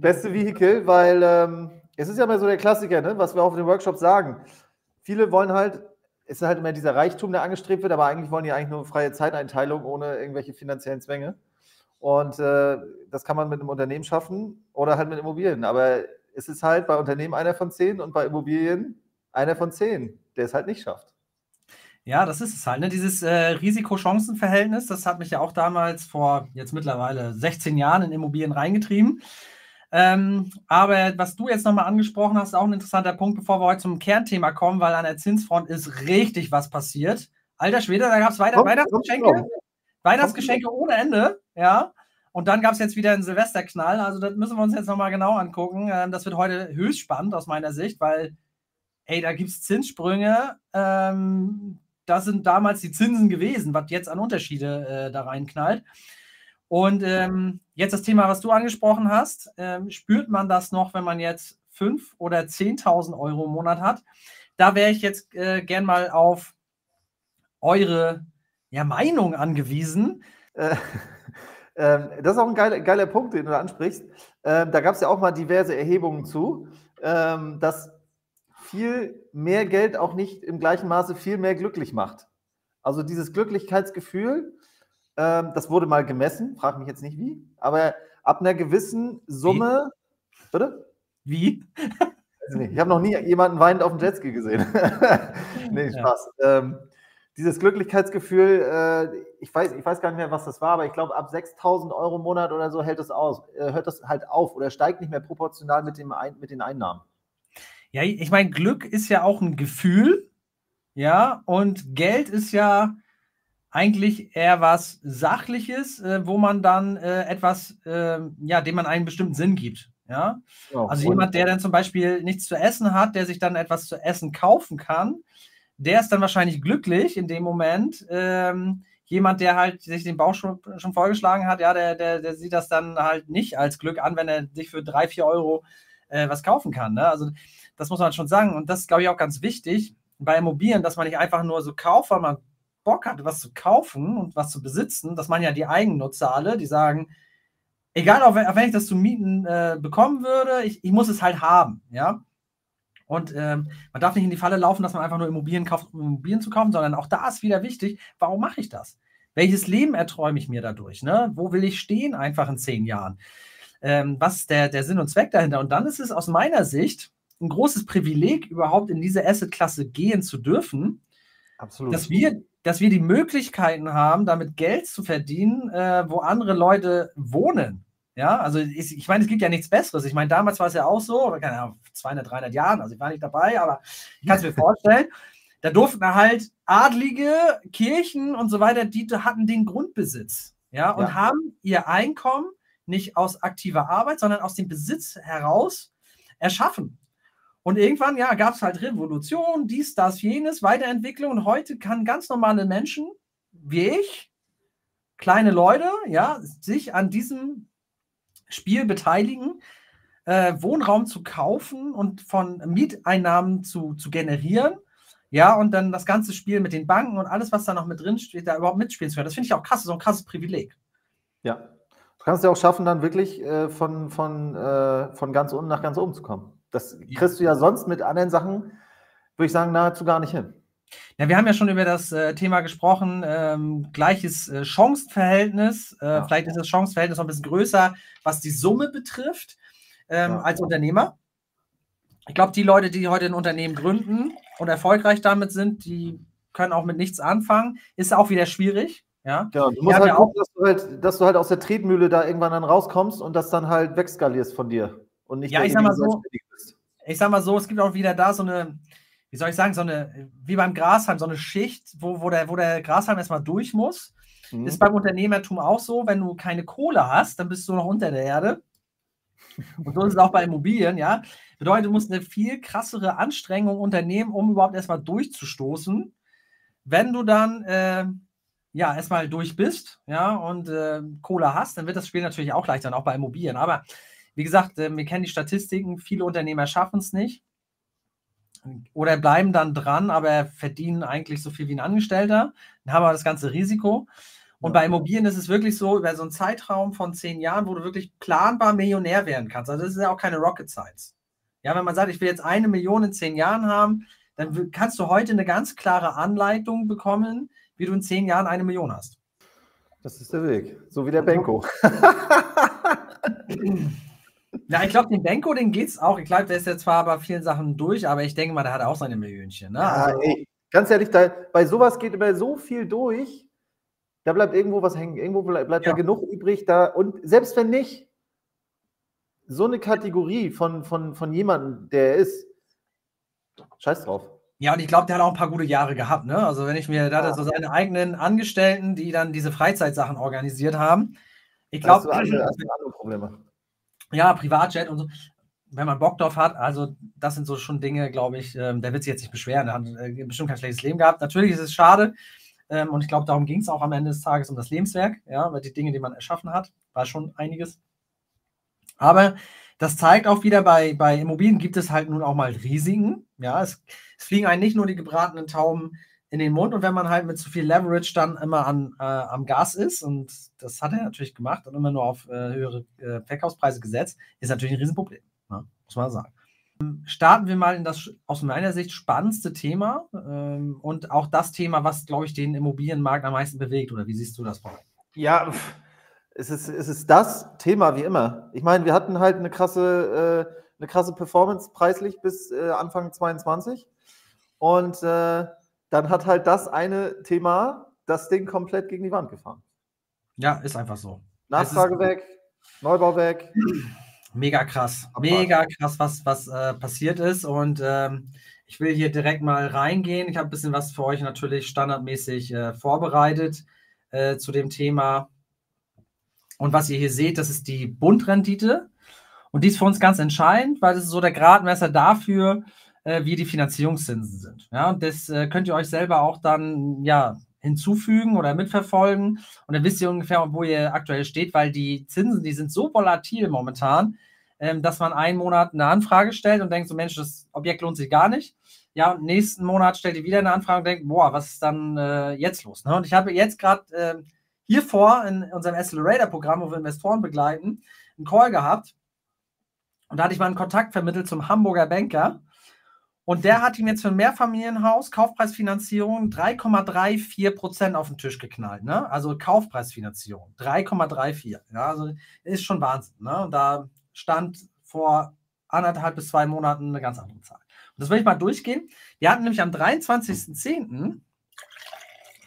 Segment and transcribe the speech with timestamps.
[0.00, 3.52] beste Vehikel, weil ähm, es ist ja immer so der Klassiker, ne, was wir auch
[3.52, 4.40] in den Workshops sagen.
[5.02, 5.82] Viele wollen halt,
[6.26, 8.84] es ist halt immer dieser Reichtum, der angestrebt wird, aber eigentlich wollen die eigentlich nur
[8.84, 11.36] freie Zeiteinteilung ohne irgendwelche finanziellen Zwänge.
[11.98, 12.78] Und äh,
[13.10, 15.64] das kann man mit einem Unternehmen schaffen oder halt mit Immobilien.
[15.64, 16.02] Aber
[16.34, 19.00] es ist halt bei Unternehmen einer von zehn und bei Immobilien
[19.32, 21.14] einer von zehn, der es halt nicht schafft.
[22.04, 22.80] Ja, das ist es halt.
[22.80, 22.88] Ne?
[22.88, 28.12] Dieses äh, Risiko-Chancen-Verhältnis, das hat mich ja auch damals vor jetzt mittlerweile 16 Jahren in
[28.12, 29.22] Immobilien reingetrieben.
[29.92, 33.66] Ähm, aber was du jetzt nochmal angesprochen hast, ist auch ein interessanter Punkt, bevor wir
[33.66, 37.28] heute zum Kernthema kommen, weil an der Zinsfront ist richtig was passiert.
[37.56, 39.48] Alter Schwede, da gab es weiter, Weihnachtsgeschenke,
[40.02, 41.92] Weihnachtsgeschenke ohne Ende, ja.
[42.32, 43.98] Und dann gab es jetzt wieder einen Silvesterknall.
[43.98, 45.88] Also das müssen wir uns jetzt nochmal genau angucken.
[45.90, 48.36] Ähm, das wird heute höchst spannend aus meiner Sicht, weil,
[49.06, 50.56] ey, da gibt es Zinssprünge.
[50.74, 55.82] Ähm, das sind damals die Zinsen gewesen, was jetzt an Unterschiede äh, da reinknallt.
[56.68, 61.04] Und ähm, jetzt das Thema, was du angesprochen hast, ähm, spürt man das noch, wenn
[61.04, 64.02] man jetzt 5.000 oder 10.000 Euro im Monat hat?
[64.56, 66.54] Da wäre ich jetzt äh, gern mal auf
[67.60, 68.24] eure
[68.70, 70.24] ja, Meinung angewiesen.
[70.54, 70.76] Äh,
[71.74, 74.04] äh, das ist auch ein geiler, geiler Punkt, den du ansprichst.
[74.42, 76.68] Ähm, da gab es ja auch mal diverse Erhebungen zu,
[77.02, 77.90] ähm, dass
[78.62, 82.26] viel mehr Geld auch nicht im gleichen Maße viel mehr glücklich macht.
[82.82, 84.56] Also dieses Glücklichkeitsgefühl,
[85.16, 89.90] ähm, das wurde mal gemessen, frage mich jetzt nicht wie, aber ab einer gewissen Summe.
[90.30, 90.48] Wie?
[90.52, 90.92] Bitte?
[91.24, 91.64] Wie?
[92.70, 94.66] ich habe noch nie jemanden weinend auf dem Jetski gesehen.
[95.70, 96.30] nee, Spaß.
[96.38, 96.58] Ja.
[96.58, 96.78] Ähm,
[97.36, 100.92] dieses Glücklichkeitsgefühl, äh, ich, weiß, ich weiß gar nicht mehr, was das war, aber ich
[100.92, 104.28] glaube, ab 6000 Euro im Monat oder so hält das aus, äh, hört das halt
[104.28, 107.02] auf oder steigt nicht mehr proportional mit, dem Ein mit den Einnahmen.
[107.90, 110.30] Ja, ich meine, Glück ist ja auch ein Gefühl,
[110.94, 112.94] ja, und Geld ist ja
[113.76, 119.04] eigentlich eher was Sachliches, äh, wo man dann äh, etwas, äh, ja, dem man einen
[119.04, 119.90] bestimmten Sinn gibt.
[120.08, 120.38] Ja,
[120.72, 123.86] oh, also jemand, der dann zum Beispiel nichts zu essen hat, der sich dann etwas
[123.86, 125.16] zu essen kaufen kann,
[125.76, 128.06] der ist dann wahrscheinlich glücklich in dem Moment.
[128.08, 132.34] Ähm, jemand, der halt sich den Bauch schon, schon vorgeschlagen hat, ja, der, der, der
[132.34, 135.64] sieht das dann halt nicht als Glück an, wenn er sich für drei, vier Euro
[136.08, 136.94] äh, was kaufen kann.
[136.94, 137.06] Ne?
[137.06, 137.30] Also
[137.76, 138.56] das muss man schon sagen.
[138.56, 141.60] Und das ist, glaube ich, auch ganz wichtig bei Immobilien, dass man nicht einfach nur
[141.60, 142.38] so kauft, weil man
[142.86, 146.56] Bock hat, was zu kaufen und was zu besitzen, das man ja die Eigennutzer alle,
[146.56, 147.08] die sagen,
[147.92, 151.08] egal, auch wenn, auch wenn ich das zu mieten äh, bekommen würde, ich, ich, muss
[151.08, 152.22] es halt haben, ja.
[153.08, 155.92] Und ähm, man darf nicht in die Falle laufen, dass man einfach nur Immobilien kauft,
[155.92, 158.98] um Immobilien zu kaufen, sondern auch da ist wieder wichtig, warum mache ich das?
[159.34, 161.02] Welches Leben erträume ich mir dadurch?
[161.02, 161.30] Ne?
[161.34, 163.18] Wo will ich stehen einfach in zehn Jahren?
[163.82, 165.60] Ähm, was ist der, der Sinn und Zweck dahinter?
[165.60, 170.22] Und dann ist es aus meiner Sicht ein großes Privileg, überhaupt in diese Assetklasse gehen
[170.22, 171.02] zu dürfen,
[171.58, 171.94] Absolut.
[171.94, 177.12] dass wir dass wir die Möglichkeiten haben, damit Geld zu verdienen, äh, wo andere Leute
[177.14, 177.84] wohnen.
[178.16, 180.04] Ja, also ich, ich meine, es gibt ja nichts Besseres.
[180.04, 182.98] Ich meine, damals war es ja auch so, keine Ahnung, 200, 300 Jahren, also ich
[182.98, 183.82] war nicht dabei, aber
[184.20, 185.06] ich kann es mir vorstellen,
[185.60, 187.32] da durften halt Adlige,
[187.72, 190.54] Kirchen und so weiter, die hatten den Grundbesitz.
[190.72, 191.14] Ja, und ja.
[191.14, 192.50] haben ihr Einkommen
[192.86, 195.92] nicht aus aktiver Arbeit, sondern aus dem Besitz heraus
[196.38, 196.98] erschaffen.
[197.66, 201.32] Und irgendwann, ja, gab es halt Revolution, dies, das, jenes, Weiterentwicklung.
[201.32, 203.08] Und heute kann ganz normale Menschen
[203.50, 204.30] wie ich,
[205.16, 207.68] kleine Leute, ja, sich an diesem
[208.48, 209.60] Spiel beteiligen,
[210.26, 214.74] äh, Wohnraum zu kaufen und von Mieteinnahmen zu, zu generieren.
[215.30, 217.98] Ja, und dann das ganze Spiel mit den Banken und alles, was da noch mit
[217.98, 219.24] drin steht, da überhaupt mitspielen zu können.
[219.24, 220.76] Das finde ich auch krass, so ein krasses Privileg.
[221.42, 221.54] Ja.
[222.18, 225.82] Du kannst ja auch schaffen, dann wirklich äh, von, von, äh, von ganz unten nach
[225.82, 226.55] ganz oben zu kommen.
[226.76, 228.72] Das kriegst du ja sonst mit anderen Sachen,
[229.36, 230.52] würde ich sagen, nahezu gar nicht hin.
[231.18, 235.96] Ja, wir haben ja schon über das äh, Thema gesprochen, ähm, gleiches äh, Chancenverhältnis.
[236.00, 236.24] Äh, ja.
[236.24, 239.56] Vielleicht ist das Chancenverhältnis noch ein bisschen größer, was die Summe betrifft,
[240.08, 240.40] ähm, ja.
[240.40, 241.18] als Unternehmer.
[242.28, 246.20] Ich glaube, die Leute, die heute ein Unternehmen gründen und erfolgreich damit sind, die
[246.52, 247.78] können auch mit nichts anfangen.
[247.96, 249.04] Ist auch wieder schwierig.
[249.24, 249.70] Ja, genau.
[249.70, 252.26] Du musst halt ja gucken, dass du halt, dass du halt aus der Tretmühle da
[252.26, 255.05] irgendwann dann rauskommst und das dann halt wegskalierst von dir.
[255.26, 256.22] Und nicht ja, ich sag mal so,
[257.06, 258.78] ich sag mal so, es gibt auch wieder da so eine,
[259.30, 262.48] wie soll ich sagen, so eine, wie beim Grashalm, so eine Schicht, wo, wo, der,
[262.48, 264.14] wo der Grashalm erstmal durch muss.
[264.50, 264.66] Mhm.
[264.66, 268.10] Ist beim Unternehmertum auch so, wenn du keine Kohle hast, dann bist du noch unter
[268.10, 268.62] der Erde.
[269.84, 271.22] Und so ist es auch bei Immobilien, ja.
[271.58, 276.14] Bedeutet, du musst eine viel krassere Anstrengung unternehmen, um überhaupt erstmal durchzustoßen.
[276.84, 278.06] Wenn du dann äh,
[278.72, 282.66] ja erstmal durch bist, ja, und äh, Kohle hast, dann wird das Spiel natürlich auch
[282.66, 283.56] leichter, auch bei Immobilien.
[283.56, 283.82] Aber
[284.36, 287.42] wie gesagt, äh, wir kennen die Statistiken, viele Unternehmer schaffen es nicht
[288.92, 292.52] oder bleiben dann dran, aber verdienen eigentlich so viel wie ein Angestellter.
[292.84, 294.06] Dann haben wir das ganze Risiko.
[294.60, 297.74] Und bei Immobilien ist es wirklich so, über so einen Zeitraum von zehn Jahren, wo
[297.74, 299.70] du wirklich planbar Millionär werden kannst.
[299.70, 301.14] Also das ist ja auch keine Rocket Science.
[301.62, 304.06] Ja, wenn man sagt, ich will jetzt eine Million in zehn Jahren haben,
[304.36, 308.64] dann kannst du heute eine ganz klare Anleitung bekommen, wie du in zehn Jahren eine
[308.64, 309.18] Million hast.
[310.02, 310.76] Das ist der Weg.
[310.90, 311.64] So wie der Benko.
[314.68, 316.18] Ja, ich glaube, den Benko, den geht es auch.
[316.18, 318.74] Ich glaube, der ist jetzt zwar bei vielen Sachen durch, aber ich denke mal, der
[318.74, 319.72] hat auch seine Millionchen.
[319.72, 319.78] Ne?
[319.78, 323.46] Ja, also, ey, ganz ehrlich, da, bei sowas geht immer so viel durch,
[324.24, 325.16] da bleibt irgendwo was hängen.
[325.16, 325.92] Irgendwo bleibt, bleibt ja.
[325.92, 326.64] da genug übrig.
[326.64, 328.08] Da, und selbst wenn nicht,
[329.48, 332.46] so eine Kategorie von, von, von jemandem, der ist,
[333.78, 334.22] scheiß drauf.
[334.58, 336.26] Ja, und ich glaube, der hat auch ein paar gute Jahre gehabt.
[336.26, 336.36] Ne?
[336.36, 337.34] Also, wenn ich mir, da ja.
[337.34, 341.16] so seine eigenen Angestellten, die dann diese Freizeitsachen organisiert haben.
[341.70, 343.38] Ich glaube, andere, andere Probleme.
[344.12, 345.08] Ja, Privatjet und so.
[345.70, 348.92] Wenn man Bock drauf hat, also das sind so schon Dinge, glaube ich, ähm, der
[348.92, 349.66] wird sich jetzt nicht beschweren.
[349.66, 351.20] Der hat äh, bestimmt kein schlechtes Leben gehabt.
[351.20, 352.14] Natürlich ist es schade.
[352.68, 355.16] Ähm, und ich glaube, darum ging es auch am Ende des Tages um das Lebenswerk.
[355.26, 357.80] Ja, weil die Dinge, die man erschaffen hat, war schon einiges.
[358.96, 359.36] Aber
[359.78, 363.26] das zeigt auch wieder, bei, bei Immobilien gibt es halt nun auch mal Risiken.
[363.38, 363.82] Ja, es,
[364.18, 365.98] es fliegen einen nicht nur die gebratenen Tauben
[366.36, 369.04] in den Mund und wenn man halt mit zu viel Leverage dann immer an, äh,
[369.04, 372.84] am Gas ist, und das hat er natürlich gemacht und immer nur auf äh, höhere
[372.98, 375.64] äh, Verkaufspreise gesetzt, ist natürlich ein Riesenproblem, ne?
[375.86, 376.32] muss man sagen.
[377.06, 381.84] Starten wir mal in das aus meiner Sicht spannendste Thema ähm, und auch das Thema,
[381.84, 383.92] was, glaube ich, den Immobilienmarkt am meisten bewegt.
[383.92, 384.76] Oder wie siehst du das, Paul?
[385.14, 385.50] Ja,
[386.34, 388.50] es ist, es ist das Thema wie immer.
[388.52, 393.10] Ich meine, wir hatten halt eine krasse, äh, eine krasse Performance preislich bis äh, Anfang
[393.10, 393.86] 22
[394.58, 395.46] und äh,
[395.90, 399.62] dann hat halt das eine Thema das Ding komplett gegen die Wand gefahren.
[400.36, 401.20] Ja, ist einfach so.
[401.48, 402.22] Nachfrage weg,
[402.80, 403.52] Neubau weg.
[404.34, 405.08] Mega krass.
[405.18, 407.44] Mega krass, was, was äh, passiert ist.
[407.44, 408.30] Und ähm,
[408.66, 410.28] ich will hier direkt mal reingehen.
[410.28, 413.64] Ich habe ein bisschen was für euch natürlich standardmäßig äh, vorbereitet
[414.10, 415.30] äh, zu dem Thema.
[416.58, 418.90] Und was ihr hier seht, das ist die Bundrendite.
[419.52, 422.64] Und die ist für uns ganz entscheidend, weil das ist so der Gradmesser dafür,
[423.06, 424.68] äh, wie die Finanzierungszinsen sind.
[424.72, 429.38] Ja, und das äh, könnt ihr euch selber auch dann ja hinzufügen oder mitverfolgen.
[429.66, 432.92] Und dann wisst ihr ungefähr, wo ihr aktuell steht, weil die Zinsen, die sind so
[432.92, 434.18] volatil momentan,
[434.58, 437.96] ähm, dass man einen Monat eine Anfrage stellt und denkt so, Mensch, das Objekt lohnt
[437.96, 438.56] sich gar nicht.
[438.94, 441.96] Ja, und nächsten Monat stellt ihr wieder eine Anfrage und denkt, boah, was ist dann
[441.96, 442.84] äh, jetzt los?
[442.84, 442.96] Ne?
[442.96, 444.14] Und ich habe jetzt gerade äh,
[444.66, 447.82] hier vor in unserem Accelerator-Programm, wo wir Investoren begleiten,
[448.18, 448.96] einen Call gehabt.
[450.08, 452.40] Und da hatte ich mal einen Kontakt vermittelt zum Hamburger Banker.
[453.26, 458.84] Und der hat ihm jetzt für ein Mehrfamilienhaus Kaufpreisfinanzierung 3,34 Prozent auf den Tisch geknallt.
[458.84, 459.10] Ne?
[459.10, 461.58] Also Kaufpreisfinanzierung 3,34.
[461.72, 462.14] Ja, also
[462.44, 463.16] ist schon Wahnsinn.
[463.18, 463.44] Ne?
[463.44, 465.36] Und da stand vor
[465.66, 467.58] anderthalb bis zwei Monaten eine ganz andere Zahl.
[467.58, 468.88] Und das will ich mal durchgehen.
[469.18, 471.20] Wir hatten nämlich am 23.10.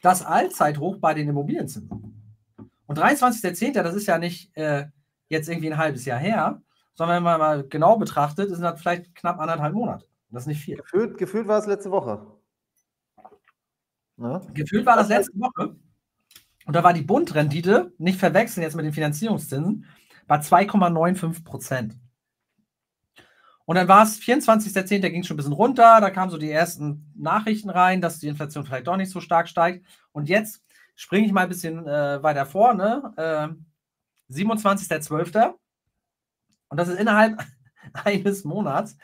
[0.01, 2.39] das Allzeithoch bei den Immobilienzinsen.
[2.85, 4.85] Und 23.10., das ist ja nicht äh,
[5.27, 6.61] jetzt irgendwie ein halbes Jahr her,
[6.93, 10.08] sondern wenn man mal genau betrachtet, sind das vielleicht knapp anderthalb Monate.
[10.29, 10.77] Das ist nicht viel.
[10.77, 12.25] Gefühlt, gefühlt war es letzte Woche.
[14.17, 14.41] Ja?
[14.53, 15.75] Gefühlt war das letzte Woche.
[16.65, 19.85] Und da war die Bundrendite, nicht verwechseln jetzt mit den Finanzierungszinsen,
[20.27, 21.97] bei 2,95 Prozent.
[23.65, 26.37] Und dann war es 24.10., da ging es schon ein bisschen runter, da kamen so
[26.37, 29.85] die ersten Nachrichten rein, dass die Inflation vielleicht doch nicht so stark steigt.
[30.11, 30.63] Und jetzt
[30.95, 33.13] springe ich mal ein bisschen äh, weiter vor, ne?
[34.29, 35.53] Äh, 27.12.
[36.69, 37.43] Und das ist innerhalb
[37.93, 38.97] eines Monats,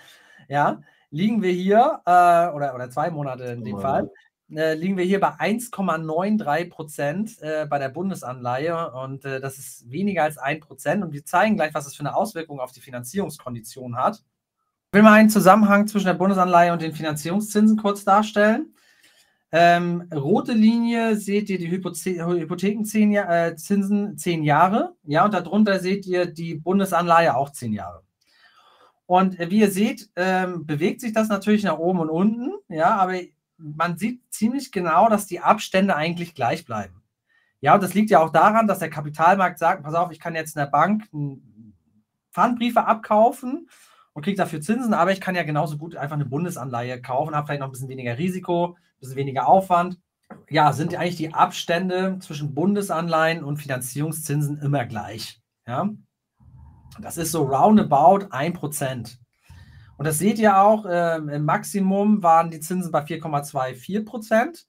[0.47, 0.81] ja,
[1.15, 4.11] liegen wir hier, äh, oder, oder zwei Monate in dem Fall,
[4.51, 9.89] äh, liegen wir hier bei 1,93 Prozent äh, bei der Bundesanleihe und äh, das ist
[9.89, 12.81] weniger als 1 Prozent und wir zeigen gleich, was das für eine Auswirkung auf die
[12.81, 14.17] Finanzierungskondition hat.
[14.17, 18.75] Ich will mal einen Zusammenhang zwischen der Bundesanleihe und den Finanzierungszinsen kurz darstellen.
[19.53, 26.05] Ähm, rote Linie seht ihr die Hypothe Hypothekenzinsen äh, 10 Jahre, ja, und darunter seht
[26.05, 28.03] ihr die Bundesanleihe auch 10 Jahre.
[29.07, 33.19] Und wie ihr seht, ähm, bewegt sich das natürlich nach oben und unten, ja, aber
[33.57, 37.01] man sieht ziemlich genau, dass die Abstände eigentlich gleich bleiben.
[37.61, 40.35] Ja, und das liegt ja auch daran, dass der Kapitalmarkt sagt, pass auf, ich kann
[40.35, 41.07] jetzt in der Bank
[42.31, 43.69] Pfandbriefe abkaufen
[44.13, 47.47] und kriege dafür Zinsen, aber ich kann ja genauso gut einfach eine Bundesanleihe kaufen, habe
[47.47, 49.99] vielleicht noch ein bisschen weniger Risiko, ein bisschen weniger Aufwand.
[50.49, 55.41] Ja, sind eigentlich die Abstände zwischen Bundesanleihen und Finanzierungszinsen immer gleich.
[55.67, 55.89] Ja,
[56.99, 59.17] das ist so roundabout 1%.
[59.97, 64.65] Und das seht ihr auch, ähm, im Maximum waren die Zinsen bei 4,24%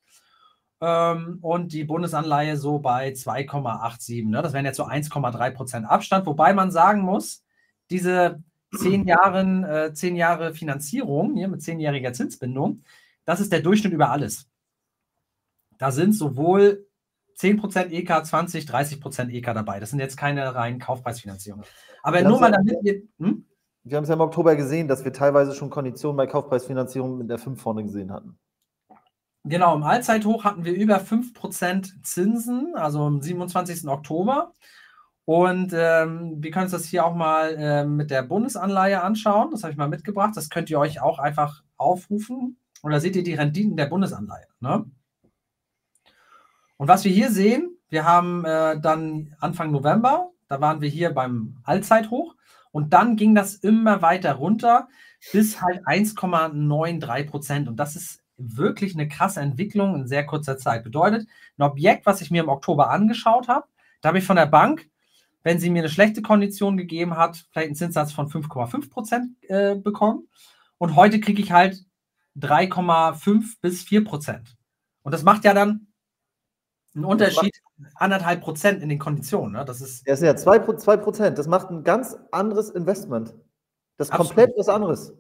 [0.81, 4.29] ähm, und die Bundesanleihe so bei 2,87.
[4.29, 4.43] Ne?
[4.43, 7.43] Das wären jetzt so 1,3% Abstand, wobei man sagen muss,
[7.91, 8.43] diese
[8.77, 12.83] zehn, Jahren, äh, zehn Jahre Finanzierung hier mit zehnjähriger Zinsbindung,
[13.25, 14.49] das ist der Durchschnitt über alles.
[15.79, 16.86] Da sind sowohl
[17.39, 19.81] 10% EK, 20, 30% EK dabei.
[19.81, 21.67] Das sind jetzt keine reinen Kaufpreisfinanzierungen.
[22.03, 23.03] Aber nur mal damit wir.
[23.19, 23.45] Hm?
[23.85, 27.31] Wir haben es ja im Oktober gesehen, dass wir teilweise schon Konditionen bei Kaufpreisfinanzierung mit
[27.31, 28.37] der 5 vorne gesehen hatten.
[29.45, 33.87] Genau, im Allzeithoch hatten wir über 5% Zinsen, also am 27.
[33.87, 34.53] Oktober.
[35.25, 39.51] Und ähm, wir können uns das hier auch mal äh, mit der Bundesanleihe anschauen.
[39.53, 40.33] Das habe ich mal mitgebracht.
[40.37, 42.59] Das könnt ihr euch auch einfach aufrufen.
[42.83, 44.47] Und da seht ihr die Renditen der Bundesanleihe.
[44.61, 44.85] Ne?
[46.77, 51.11] Und was wir hier sehen, wir haben äh, dann Anfang November, da waren wir hier
[51.11, 52.35] beim Allzeithoch.
[52.73, 54.89] Und dann ging das immer weiter runter
[55.33, 57.69] bis halt 1,93 Prozent.
[57.69, 60.85] Und das ist wirklich eine krasse Entwicklung in sehr kurzer Zeit.
[60.85, 61.27] Bedeutet,
[61.59, 63.67] ein Objekt, was ich mir im Oktober angeschaut habe,
[64.03, 64.89] da habe ich von der Bank,
[65.43, 69.75] wenn sie mir eine schlechte Kondition gegeben hat, vielleicht einen Zinssatz von 5,5 Prozent äh,
[69.75, 70.29] bekommen.
[70.79, 71.83] Und heute kriege ich halt
[72.39, 74.57] 3,5 bis 4 Prozent.
[75.03, 75.86] Und das macht ja dann
[76.97, 77.55] einen Unterschied,
[77.95, 79.53] anderthalb Prozent in den Konditionen.
[79.53, 79.65] Ne?
[79.65, 80.59] Das ist, das ist ja 2
[80.97, 81.39] Prozent.
[81.39, 83.35] Das macht ein ganz anderes Investment.
[83.99, 85.13] Das ist komplett was anderes.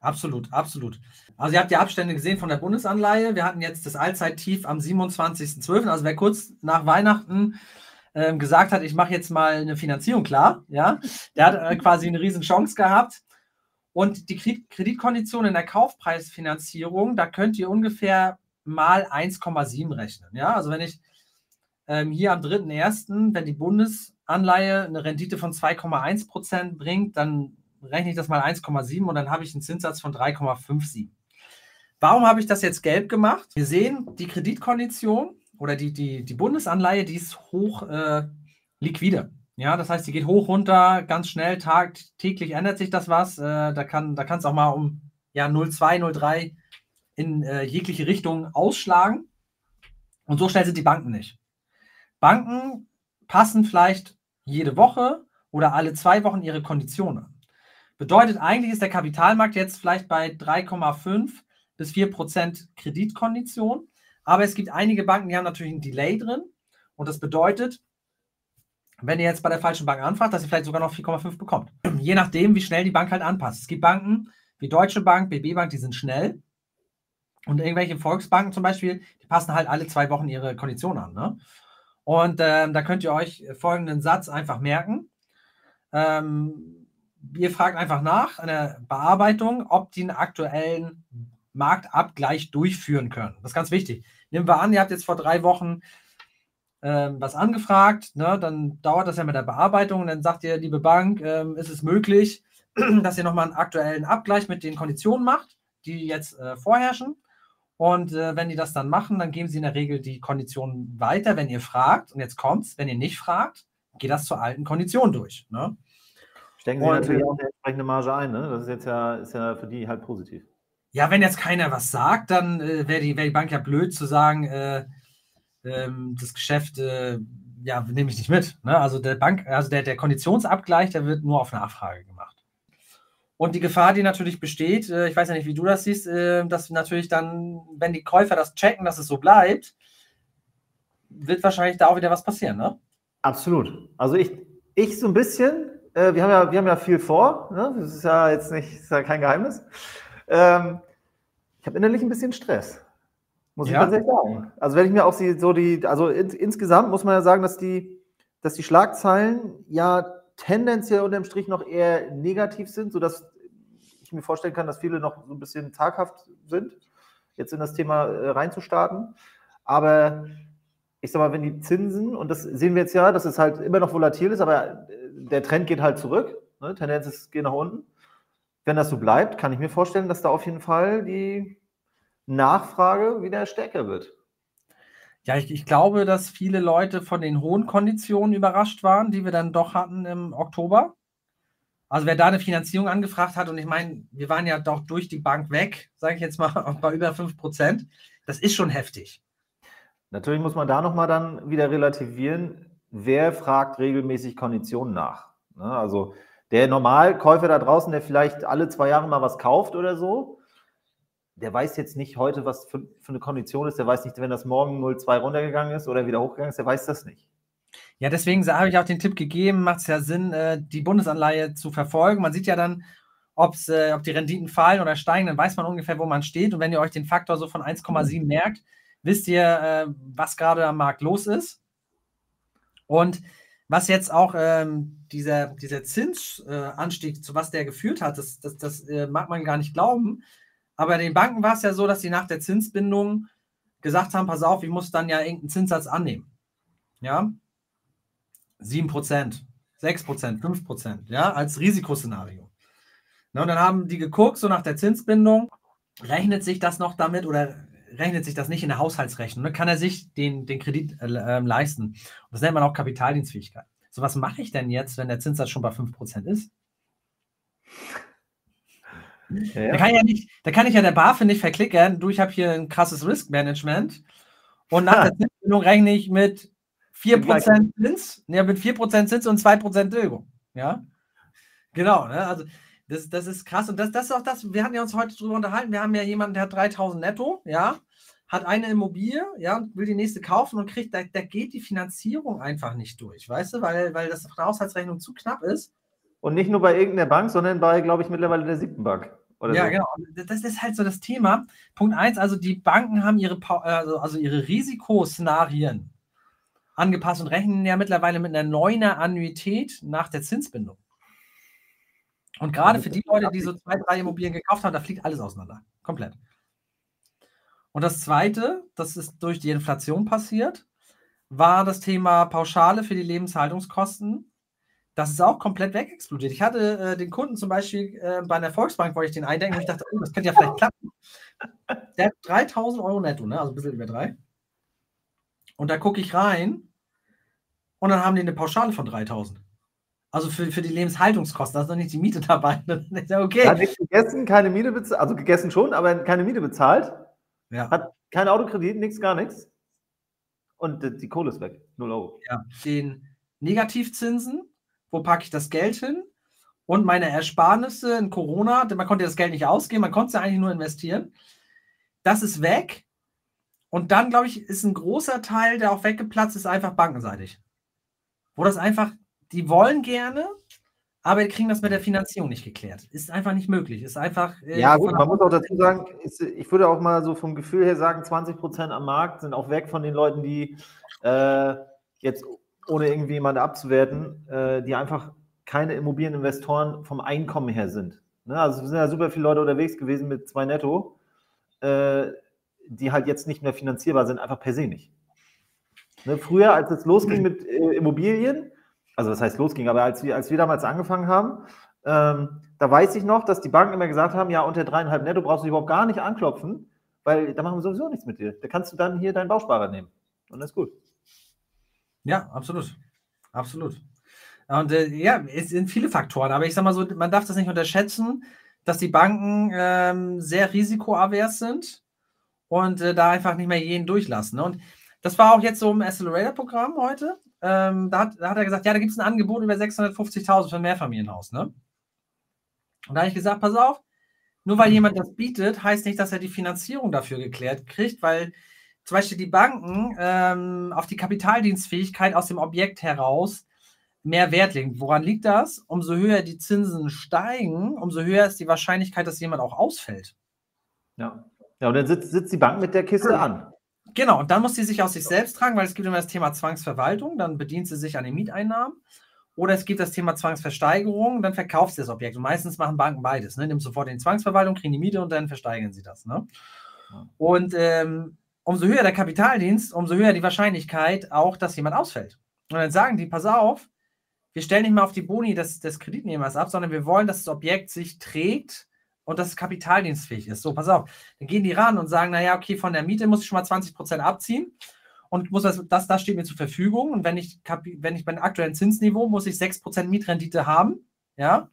[0.00, 0.98] Absolut, absolut.
[1.36, 3.34] Also ihr habt die Abstände gesehen von der Bundesanleihe.
[3.34, 5.88] Wir hatten jetzt das Allzeittief am 27.12.
[5.88, 7.60] Also wer kurz nach Weihnachten
[8.14, 10.98] ähm, gesagt hat, ich mache jetzt mal eine Finanzierung klar, ja,
[11.36, 13.22] der hat äh, quasi eine riesen Chance gehabt.
[13.92, 20.30] Und die Kreditkondition in der Kaufpreisfinanzierung, da könnt ihr ungefähr mal 1,7 rechnen.
[20.32, 21.00] Ja, also wenn ich
[21.90, 28.10] ähm, hier am 3.1., wenn die Bundesanleihe eine Rendite von 2,1 Prozent bringt, dann rechne
[28.10, 31.08] ich das mal 1,7 und dann habe ich einen Zinssatz von 3,57.
[31.98, 33.48] Warum habe ich das jetzt gelb gemacht?
[33.54, 38.28] Wir sehen, die Kreditkondition oder die, die, die Bundesanleihe, die ist hoch äh,
[38.78, 39.32] liquide.
[39.56, 43.36] Ja, das heißt, die geht hoch, runter, ganz schnell, tag, täglich ändert sich das was.
[43.36, 45.00] Äh, da kann da es auch mal um
[45.32, 46.54] ja, 0,2, 0,3
[47.16, 49.28] in äh, jegliche Richtung ausschlagen.
[50.24, 51.40] Und so schnell sind die Banken nicht.
[52.20, 52.88] Banken
[53.26, 57.34] passen vielleicht jede Woche oder alle zwei Wochen ihre Konditionen an.
[57.98, 61.30] Bedeutet, eigentlich ist der Kapitalmarkt jetzt vielleicht bei 3,5
[61.76, 63.88] bis 4 Prozent Kreditkondition.
[64.24, 66.42] Aber es gibt einige Banken, die haben natürlich ein Delay drin.
[66.96, 67.80] Und das bedeutet,
[69.02, 71.70] wenn ihr jetzt bei der falschen Bank anfragt, dass ihr vielleicht sogar noch 4,5 bekommt.
[71.98, 73.62] Je nachdem, wie schnell die Bank halt anpasst.
[73.62, 76.42] Es gibt Banken wie Deutsche Bank, BB Bank, die sind schnell.
[77.46, 81.14] Und irgendwelche Volksbanken zum Beispiel, die passen halt alle zwei Wochen ihre Konditionen an.
[81.14, 81.38] Ne?
[82.04, 85.10] Und ähm, da könnt ihr euch folgenden Satz einfach merken.
[85.92, 86.86] Ähm,
[87.36, 91.04] ihr fragt einfach nach der Bearbeitung, ob die einen aktuellen
[91.52, 93.36] Marktabgleich durchführen können.
[93.42, 94.04] Das ist ganz wichtig.
[94.30, 95.80] Nehmen wir an, ihr habt jetzt vor drei Wochen
[96.82, 100.56] ähm, was angefragt, ne, dann dauert das ja mit der Bearbeitung und dann sagt ihr,
[100.56, 102.42] liebe Bank, ähm, ist es möglich,
[103.02, 107.16] dass ihr nochmal einen aktuellen Abgleich mit den Konditionen macht, die jetzt äh, vorherrschen.
[107.80, 111.00] Und äh, wenn die das dann machen, dann geben sie in der Regel die Konditionen
[111.00, 112.12] weiter, wenn ihr fragt.
[112.12, 113.64] Und jetzt kommt's, wenn ihr nicht fragt,
[113.98, 115.46] geht das zur alten Kondition durch.
[115.48, 115.78] Ne?
[116.58, 118.50] Stecken Sie und, natürlich auch eine entsprechende Marge ein, ne?
[118.50, 120.42] Das ist jetzt ja, ist ja für die halt positiv.
[120.90, 123.94] Ja, wenn jetzt keiner was sagt, dann äh, wäre die, wär die Bank ja blöd
[123.94, 124.84] zu sagen, äh,
[125.64, 127.18] ähm, das Geschäft, äh,
[127.62, 128.58] ja, nehme ich nicht mit.
[128.62, 128.76] Ne?
[128.76, 132.19] Also der Bank, also der, der Konditionsabgleich, der wird nur auf Nachfrage gemacht.
[133.40, 136.06] Und die Gefahr, die natürlich besteht, äh, ich weiß ja nicht, wie du das siehst,
[136.06, 139.74] äh, dass natürlich dann, wenn die Käufer das checken, dass es so bleibt,
[141.08, 142.78] wird wahrscheinlich da auch wieder was passieren, ne?
[143.22, 143.88] Absolut.
[143.96, 144.30] Also ich,
[144.74, 147.74] ich so ein bisschen, äh, wir, haben ja, wir haben ja viel vor, ne?
[147.78, 149.62] das ist ja jetzt nicht, ist ja kein Geheimnis.
[150.28, 150.80] Ähm,
[151.62, 152.84] ich habe innerlich ein bisschen Stress,
[153.54, 153.76] muss ja.
[153.76, 154.52] ich tatsächlich sagen.
[154.60, 157.40] Also wenn ich mir auch die, so die, also in, insgesamt muss man ja sagen,
[157.40, 158.02] dass die,
[158.42, 163.24] dass die Schlagzeilen ja tendenziell unterm Strich noch eher negativ sind, sodass
[164.02, 166.74] ich mir vorstellen kann, dass viele noch so ein bisschen taghaft sind,
[167.36, 169.14] jetzt in das Thema äh, reinzustarten.
[169.64, 170.26] Aber
[171.02, 173.58] ich sag mal, wenn die Zinsen, und das sehen wir jetzt ja, dass es halt
[173.58, 176.36] immer noch volatil ist, aber der Trend geht halt zurück.
[176.60, 176.74] Ne?
[176.74, 177.86] Tendenz ist, geht nach unten.
[178.64, 181.58] Wenn das so bleibt, kann ich mir vorstellen, dass da auf jeden Fall die
[182.26, 184.12] Nachfrage wieder stärker wird.
[185.26, 189.32] Ja, ich, ich, glaube, dass viele Leute von den hohen Konditionen überrascht waren, die wir
[189.32, 190.94] dann doch hatten im Oktober.
[191.90, 195.08] Also wer da eine Finanzierung angefragt hat, und ich meine, wir waren ja doch durch
[195.08, 196.48] die Bank weg, sage ich jetzt mal,
[196.80, 197.86] bei über 5%,
[198.26, 199.20] das ist schon heftig.
[200.10, 205.28] Natürlich muss man da nochmal dann wieder relativieren, wer fragt regelmäßig Konditionen nach?
[205.54, 205.64] Ne?
[205.64, 206.14] Also
[206.50, 210.39] der Normalkäufer da draußen, der vielleicht alle zwei Jahre mal was kauft oder so,
[211.40, 213.78] der weiß jetzt nicht heute, was für, für eine Kondition ist.
[213.78, 216.86] Der weiß nicht, wenn das morgen 0,2 runtergegangen ist oder wieder hochgegangen ist, der weiß
[216.86, 217.26] das nicht.
[217.98, 221.54] Ja, deswegen habe ich auch den Tipp gegeben, macht es ja Sinn, äh, die Bundesanleihe
[221.54, 222.22] zu verfolgen.
[222.22, 222.84] Man sieht ja dann,
[223.34, 226.54] ob's, äh, ob die Renditen fallen oder steigen, dann weiß man ungefähr, wo man steht.
[226.54, 228.62] Und wenn ihr euch den Faktor so von 1,7 merkt,
[229.02, 231.62] wisst ihr, äh, was gerade am Markt los ist.
[232.86, 233.20] Und
[233.68, 238.56] was jetzt auch ähm, dieser, dieser Zinsanstieg, äh, zu was der geführt hat, das, das,
[238.56, 240.24] das äh, mag man gar nicht glauben.
[240.80, 243.26] Aber den Banken war es ja so, dass sie nach der Zinsbindung
[243.82, 246.30] gesagt haben, pass auf, ich muss dann ja irgendeinen Zinssatz annehmen.
[247.00, 247.30] Ja,
[248.62, 249.42] 7%,
[249.78, 252.50] 6%, 5%, ja, als Risikoszenario.
[253.34, 255.50] Na, und dann haben die geguckt, so nach der Zinsbindung,
[256.00, 259.44] rechnet sich das noch damit oder rechnet sich das nicht in der Haushaltsrechnung?
[259.44, 259.52] Ne?
[259.52, 261.88] Kann er sich den, den Kredit äh, ähm, leisten?
[261.88, 261.98] Und
[262.30, 263.66] das nennt man auch Kapitaldienstfähigkeit.
[263.90, 266.50] So, was mache ich denn jetzt, wenn der Zinssatz schon bei 5% ist?
[269.30, 269.72] Ja.
[269.72, 272.32] Da, kann ja nicht, da kann ich ja der BaFin nicht verklickern, du, ich habe
[272.32, 274.02] hier ein krasses Risk-Management
[274.70, 276.50] und nach der Zinsbindung rechne ich mit
[276.96, 280.30] 4% Zins, ja, mit 4% Zins und 2% Tilgung.
[280.54, 280.84] Ja,
[281.72, 282.06] genau.
[282.08, 282.26] Ne?
[282.26, 282.44] Also,
[282.88, 283.68] das, das ist krass.
[283.68, 285.72] Und das, das ist auch das, wir hatten ja uns heute drüber unterhalten.
[285.72, 287.76] Wir haben ja jemanden, der hat 3000 netto, ja,
[288.28, 292.40] hat eine Immobilie, ja, will die nächste kaufen und kriegt, da, da geht die Finanzierung
[292.40, 295.72] einfach nicht durch, weißt du, weil, weil das von der Haushaltsrechnung zu knapp ist.
[296.20, 299.10] Und nicht nur bei irgendeiner Bank, sondern bei, glaube ich, mittlerweile der siebten Bank.
[299.40, 299.70] Ja, so.
[299.70, 299.86] genau.
[300.26, 301.46] Das ist halt so das Thema.
[301.74, 305.90] Punkt eins, also die Banken haben ihre, also, also ihre Risikoszenarien
[306.76, 310.78] angepasst und rechnen ja mittlerweile mit einer neuner Annuität nach der Zinsbindung.
[312.38, 315.20] Und gerade für die Leute, die so zwei, drei Immobilien gekauft haben, da fliegt alles
[315.20, 315.62] auseinander.
[315.82, 316.14] Komplett.
[317.72, 320.66] Und das Zweite, das ist durch die Inflation passiert,
[321.28, 324.29] war das Thema Pauschale für die Lebenshaltungskosten.
[325.00, 326.30] Das ist auch komplett wegexplodiert.
[326.30, 329.56] Ich hatte äh, den Kunden zum Beispiel äh, bei einer Volksbank, wollte ich den eindenken
[329.56, 330.92] und ich dachte, oh, das könnte ja vielleicht klappen.
[331.96, 333.40] Der hat 3000 Euro netto, ne?
[333.40, 334.14] also ein bisschen über drei.
[335.56, 336.68] Und da gucke ich rein
[337.78, 339.40] und dann haben die eine Pauschale von 3000.
[340.10, 342.62] Also für, für die Lebenshaltungskosten, da ist noch nicht die Miete dabei.
[342.68, 343.48] okay.
[343.48, 346.92] Hat nicht gegessen, keine Miete bezahlt, also gegessen schon, aber keine Miete bezahlt.
[347.48, 347.70] Ja.
[347.70, 349.50] Hat kein Autokredit, nichts, gar nichts.
[350.58, 351.66] Und die Kohle ist weg.
[351.78, 352.20] Null Euro.
[352.28, 354.42] Ja, den Negativzinsen,
[354.90, 356.02] wo packe ich das Geld hin?
[356.66, 360.12] Und meine Ersparnisse in Corona, denn man konnte das Geld nicht ausgeben, man konnte es
[360.12, 361.12] ja eigentlich nur investieren.
[362.02, 362.84] Das ist weg.
[363.70, 367.40] Und dann, glaube ich, ist ein großer Teil, der auch weggeplatzt ist, einfach bankenseitig.
[368.36, 368.92] Wo das einfach
[369.32, 370.26] die wollen gerne,
[371.02, 372.84] aber die kriegen das mit der Finanzierung nicht geklärt.
[372.90, 373.82] Ist einfach nicht möglich.
[373.82, 374.34] Ist einfach.
[374.42, 377.34] Äh, ja, gut, man muss auch dazu sagen, ist, ich würde auch mal so vom
[377.34, 380.56] Gefühl her sagen, 20 Prozent am Markt sind auch weg von den Leuten, die
[381.02, 381.54] äh,
[382.00, 382.24] jetzt,
[382.70, 385.12] ohne irgendwie jemanden abzuwerten, äh, die einfach
[385.44, 388.00] keine Immobilieninvestoren vom Einkommen her sind.
[388.24, 388.40] Ne?
[388.40, 390.98] Also sind ja super viele Leute unterwegs gewesen mit zwei Netto,
[391.60, 392.06] äh,
[392.68, 394.92] die halt jetzt nicht mehr finanzierbar sind, einfach per se nicht.
[396.04, 396.18] Ne?
[396.18, 398.52] Früher, als es losging mit äh, Immobilien,
[398.96, 401.44] also das heißt losging, aber als wir, als wir damals angefangen haben,
[401.84, 405.22] ähm, da weiß ich noch, dass die Banken immer gesagt haben, ja, unter dreieinhalb netto
[405.22, 406.70] brauchst du überhaupt gar nicht anklopfen,
[407.04, 408.38] weil da machen wir sowieso nichts mit dir.
[408.40, 409.88] Da kannst du dann hier deinen Bausparer nehmen.
[410.30, 410.70] Und das ist gut.
[412.04, 412.76] Ja, absolut.
[413.32, 413.80] Absolut.
[414.48, 417.36] Und äh, ja, es sind viele Faktoren, aber ich sag mal so, man darf das
[417.36, 418.24] nicht unterschätzen,
[418.64, 421.82] dass die Banken ähm, sehr risikoavers sind
[422.48, 424.38] und äh, da einfach nicht mehr jeden durchlassen.
[424.38, 424.44] Ne?
[424.44, 424.60] Und
[425.02, 428.66] das war auch jetzt so im Accelerator-Programm heute ähm, da, hat, da, hat, er gesagt,
[428.66, 431.32] ja, da gibt es ein Angebot über 650.000 für ein Mehrfamilienhaus.
[431.32, 431.52] Ne?
[432.88, 433.80] Und da habe ich gesagt, pass auf,
[434.44, 438.32] nur weil jemand das bietet, heißt nicht, dass er die Finanzierung dafür geklärt kriegt, weil
[438.84, 443.46] zum Beispiel die Banken ähm, auf die Kapitaldienstfähigkeit aus dem Objekt heraus
[444.02, 444.80] mehr Wert legen.
[444.80, 445.58] Woran liegt das?
[445.66, 450.16] Umso höher die Zinsen steigen, umso höher ist die Wahrscheinlichkeit, dass jemand auch ausfällt.
[450.96, 451.24] Ja,
[451.60, 453.52] ja und dann sitzt, sitzt die Bank mit der Kiste an.
[453.94, 456.06] Genau, und dann muss sie sich aus sich selbst tragen, weil es gibt immer das
[456.06, 458.74] Thema Zwangsverwaltung, dann bedient sie sich an den Mieteinnahmen.
[459.36, 462.16] Oder es gibt das Thema Zwangsversteigerung, dann verkauft sie das Objekt.
[462.16, 463.36] Und meistens machen Banken beides.
[463.36, 463.46] Ne?
[463.46, 466.04] Nehmen sofort in die Zwangsverwaltung, kriegen die Miete und dann versteigern sie das.
[466.04, 466.26] Ne?
[467.16, 472.18] Und ähm, umso höher der Kapitaldienst, umso höher die Wahrscheinlichkeit auch, dass jemand ausfällt.
[472.50, 473.68] Und dann sagen die, pass auf,
[474.32, 477.18] wir stellen nicht mal auf die Boni des, des Kreditnehmers ab, sondern wir wollen, dass
[477.18, 478.68] das Objekt sich trägt
[479.04, 480.42] und dass es kapitaldienstfähig ist.
[480.42, 480.88] So, pass auf.
[481.18, 483.44] Dann gehen die ran und sagen, naja, okay, von der Miete muss ich schon mal
[483.44, 484.52] 20 Prozent abziehen
[485.08, 486.92] und muss das, das, das steht mir zur Verfügung.
[486.92, 487.40] Und wenn ich,
[487.78, 491.50] wenn ich beim aktuellen Zinsniveau muss ich 6 Prozent Mietrendite haben, ja,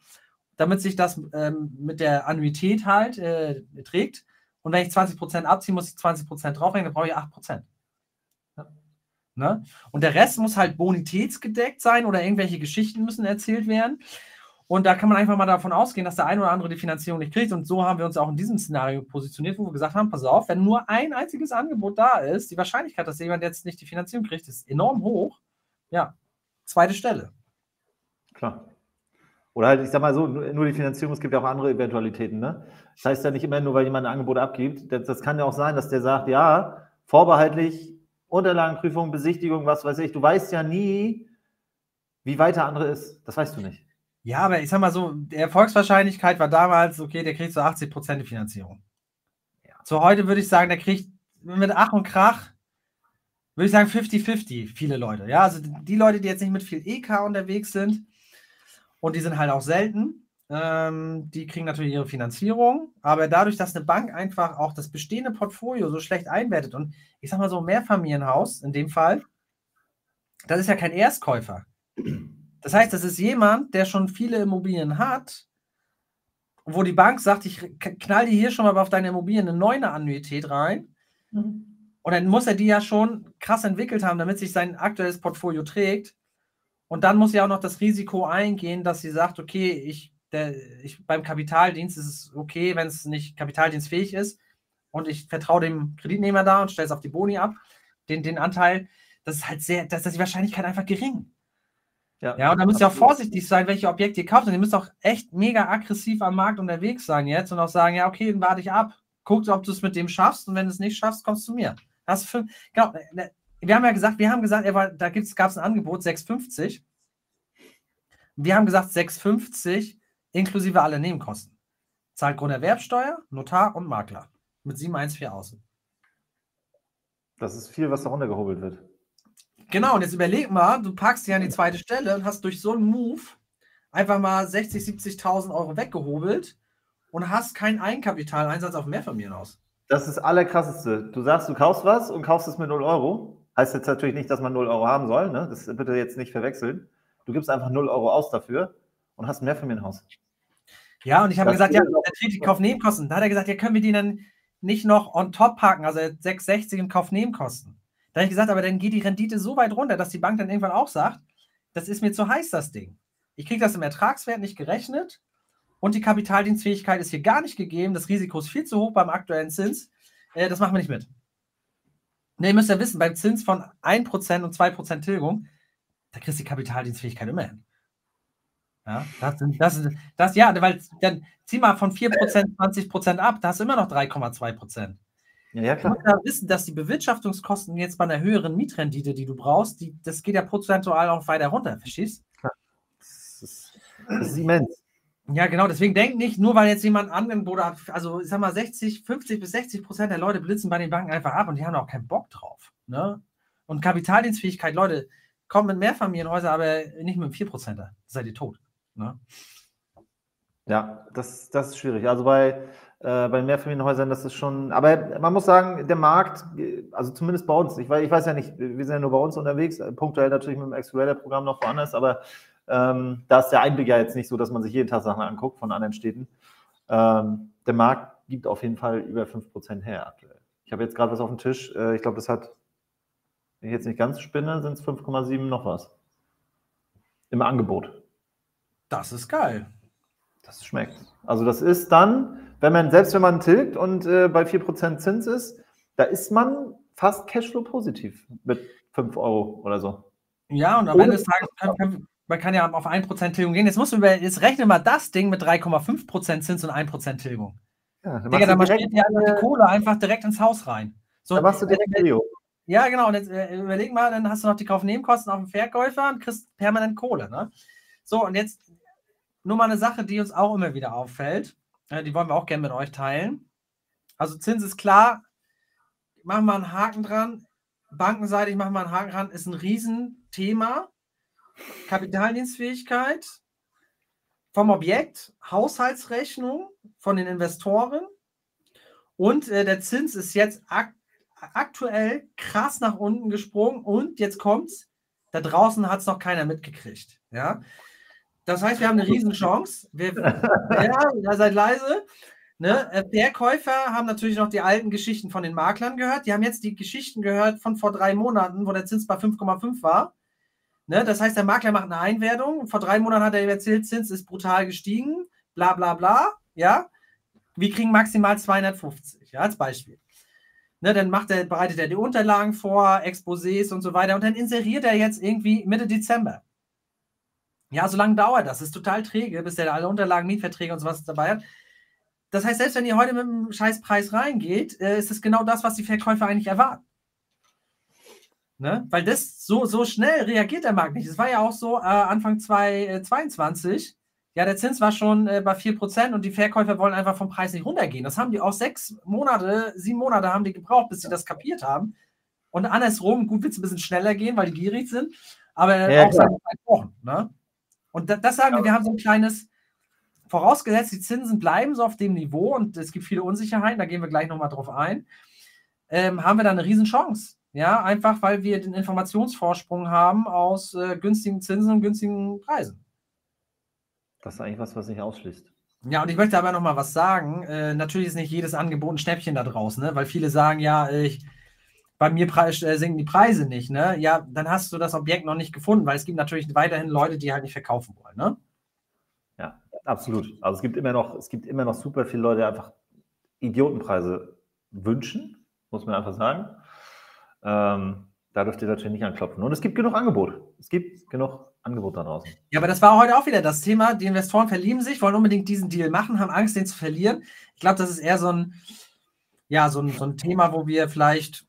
[0.55, 4.25] damit sich das ähm, mit der Annuität halt äh, trägt.
[4.67, 7.31] Und wenn ich 20 Prozent abziehe, muss ich 20 Prozent draufrechnen, dann brauche ich 8
[7.31, 7.63] Prozent.
[8.57, 8.67] Ja.
[9.35, 9.63] Ne?
[9.91, 14.01] Und der Rest muss halt bonitätsgedeckt sein oder irgendwelche Geschichten müssen erzählt werden.
[14.67, 17.19] Und da kann man einfach mal davon ausgehen, dass der ein oder andere die Finanzierung
[17.19, 17.53] nicht kriegt.
[17.53, 20.25] Und so haben wir uns auch in diesem Szenario positioniert, wo wir gesagt haben: Pass
[20.25, 23.85] auf, wenn nur ein einziges Angebot da ist, die Wahrscheinlichkeit, dass jemand jetzt nicht die
[23.85, 25.39] Finanzierung kriegt, ist enorm hoch.
[25.91, 26.13] Ja,
[26.65, 27.31] zweite Stelle.
[28.33, 28.67] Klar.
[29.53, 32.39] Oder halt, ich sag mal so, nur die Finanzierung, es gibt ja auch andere Eventualitäten.
[32.39, 32.67] Ne?
[32.97, 34.91] Das heißt ja nicht immer nur, weil jemand ein Angebot abgibt.
[34.91, 37.93] Das, das kann ja auch sein, dass der sagt: Ja, vorbehaltlich,
[38.27, 40.11] Unterlagenprüfung, Besichtigung, was weiß ich.
[40.11, 41.29] Du weißt ja nie,
[42.23, 43.21] wie weit der andere ist.
[43.25, 43.85] Das weißt du nicht.
[44.23, 47.89] Ja, aber ich sag mal so, die Erfolgswahrscheinlichkeit war damals, okay, der kriegt so 80
[47.89, 48.83] Prozent die Finanzierung.
[49.65, 49.75] Ja.
[49.83, 51.09] So heute würde ich sagen, der kriegt
[51.41, 52.47] mit Ach und Krach,
[53.55, 55.27] würde ich sagen 50-50, viele Leute.
[55.27, 58.05] Ja, also die Leute, die jetzt nicht mit viel EK unterwegs sind
[58.99, 63.75] und die sind halt auch selten, ähm, die kriegen natürlich ihre Finanzierung, aber dadurch, dass
[63.75, 67.61] eine Bank einfach auch das bestehende Portfolio so schlecht einwertet und ich sag mal so,
[67.61, 69.23] Mehrfamilienhaus in dem Fall,
[70.47, 71.65] das ist ja kein Erstkäufer.
[72.61, 75.47] Das heißt, das ist jemand, der schon viele Immobilien hat,
[76.65, 79.89] wo die Bank sagt, ich knall dir hier schon mal auf deine Immobilien eine neue
[79.89, 80.93] Annuität rein.
[81.31, 81.93] Mhm.
[82.01, 85.63] Und dann muss er die ja schon krass entwickelt haben, damit sich sein aktuelles Portfolio
[85.63, 86.15] trägt.
[86.87, 90.55] Und dann muss ja auch noch das Risiko eingehen, dass sie sagt, okay, ich, der,
[90.83, 94.39] ich beim Kapitaldienst ist es okay, wenn es nicht kapitaldienstfähig ist.
[94.91, 97.53] Und ich vertraue dem Kreditnehmer da und stelle es auf die Boni ab,
[98.09, 98.87] den, den Anteil.
[99.23, 101.31] Das ist halt sehr, das ist die Wahrscheinlichkeit einfach gering.
[102.19, 104.47] Ja, ja und da müsst ihr auch vorsichtig sein, welche Objekte ihr kauft.
[104.47, 107.95] Und ihr müsst auch echt mega aggressiv am Markt unterwegs sein jetzt und auch sagen,
[107.95, 108.93] ja, okay, dann warte ich ab.
[109.23, 111.51] Guck, ob du es mit dem schaffst und wenn du es nicht schaffst, kommst du
[111.51, 111.75] zu mir.
[112.05, 115.57] Das für, genau, ne, ne, wir haben ja gesagt, wir haben gesagt, da gab es
[115.57, 116.81] ein Angebot, 6,50.
[118.35, 119.96] Wir haben gesagt, 6,50
[120.31, 121.57] inklusive alle Nebenkosten.
[122.13, 124.27] Zahlt Grunderwerbsteuer, Notar und Makler.
[124.63, 125.63] Mit 7,14 außen.
[127.39, 128.79] Das ist viel, was da runtergehobelt wird.
[129.69, 132.61] Genau, und jetzt überleg mal, du packst dich an die zweite Stelle und hast durch
[132.61, 133.21] so einen Move
[133.91, 136.57] einfach mal 60, 70.000 Euro weggehobelt
[137.11, 139.59] und hast keinen Eigenkapitaleinsatz auf Mehrfamilienhaus.
[139.87, 141.11] Das ist das Allerkrasseste.
[141.11, 143.45] Du sagst, du kaufst was und kaufst es mit 0 Euro.
[143.55, 145.29] Heißt jetzt natürlich nicht, dass man 0 Euro haben soll.
[145.29, 145.47] Ne?
[145.49, 146.89] Das bitte jetzt nicht verwechseln.
[147.25, 148.75] Du gibst einfach 0 Euro aus dafür
[149.17, 150.05] und hast ein Mehrfamilienhaus.
[151.03, 153.09] Ja, und ich habe gesagt, ja, natürlich Kaufnebenkosten.
[153.09, 154.19] Da hat er gesagt, ja, können wir die dann
[154.61, 157.77] nicht noch on top packen, also 6,60 im Kaufnebenkosten.
[158.13, 160.39] Da habe ich gesagt, aber dann geht die Rendite so weit runter, dass die Bank
[160.39, 161.19] dann irgendwann auch sagt,
[161.73, 162.97] das ist mir zu heiß, das Ding.
[163.35, 165.21] Ich kriege das im Ertragswert nicht gerechnet
[165.79, 167.93] und die Kapitaldienstfähigkeit ist hier gar nicht gegeben.
[167.93, 169.91] Das Risiko ist viel zu hoch beim aktuellen Zins.
[170.33, 171.07] Äh, das machen wir nicht mit.
[172.39, 175.47] Ne, ihr müsst ja wissen, beim Zins von 1% und 2% Tilgung,
[176.11, 177.63] da kriegst du die Kapitaldienstfähigkeit immer hin.
[178.87, 183.59] Ja, das, das, das, ja, weil dann zieh mal von 4% 20% ab, da hast
[183.59, 184.95] du immer noch 3,2%.
[185.53, 185.93] Ja, ja, klar.
[185.93, 189.81] Du musst ja wissen, dass die Bewirtschaftungskosten jetzt bei einer höheren Mietrendite, die du brauchst,
[189.81, 192.23] die, das geht ja prozentual auch weiter runter, verstehst?
[192.99, 194.81] Das ist, das ist immens.
[195.33, 198.53] Ja, genau, deswegen denk nicht, nur weil jetzt jemand Angebot hat, also ich sag mal
[198.53, 201.65] 60, 50 bis 60 Prozent der Leute blitzen bei den Banken einfach ab und die
[201.65, 202.71] haben auch keinen Bock drauf.
[202.85, 203.21] Ne?
[203.65, 205.09] Und Kapitaldienstfähigkeit, Leute,
[205.49, 207.91] kommt mit Mehrfamilienhäusern, aber nicht mit einem 4 Prozenter.
[208.05, 208.57] Seid ihr tot.
[208.97, 209.17] Ne?
[210.67, 212.07] Ja, das, das ist schwierig.
[212.07, 212.49] Also bei,
[212.99, 216.43] äh, bei Mehrfamilienhäusern, das ist schon, aber man muss sagen, der Markt,
[216.91, 219.17] also zumindest bei uns, ich weiß, ich weiß ja nicht, wir sind ja nur bei
[219.17, 222.21] uns unterwegs, punktuell natürlich mit dem Accelerator-Programm noch woanders, aber
[222.67, 225.21] ähm, da ist der Einblick ja jetzt nicht so, dass man sich jeden Tag Sachen
[225.21, 226.27] anguckt von anderen Städten.
[226.89, 230.39] Ähm, der Markt gibt auf jeden Fall über 5% her aktuell.
[230.65, 231.73] Ich habe jetzt gerade was auf dem Tisch.
[231.75, 232.53] Äh, ich glaube, das hat,
[233.61, 235.89] wenn ich jetzt nicht ganz spinne, sind es 5,7 noch was.
[237.29, 238.03] Im Angebot.
[238.89, 239.67] Das ist geil.
[240.43, 240.95] Das schmeckt.
[241.25, 245.27] Also das ist dann, wenn man, selbst wenn man tilgt und äh, bei 4% Zins
[245.27, 245.59] ist,
[245.97, 250.11] da ist man fast Cashflow positiv mit 5 Euro oder so.
[250.49, 251.49] Ja, und am Ende des Tages
[252.27, 253.65] man kann ja auf 1% Tilgung gehen.
[253.65, 257.57] Jetzt du über, jetzt rechne mal das Ding mit 3,5% Zins und 1% Tilgung.
[258.03, 260.95] Ja, Digga, da marschiert ja die Kohle einfach direkt ins Haus rein.
[261.23, 262.23] So, da machst du direkt äh, Video.
[262.65, 263.07] Ja, genau.
[263.07, 266.21] Und jetzt äh, überleg mal, dann hast du noch die Kaufnebenkosten auf dem Verkäufer und
[266.21, 267.29] kriegst permanent Kohle.
[267.29, 267.49] Ne?
[268.03, 268.66] So, und jetzt
[269.47, 271.55] nur mal eine Sache, die uns auch immer wieder auffällt.
[271.89, 273.49] Äh, die wollen wir auch gerne mit euch teilen.
[274.17, 275.23] Also Zins ist klar.
[276.23, 277.47] Machen wir einen Haken dran.
[277.89, 279.31] Bankenseitig machen wir einen Haken dran.
[279.31, 280.89] Ist ein Riesenthema.
[281.87, 283.25] Kapitaldienstfähigkeit
[284.53, 288.05] vom Objekt, Haushaltsrechnung von den Investoren
[289.15, 290.93] und äh, der Zins ist jetzt ak
[291.53, 294.89] aktuell krass nach unten gesprungen und jetzt kommt's,
[295.31, 297.19] da draußen hat es noch keiner mitgekriegt.
[297.29, 297.61] Ja?
[298.47, 299.89] Das heißt, wir haben eine Riesenchance.
[299.91, 300.13] Wir,
[300.71, 302.05] ja, ja, seid leise.
[302.59, 302.89] Ne?
[302.93, 306.25] Äh, Verkäufer haben natürlich noch die alten Geschichten von den Maklern gehört.
[306.25, 309.83] Die haben jetzt die Geschichten gehört von vor drei Monaten, wo der Zins bei 5,5
[309.83, 310.15] war.
[310.87, 311.03] Ne?
[311.03, 312.67] Das heißt, der Makler macht eine Einwertung.
[312.67, 316.31] Vor drei Monaten hat er erzählt, Zins ist brutal gestiegen, bla bla bla.
[316.55, 316.89] Ja,
[317.57, 319.99] wir kriegen maximal 250, ja, als Beispiel.
[320.79, 324.35] Ne, dann macht er, bereitet er die Unterlagen vor, Exposés und so weiter und dann
[324.35, 326.43] inseriert er jetzt irgendwie Mitte Dezember.
[327.69, 328.59] Ja, so lange dauert das.
[328.59, 331.43] Das ist total träge, bis er alle Unterlagen, Mietverträge und sowas dabei hat.
[332.29, 335.63] Das heißt, selbst wenn ihr heute mit einem Scheißpreis reingeht, äh, ist es genau das,
[335.63, 336.85] was die Verkäufer eigentlich erwarten.
[338.57, 338.85] Ne?
[338.89, 341.07] Weil das so, so schnell reagiert der Markt nicht.
[341.07, 343.95] Es war ja auch so äh, Anfang 2022,
[344.33, 347.53] ja, der Zins war schon äh, bei 4% und die Verkäufer wollen einfach vom Preis
[347.53, 348.03] nicht runtergehen.
[348.03, 351.63] Das haben die auch sechs Monate, sieben Monate haben die gebraucht, bis sie das kapiert
[351.63, 351.95] haben.
[352.51, 355.15] Und andersrum, gut, wird es ein bisschen schneller gehen, weil die gierig sind,
[355.55, 356.29] aber ja, auch seit
[356.65, 356.95] Wochen.
[357.01, 357.31] Ne?
[357.97, 358.59] Und das, das sagen ja.
[358.59, 359.47] wir, wir haben so ein kleines,
[360.27, 364.01] vorausgesetzt, die Zinsen bleiben so auf dem Niveau und es gibt viele Unsicherheiten, da gehen
[364.01, 365.07] wir gleich nochmal drauf ein,
[365.89, 367.37] ähm, haben wir da eine Riesenchance.
[367.53, 372.85] Ja, einfach weil wir den Informationsvorsprung haben aus äh, günstigen Zinsen und günstigen Preisen.
[374.21, 375.51] Das ist eigentlich was, was sich ausschließt.
[375.89, 377.41] Ja, und ich möchte aber noch mal was sagen.
[377.43, 379.95] Äh, natürlich ist nicht jedes Angebot ein Schnäppchen da draußen, ne?
[379.95, 381.25] weil viele sagen, ja, ich,
[381.97, 383.69] bei mir äh, sinken die Preise nicht.
[383.69, 383.97] Ne?
[383.99, 387.17] Ja, dann hast du das Objekt noch nicht gefunden, weil es gibt natürlich weiterhin Leute,
[387.17, 388.15] die halt nicht verkaufen wollen.
[388.15, 388.37] Ne?
[389.39, 390.27] Ja, absolut.
[390.41, 392.71] Also es gibt immer noch, es gibt immer noch super viele Leute, die einfach
[393.39, 394.37] Idiotenpreise
[394.71, 396.49] wünschen, muss man einfach sagen.
[397.43, 399.43] Ähm, da dürft ihr natürlich nicht anklopfen.
[399.43, 400.39] Und es gibt genug Angebot.
[400.59, 402.29] Es gibt genug Angebot da draußen.
[402.51, 403.95] Ja, aber das war heute auch wieder das Thema.
[403.95, 407.23] Die Investoren verlieben sich, wollen unbedingt diesen Deal machen, haben Angst, den zu verlieren.
[407.55, 408.53] Ich glaube, das ist eher so ein,
[409.47, 411.46] ja, so ein, so ein Thema, wo wir vielleicht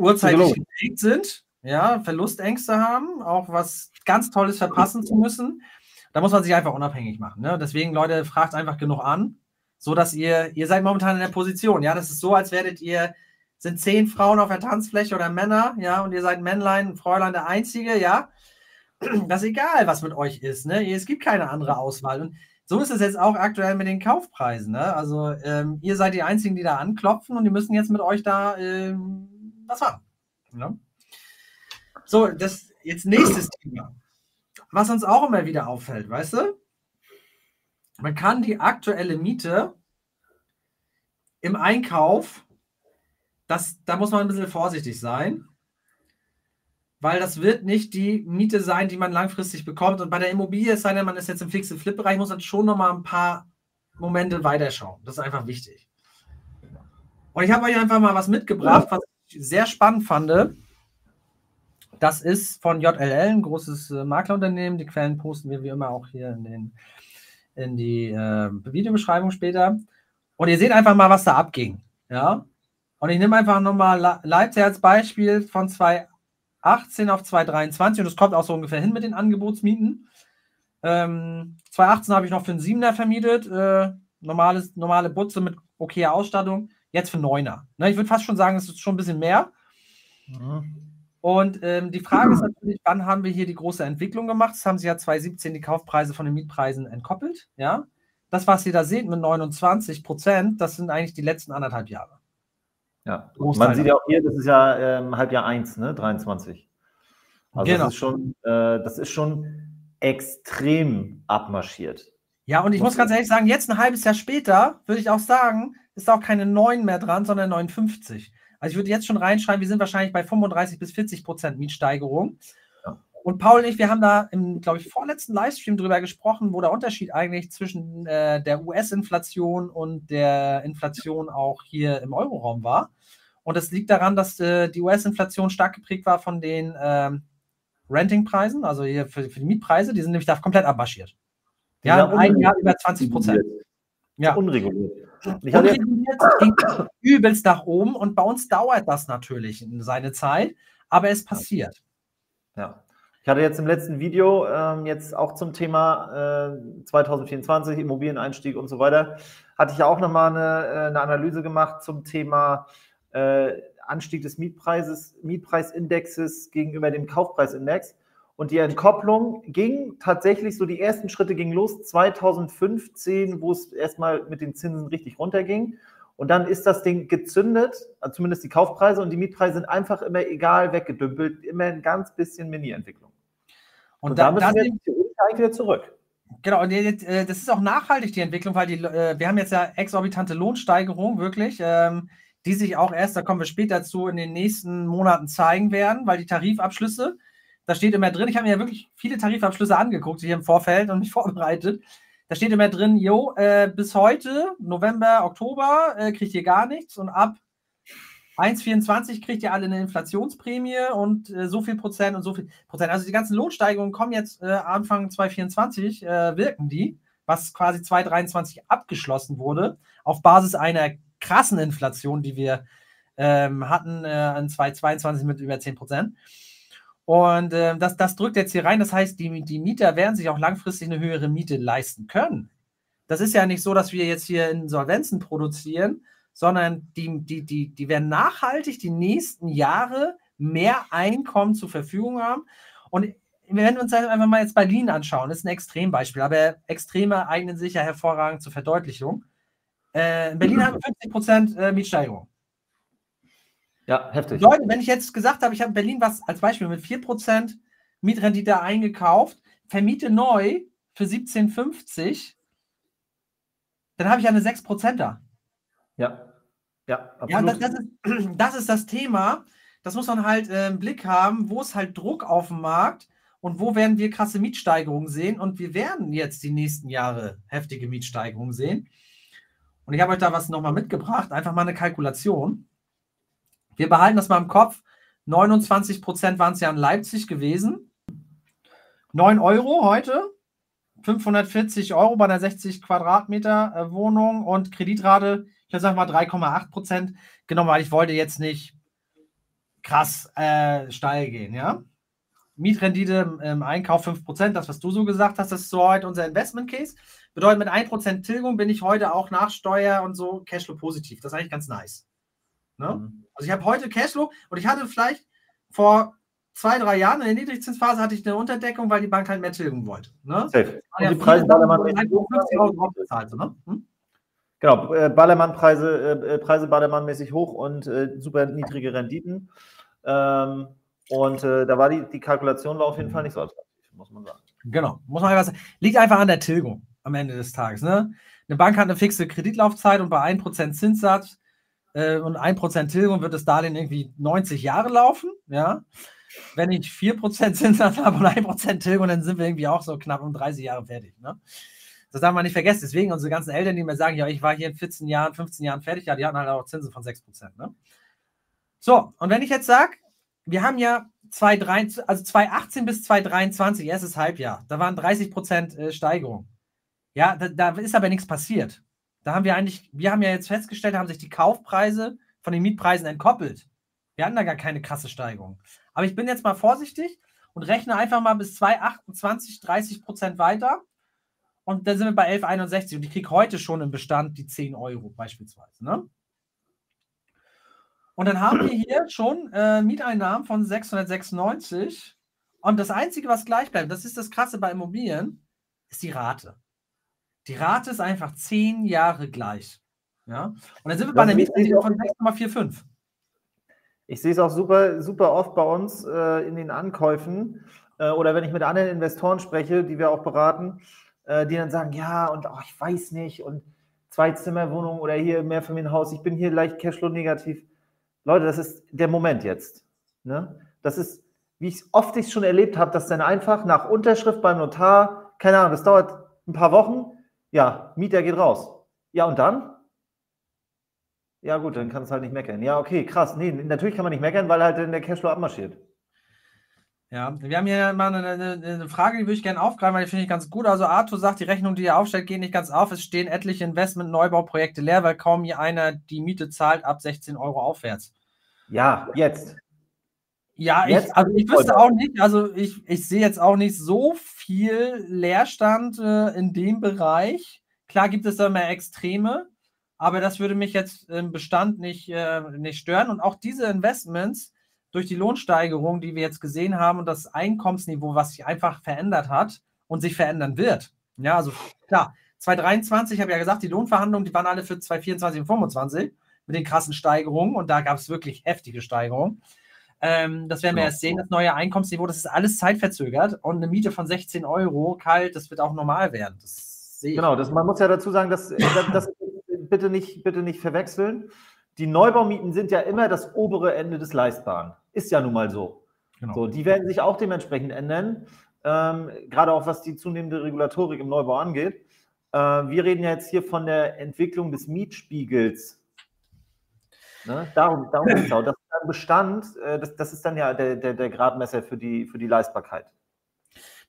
[0.00, 5.62] urzeitlich geprägt sind, ja, Verlustängste haben, auch was ganz Tolles verpassen zu müssen.
[6.12, 7.42] Da muss man sich einfach unabhängig machen.
[7.42, 7.58] Ne?
[7.58, 9.36] Deswegen, Leute, fragt einfach genug an,
[9.78, 11.82] so dass ihr, ihr seid momentan in der Position.
[11.82, 13.14] Ja, das ist so, als werdet ihr,
[13.58, 17.46] sind zehn Frauen auf der Tanzfläche oder Männer, ja, und ihr seid Männlein, Fräulein der
[17.46, 18.30] Einzige, ja.
[19.28, 20.90] Das ist egal, was mit euch ist, ne?
[20.90, 22.20] Es gibt keine andere Auswahl.
[22.20, 22.36] Und
[22.66, 24.94] so ist es jetzt auch aktuell mit den Kaufpreisen, ne?
[24.94, 28.22] Also, ähm, ihr seid die Einzigen, die da anklopfen und die müssen jetzt mit euch
[28.22, 29.29] da ähm,
[29.70, 30.02] was machen.
[30.52, 30.78] Ne?
[32.04, 33.94] So, das jetzt nächstes Thema.
[34.72, 36.60] Was uns auch immer wieder auffällt, weißt du?
[37.98, 39.74] Man kann die aktuelle Miete
[41.40, 42.44] im Einkauf,
[43.46, 45.48] das, da muss man ein bisschen vorsichtig sein,
[47.00, 50.00] weil das wird nicht die Miete sein, die man langfristig bekommt.
[50.00, 52.40] Und bei der Immobilie, es sei denn, man ist jetzt im fixen Flip-Bereich, muss man
[52.40, 53.48] schon noch mal ein paar
[53.98, 55.02] Momente weiterschauen.
[55.04, 55.88] Das ist einfach wichtig.
[57.32, 59.00] Und ich habe euch einfach mal was mitgebracht, was
[59.38, 60.54] sehr spannend fand.
[61.98, 64.78] Das ist von JLL, ein großes äh, Maklerunternehmen.
[64.78, 66.72] Die Quellen posten wir wie immer auch hier in, den,
[67.54, 69.78] in die äh, Videobeschreibung später.
[70.36, 71.82] Und ihr seht einfach mal, was da abging.
[72.08, 72.46] Ja.
[72.98, 78.34] Und ich nehme einfach nochmal Leipzig als Beispiel von 2018 auf 2023 und das kommt
[78.34, 80.08] auch so ungefähr hin mit den Angebotsmieten.
[80.82, 86.12] Ähm, 2018 habe ich noch für einen Siebener vermietet, äh, normales, normale Butze mit okayer
[86.12, 87.66] Ausstattung, jetzt für Neuner.
[87.76, 89.50] Ne, ich würde fast schon sagen, es ist schon ein bisschen mehr.
[90.26, 90.90] Mhm.
[91.20, 94.54] Und ähm, die Frage ist natürlich, wann haben wir hier die große Entwicklung gemacht?
[94.54, 97.48] Das haben sie ja 2017 die Kaufpreise von den Mietpreisen entkoppelt.
[97.56, 97.84] Ja,
[98.30, 102.20] das, was ihr da seht mit 29 Prozent, das sind eigentlich die letzten anderthalb Jahre.
[103.04, 105.94] Ja, Großteil man sieht ja auch hier, das ist ja ähm, Halbjahr 1, ne?
[105.94, 106.68] 23.
[107.52, 107.84] Also genau.
[107.84, 109.46] das, ist schon, äh, das ist schon
[110.00, 112.12] extrem abmarschiert.
[112.46, 115.18] Ja, und ich muss ganz ehrlich sagen, jetzt ein halbes Jahr später würde ich auch
[115.18, 118.32] sagen, ist auch keine 9 mehr dran, sondern 59.
[118.58, 122.38] Also ich würde jetzt schon reinschreiben, wir sind wahrscheinlich bei 35 bis 40 Prozent Mietsteigerung.
[122.84, 123.02] Ja.
[123.22, 126.60] Und Paul und ich, wir haben da im, glaube ich, vorletzten Livestream drüber gesprochen, wo
[126.60, 132.90] der Unterschied eigentlich zwischen äh, der US-Inflation und der Inflation auch hier im Euroraum war.
[133.42, 137.22] Und das liegt daran, dass äh, die US-Inflation stark geprägt war von den ähm,
[137.88, 141.16] Renting-Preisen, also hier für, für, die Mietpreise, die sind nämlich da komplett abmarschiert.
[141.82, 143.44] Ja, ein Jahr über 20 Prozent.
[144.16, 144.34] Ja.
[144.34, 145.08] Unreguliert.
[145.42, 146.04] Ich hatte ging
[147.00, 150.54] übelst nach oben und bei uns dauert das natürlich seine Zeit,
[150.88, 151.82] aber es passiert.
[152.56, 152.82] Ja.
[153.22, 158.68] Ich hatte jetzt im letzten Video ähm, jetzt auch zum Thema äh, 2024 Immobilieneinstieg und
[158.68, 159.18] so weiter,
[159.58, 162.66] hatte ich ja auch nochmal eine, äh, eine Analyse gemacht zum Thema
[163.12, 163.52] äh,
[163.86, 167.94] Anstieg des Mietpreises, Mietpreisindexes gegenüber dem Kaufpreisindex.
[168.40, 174.24] Und die Entkopplung ging tatsächlich so, die ersten Schritte gingen los 2015, wo es erstmal
[174.30, 175.76] mit den Zinsen richtig runterging.
[176.16, 180.00] Und dann ist das Ding gezündet, also zumindest die Kaufpreise und die Mietpreise sind einfach
[180.00, 183.12] immer egal weggedümpelt, immer ein ganz bisschen Mini-Entwicklung.
[184.00, 185.92] Und, und da, müssen wir eigentlich wieder zurück.
[186.40, 189.52] Genau, und äh, das ist auch nachhaltig, die Entwicklung, weil die, äh, wir haben jetzt
[189.52, 192.08] ja exorbitante Lohnsteigerung, wirklich, ähm,
[192.46, 196.06] die sich auch erst, da kommen wir später zu, in den nächsten Monaten zeigen werden,
[196.06, 197.18] weil die Tarifabschlüsse,
[197.70, 200.90] da steht immer drin, ich habe mir ja wirklich viele Tarifabschlüsse angeguckt hier im Vorfeld
[200.90, 201.80] und mich vorbereitet.
[202.26, 206.98] Da steht immer drin, jo, äh, bis heute, November, Oktober, äh, kriegt ihr gar nichts
[206.98, 207.36] und ab
[208.36, 212.90] 1,24 kriegt ihr alle eine Inflationsprämie und äh, so viel Prozent und so viel Prozent.
[212.90, 218.68] Also die ganzen Lohnsteigerungen kommen jetzt äh, Anfang 2024, äh, wirken die, was quasi 2023
[218.68, 222.64] abgeschlossen wurde, auf Basis einer krassen Inflation, die wir
[223.16, 226.16] ähm, hatten äh, in 2022 mit über 10 Prozent.
[227.10, 228.78] Und äh, das, das drückt jetzt hier rein.
[228.78, 232.50] Das heißt, die, die Mieter werden sich auch langfristig eine höhere Miete leisten können.
[233.08, 237.74] Das ist ja nicht so, dass wir jetzt hier Insolvenzen produzieren, sondern die, die, die,
[237.74, 242.44] die werden nachhaltig die nächsten Jahre mehr Einkommen zur Verfügung haben.
[242.90, 243.12] Und
[243.48, 247.74] wir uns einfach mal jetzt Berlin anschauen, das ist ein Extrembeispiel, aber Extreme eignen sich
[247.74, 249.24] ja hervorragend zur Verdeutlichung.
[249.92, 252.29] Äh, in Berlin haben wir 50 Prozent äh, Mietsteigerung.
[253.90, 254.40] Ja, heftig.
[254.40, 257.56] Leute, wenn ich jetzt gesagt habe, ich habe in Berlin was als Beispiel mit 4%
[258.02, 260.60] Mietrendite eingekauft, vermiete neu
[260.94, 262.34] für 17,50,
[263.96, 265.20] dann habe ich eine 6% da.
[265.96, 266.32] Ja.
[266.86, 267.30] Ja, absolut.
[267.30, 269.44] Ja, das, das, ist, das ist das Thema.
[269.82, 273.08] Das muss man halt äh, im Blick haben, wo ist halt Druck auf dem Markt
[273.40, 275.40] und wo werden wir krasse Mietsteigerungen sehen.
[275.40, 278.88] Und wir werden jetzt die nächsten Jahre heftige Mietsteigerungen sehen.
[279.84, 282.68] Und ich habe euch da was nochmal mitgebracht, einfach mal eine Kalkulation.
[283.80, 284.82] Wir behalten das mal im Kopf.
[285.24, 287.90] 29 Prozent waren es ja in Leipzig gewesen.
[289.14, 290.34] 9 Euro heute.
[291.02, 297.14] 540 Euro bei einer 60 Quadratmeter äh, Wohnung und Kreditrate, ich sage mal 3,8 Prozent
[297.46, 298.74] genommen, weil ich wollte jetzt nicht
[299.82, 301.82] krass äh, steil gehen, ja.
[302.56, 306.06] Mietrendite im Einkauf 5 Prozent, das, was du so gesagt hast, das ist so heute
[306.06, 306.96] unser Investment Case.
[307.32, 311.22] Bedeutet, mit 1 Prozent Tilgung bin ich heute auch nach Steuer und so Cashflow positiv.
[311.22, 312.09] Das ist eigentlich ganz nice.
[312.80, 312.94] Ne?
[312.94, 313.24] Mhm.
[313.34, 315.24] Also ich habe heute Cashflow und ich hatte vielleicht
[315.70, 316.16] vor
[316.54, 319.52] zwei, drei Jahren in der Niedrigzinsphase hatte ich eine Unterdeckung, weil die Bank halt mehr
[319.52, 320.10] tilgen wollte.
[320.24, 320.48] Ne?
[320.48, 320.82] Safe.
[320.98, 322.28] Und die Preise Ballermann-mäßig hoch.
[322.30, 323.54] Ne?
[323.66, 323.86] Hm?
[324.58, 329.50] Genau, äh, Ballermann-Preise, äh, Preise Ballermann-mäßig hoch und äh, super niedrige Renditen.
[330.04, 330.68] Ähm,
[331.10, 334.10] und äh, da war die, die Kalkulation war auf jeden Fall nicht so attraktiv, muss
[334.10, 334.40] man sagen.
[334.64, 335.58] Genau, muss man einfach sagen.
[335.80, 337.82] Liegt einfach an der Tilgung am Ende des Tages.
[337.82, 338.12] Ne?
[338.48, 341.39] Eine Bank hat eine fixe Kreditlaufzeit und bei 1% Zinssatz
[341.94, 345.30] äh, und 1% Tilgung wird das Darlehen irgendwie 90 Jahre laufen.
[345.48, 345.84] Ja.
[346.54, 350.22] Wenn ich 4% Zinssatz habe und 1% Tilgung, dann sind wir irgendwie auch so knapp
[350.22, 351.14] um 30 Jahre fertig.
[351.20, 351.38] Ne?
[352.12, 352.82] Das darf man nicht vergessen.
[352.82, 355.64] Deswegen unsere ganzen Eltern, die mir sagen, ja, ich war hier in 14 Jahren, 15
[355.64, 357.56] Jahren fertig, ja, die hatten halt auch Zinsen von 6%.
[357.56, 357.74] Ne?
[358.78, 359.92] So, und wenn ich jetzt sage,
[360.46, 366.48] wir haben ja 2023, also 2018 bis 2023, erstes Halbjahr, da waren 30% äh, Steigerung.
[367.14, 368.82] Ja, da, da ist aber nichts passiert.
[369.22, 372.62] Da haben wir eigentlich, wir haben ja jetzt festgestellt, haben sich die Kaufpreise von den
[372.62, 373.66] Mietpreisen entkoppelt.
[374.16, 375.60] Wir hatten da gar keine krasse Steigerung.
[375.92, 377.20] Aber ich bin jetzt mal vorsichtig
[377.52, 380.82] und rechne einfach mal bis 2,28, 30 Prozent weiter.
[381.64, 384.74] Und dann sind wir bei 11,61 und ich kriege heute schon im Bestand die 10
[384.74, 385.84] Euro beispielsweise.
[385.84, 386.08] Ne?
[388.14, 392.16] Und dann haben wir hier schon äh, Mieteinnahmen von 696.
[392.60, 395.46] Und das Einzige, was gleich bleibt, das ist das Krasse bei Immobilien,
[395.88, 396.56] ist die Rate.
[397.46, 399.80] Die Rate ist einfach zehn Jahre gleich.
[400.26, 400.46] Ja?
[400.46, 402.82] Und dann sind wir bei einer Mietrendite von 6,45.
[404.06, 407.64] Ich sehe es auch super, super oft bei uns äh, in den Ankäufen
[407.98, 410.80] äh, oder wenn ich mit anderen Investoren spreche, die wir auch beraten,
[411.26, 413.62] äh, die dann sagen, ja, und oh, ich weiß nicht, und
[414.10, 417.62] Zweizimmerwohnung oder hier Mehrfamilienhaus, ich bin hier leicht Cashflow-negativ.
[418.24, 419.84] Leute, das ist der Moment jetzt.
[420.24, 420.58] Ne?
[420.82, 421.22] Das ist,
[421.58, 425.34] wie ich es oft ich schon erlebt habe, dass dann einfach nach Unterschrift beim Notar,
[425.38, 427.16] keine Ahnung, das dauert ein paar Wochen,
[427.50, 428.86] ja, Mieter geht raus.
[429.12, 429.74] Ja, und dann?
[431.42, 432.62] Ja, gut, dann kann es halt nicht meckern.
[432.62, 433.36] Ja, okay, krass.
[433.36, 435.76] Nee, natürlich kann man nicht meckern, weil halt der Cashflow abmarschiert.
[437.12, 440.04] Ja, wir haben hier mal eine, eine, eine Frage, die würde ich gerne aufgreifen, weil
[440.04, 440.66] die finde ich ganz gut.
[440.66, 442.92] Also Arthur sagt, die Rechnung, die er aufstellt, geht nicht ganz auf.
[442.92, 447.60] Es stehen etliche Investment-Neubauprojekte leer, weil kaum je einer die Miete zahlt ab 16 Euro
[447.60, 448.12] aufwärts.
[448.68, 449.56] Ja, jetzt.
[450.60, 454.14] Ja, ich, also ich wüsste auch nicht, also ich, ich sehe jetzt auch nicht so
[454.14, 457.62] viel Leerstand äh, in dem Bereich.
[457.88, 459.48] Klar gibt es da mehr Extreme,
[459.96, 463.08] aber das würde mich jetzt im Bestand nicht, äh, nicht stören.
[463.08, 464.52] Und auch diese Investments
[464.90, 469.30] durch die Lohnsteigerung, die wir jetzt gesehen haben und das Einkommensniveau, was sich einfach verändert
[469.30, 470.92] hat und sich verändern wird.
[471.16, 471.52] Ja, also
[471.88, 476.12] klar, 2023, ich habe ja gesagt, die Lohnverhandlungen, die waren alle für 2024 und 2025
[476.44, 479.40] mit den krassen Steigerungen und da gab es wirklich heftige Steigerungen.
[480.02, 483.68] Ähm, das werden wir erst sehen, das neue Einkommensniveau, das ist alles zeitverzögert und eine
[483.68, 486.38] Miete von 16 Euro kalt, das wird auch normal werden.
[486.40, 487.16] Das sehe ich.
[487.16, 488.48] Genau, das, man muss ja dazu sagen, dass,
[488.92, 489.12] das
[489.68, 491.30] bitte, nicht, bitte nicht verwechseln.
[491.76, 494.72] Die Neubaumieten sind ja immer das obere Ende des Leistbaren.
[494.92, 495.84] Ist ja nun mal so.
[496.20, 496.34] Genau.
[496.34, 498.26] so die werden sich auch dementsprechend ändern,
[498.62, 501.86] ähm, gerade auch was die zunehmende Regulatorik im Neubau angeht.
[502.32, 505.82] Äh, wir reden ja jetzt hier von der Entwicklung des Mietspiegels.
[507.24, 507.46] Ne?
[507.54, 508.44] Darum, darum geht es auch.
[508.44, 508.54] Das
[508.86, 512.26] Bestand, äh, das, das ist dann ja der, der, der Gradmesser für die, für die
[512.26, 512.86] Leistbarkeit.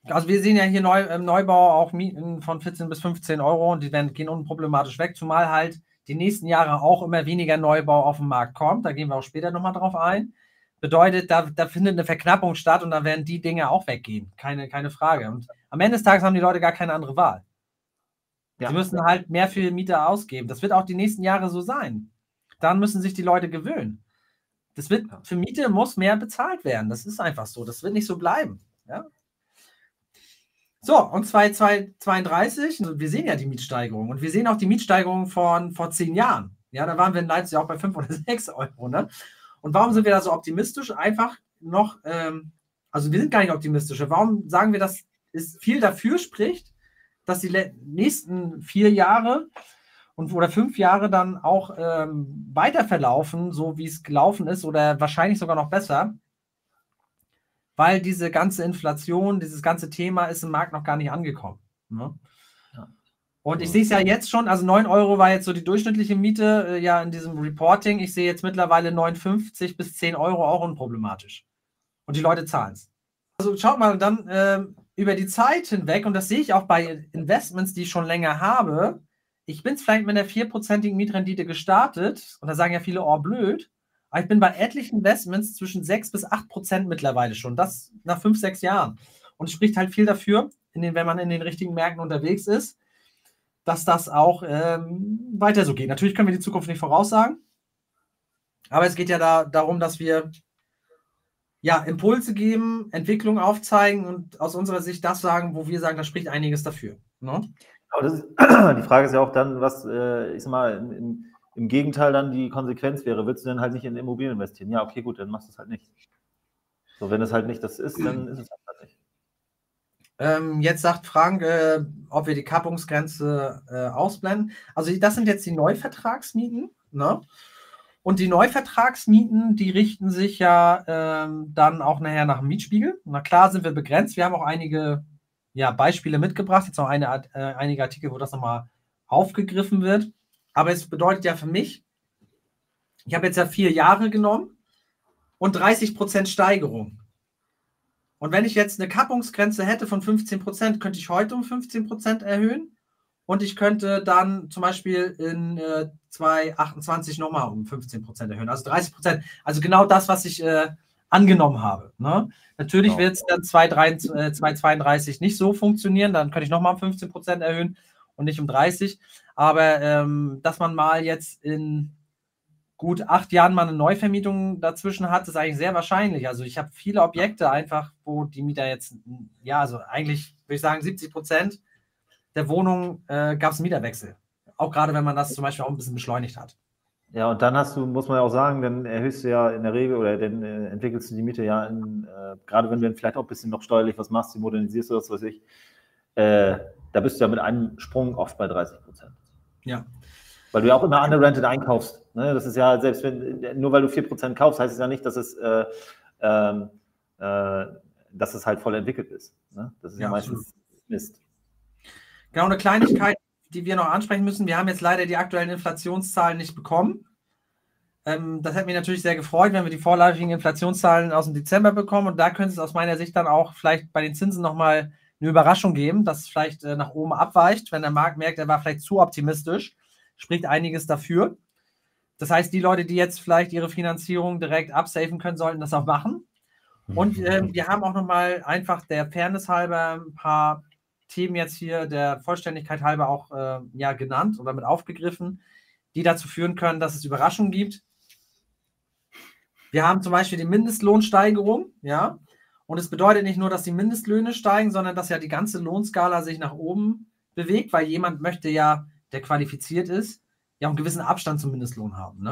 [0.06, 3.72] Also wir sehen ja hier neu, im Neubau auch Mieten von 14 bis 15 Euro
[3.72, 8.04] und die werden, gehen unproblematisch weg, zumal halt die nächsten Jahre auch immer weniger Neubau
[8.04, 8.86] auf den Markt kommt.
[8.86, 10.34] Da gehen wir auch später nochmal drauf ein.
[10.80, 14.32] Bedeutet, da, da findet eine Verknappung statt und dann werden die Dinge auch weggehen.
[14.38, 15.30] Keine, keine Frage.
[15.30, 17.44] Und am Ende des Tages haben die Leute gar keine andere Wahl.
[18.60, 18.70] Ja.
[18.70, 20.48] Sie müssen halt mehr für Mieter ausgeben.
[20.48, 22.10] Das wird auch die nächsten Jahre so sein.
[22.60, 24.04] Dann müssen sich die Leute gewöhnen.
[24.76, 26.89] Das wird, für Miete muss mehr bezahlt werden.
[26.89, 27.65] Das ist einfach so.
[27.65, 28.63] Das wird nicht so bleiben.
[28.88, 29.05] Ja?
[30.82, 35.74] So, und 2032, wir sehen ja die Mietsteigerung und wir sehen auch die Mietsteigerung von
[35.74, 36.57] vor zehn Jahren.
[36.72, 38.88] Ja, da waren wir in Leipzig auch bei 5 oder 6 Euro.
[38.88, 39.07] Ne?
[39.61, 40.91] Und warum sind wir da so optimistisch?
[40.91, 42.51] Einfach noch, ähm,
[42.89, 44.01] also wir sind gar nicht optimistisch.
[44.07, 45.03] Warum sagen wir, dass
[45.34, 46.74] es viel dafür spricht,
[47.26, 49.49] dass die nächsten vier Jahre
[50.22, 54.99] und oder fünf Jahre dann auch ähm, weiter verlaufen, so wie es gelaufen ist, oder
[54.99, 56.13] wahrscheinlich sogar noch besser?
[57.82, 61.57] weil diese ganze Inflation, dieses ganze Thema ist im Markt noch gar nicht angekommen.
[61.89, 62.13] Ne?
[63.43, 66.15] Und ich sehe es ja jetzt schon, also 9 Euro war jetzt so die durchschnittliche
[66.15, 67.97] Miete äh, ja in diesem Reporting.
[67.97, 71.43] Ich sehe jetzt mittlerweile 59 bis 10 Euro auch unproblematisch.
[72.05, 72.91] Und die Leute zahlen es.
[73.39, 74.63] Also schaut mal dann äh,
[74.95, 78.39] über die Zeit hinweg, und das sehe ich auch bei Investments, die ich schon länger
[78.39, 79.01] habe.
[79.46, 83.70] Ich bin vielleicht mit einer vierprozentigen Mietrendite gestartet, und da sagen ja viele, oh blöd.
[84.10, 87.56] Aber ich bin bei etlichen Investments zwischen 6 bis 8 Prozent mittlerweile schon.
[87.56, 89.00] Das nach 5, 6 Jahren.
[89.38, 92.78] Und es spricht halt viel dafür, den, wenn man in den richtigen Märkten unterwegs ist,
[93.64, 95.88] dass das auch ähm, weiter so geht.
[95.88, 97.38] Natürlich können wir die Zukunft nicht voraussagen.
[98.70, 100.32] Aber es geht ja da, darum, dass wir
[101.62, 106.04] ja, Impulse geben, Entwicklung aufzeigen und aus unserer Sicht das sagen, wo wir sagen, da
[106.04, 106.98] spricht einiges dafür.
[107.20, 107.54] Ne?
[108.02, 112.14] Ist, die Frage ist ja auch dann, was, äh, ich sag mal, in im Gegenteil
[112.14, 114.72] dann die Konsequenz wäre, willst du denn halt nicht in Immobilien investieren?
[114.72, 115.92] Ja, okay, gut, dann machst du es halt nicht.
[117.00, 118.98] So, wenn es halt nicht das ist, dann ist es halt nicht.
[120.20, 124.52] Ähm, jetzt sagt Frank, äh, ob wir die Kappungsgrenze äh, ausblenden.
[124.76, 126.70] Also das sind jetzt die Neuvertragsmieten.
[126.92, 127.22] Ne?
[128.04, 133.02] Und die Neuvertragsmieten, die richten sich ja ähm, dann auch nachher nach dem Mietspiegel.
[133.04, 134.16] Na klar sind wir begrenzt.
[134.16, 135.04] Wir haben auch einige
[135.54, 136.68] ja, Beispiele mitgebracht.
[136.68, 138.70] Jetzt noch eine, äh, einige Artikel, wo das nochmal
[139.08, 140.12] aufgegriffen wird.
[140.54, 141.84] Aber es bedeutet ja für mich,
[143.06, 144.58] ich habe jetzt ja vier Jahre genommen
[145.38, 146.99] und 30 Prozent Steigerung.
[148.20, 151.88] Und wenn ich jetzt eine Kappungsgrenze hätte von 15 Prozent, könnte ich heute um 15
[151.88, 152.78] Prozent erhöhen.
[153.26, 158.49] Und ich könnte dann zum Beispiel in äh, 2028 nochmal um 15 Prozent erhöhen.
[158.49, 159.24] Also 30 Prozent.
[159.43, 160.70] Also genau das, was ich äh,
[161.12, 161.93] angenommen habe.
[161.99, 162.30] Ne?
[162.57, 163.03] Natürlich genau.
[163.03, 166.14] wird es dann 2032 äh, nicht so funktionieren.
[166.14, 167.78] Dann könnte ich nochmal um 15 Prozent erhöhen
[168.16, 168.97] und nicht um 30.
[169.36, 171.91] Aber ähm, dass man mal jetzt in
[172.78, 176.28] gut acht Jahren mal eine Neuvermietung dazwischen hat, ist eigentlich sehr wahrscheinlich.
[176.28, 178.95] Also ich habe viele Objekte einfach, wo die Mieter jetzt,
[179.43, 181.59] ja, also eigentlich würde ich sagen, 70 Prozent
[182.34, 184.16] der Wohnungen äh, gab es einen Mieterwechsel.
[184.57, 186.57] Auch gerade wenn man das zum Beispiel auch ein bisschen beschleunigt hat.
[187.14, 189.64] Ja, und dann hast du, muss man ja auch sagen, dann erhöhst du ja in
[189.64, 192.88] der Regel oder dann äh, entwickelst du die Miete ja in, äh, gerade wenn du
[192.88, 195.41] dann vielleicht auch ein bisschen noch steuerlich was machst, die modernisierst oder was weiß ich,
[196.16, 196.57] äh,
[196.93, 199.12] da bist du ja mit einem Sprung oft bei 30 Prozent.
[199.66, 199.86] Ja.
[200.53, 202.01] Weil du ja auch immer underrented einkaufst.
[202.16, 202.34] Ne?
[202.34, 205.18] Das ist ja, selbst wenn, nur weil du 4% kaufst, heißt es ja nicht, dass
[205.18, 205.66] es, äh,
[206.20, 207.66] äh,
[208.14, 209.36] dass es halt voll entwickelt ist.
[209.51, 209.74] Ne?
[209.82, 210.53] Das ist ja, ja meistens
[210.88, 211.22] Mist.
[212.32, 213.18] Genau, eine Kleinigkeit,
[213.54, 214.47] die wir noch ansprechen müssen.
[214.47, 217.06] Wir haben jetzt leider die aktuellen Inflationszahlen nicht bekommen.
[218.06, 221.72] Ähm, das hätte mich natürlich sehr gefreut, wenn wir die vorläufigen Inflationszahlen aus dem Dezember
[221.72, 222.08] bekommen.
[222.08, 225.30] Und da könnte es aus meiner Sicht dann auch vielleicht bei den Zinsen nochmal eine
[225.30, 228.60] Überraschung geben, dass es vielleicht äh, nach oben abweicht, wenn der Markt merkt, er war
[228.62, 229.76] vielleicht zu optimistisch,
[230.18, 231.38] spricht einiges dafür.
[232.18, 235.86] Das heißt, die Leute, die jetzt vielleicht ihre Finanzierung direkt absafen können, sollten das auch
[235.86, 236.28] machen.
[236.95, 240.64] Und äh, wir haben auch nochmal einfach der Fairness halber ein paar
[241.12, 245.41] Themen jetzt hier der Vollständigkeit halber auch äh, ja, genannt oder mit aufgegriffen,
[245.93, 247.84] die dazu führen können, dass es Überraschungen gibt.
[249.72, 252.20] Wir haben zum Beispiel die Mindestlohnsteigerung, ja.
[252.66, 256.22] Und es bedeutet nicht nur, dass die Mindestlöhne steigen, sondern dass ja die ganze Lohnskala
[256.22, 260.22] sich nach oben bewegt, weil jemand möchte ja, der qualifiziert ist,
[260.59, 262.24] ja einen gewissen Abstand zum Mindestlohn haben.
[262.24, 262.32] Ne?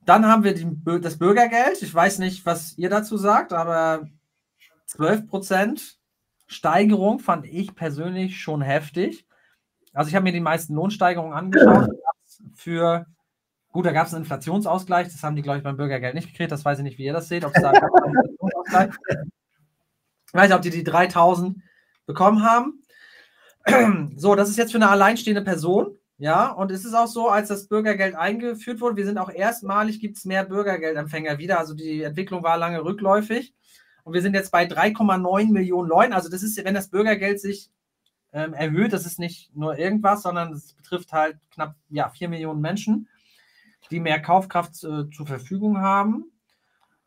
[0.00, 0.66] Dann haben wir die,
[1.00, 1.80] das Bürgergeld.
[1.82, 4.08] Ich weiß nicht, was ihr dazu sagt, aber
[4.88, 5.97] 12%
[6.48, 9.26] Steigerung fand ich persönlich schon heftig.
[9.92, 11.90] Also ich habe mir die meisten Lohnsteigerungen angeschaut.
[12.54, 13.06] Für,
[13.70, 15.06] gut, da gab es einen Inflationsausgleich.
[15.06, 16.50] Das haben die, glaube ich, beim Bürgergeld nicht gekriegt.
[16.50, 17.44] Das weiß ich nicht, wie ihr das seht.
[17.44, 18.90] Ob es da einen Inflationsausgleich
[20.28, 21.62] ich weiß nicht, ob die die 3000
[22.06, 22.82] bekommen haben.
[24.16, 25.98] So, das ist jetzt für eine alleinstehende Person.
[26.16, 30.00] Ja, und es ist auch so, als das Bürgergeld eingeführt wurde, wir sind auch erstmalig,
[30.00, 31.58] gibt es mehr Bürgergeldempfänger wieder.
[31.58, 33.54] Also die Entwicklung war lange rückläufig.
[34.08, 36.14] Und wir sind jetzt bei 3,9 Millionen Leuten.
[36.14, 37.70] Also das ist, wenn das Bürgergeld sich
[38.32, 38.94] ähm, erhöht.
[38.94, 43.06] Das ist nicht nur irgendwas, sondern es betrifft halt knapp ja, 4 Millionen Menschen,
[43.90, 46.32] die mehr Kaufkraft äh, zur Verfügung haben.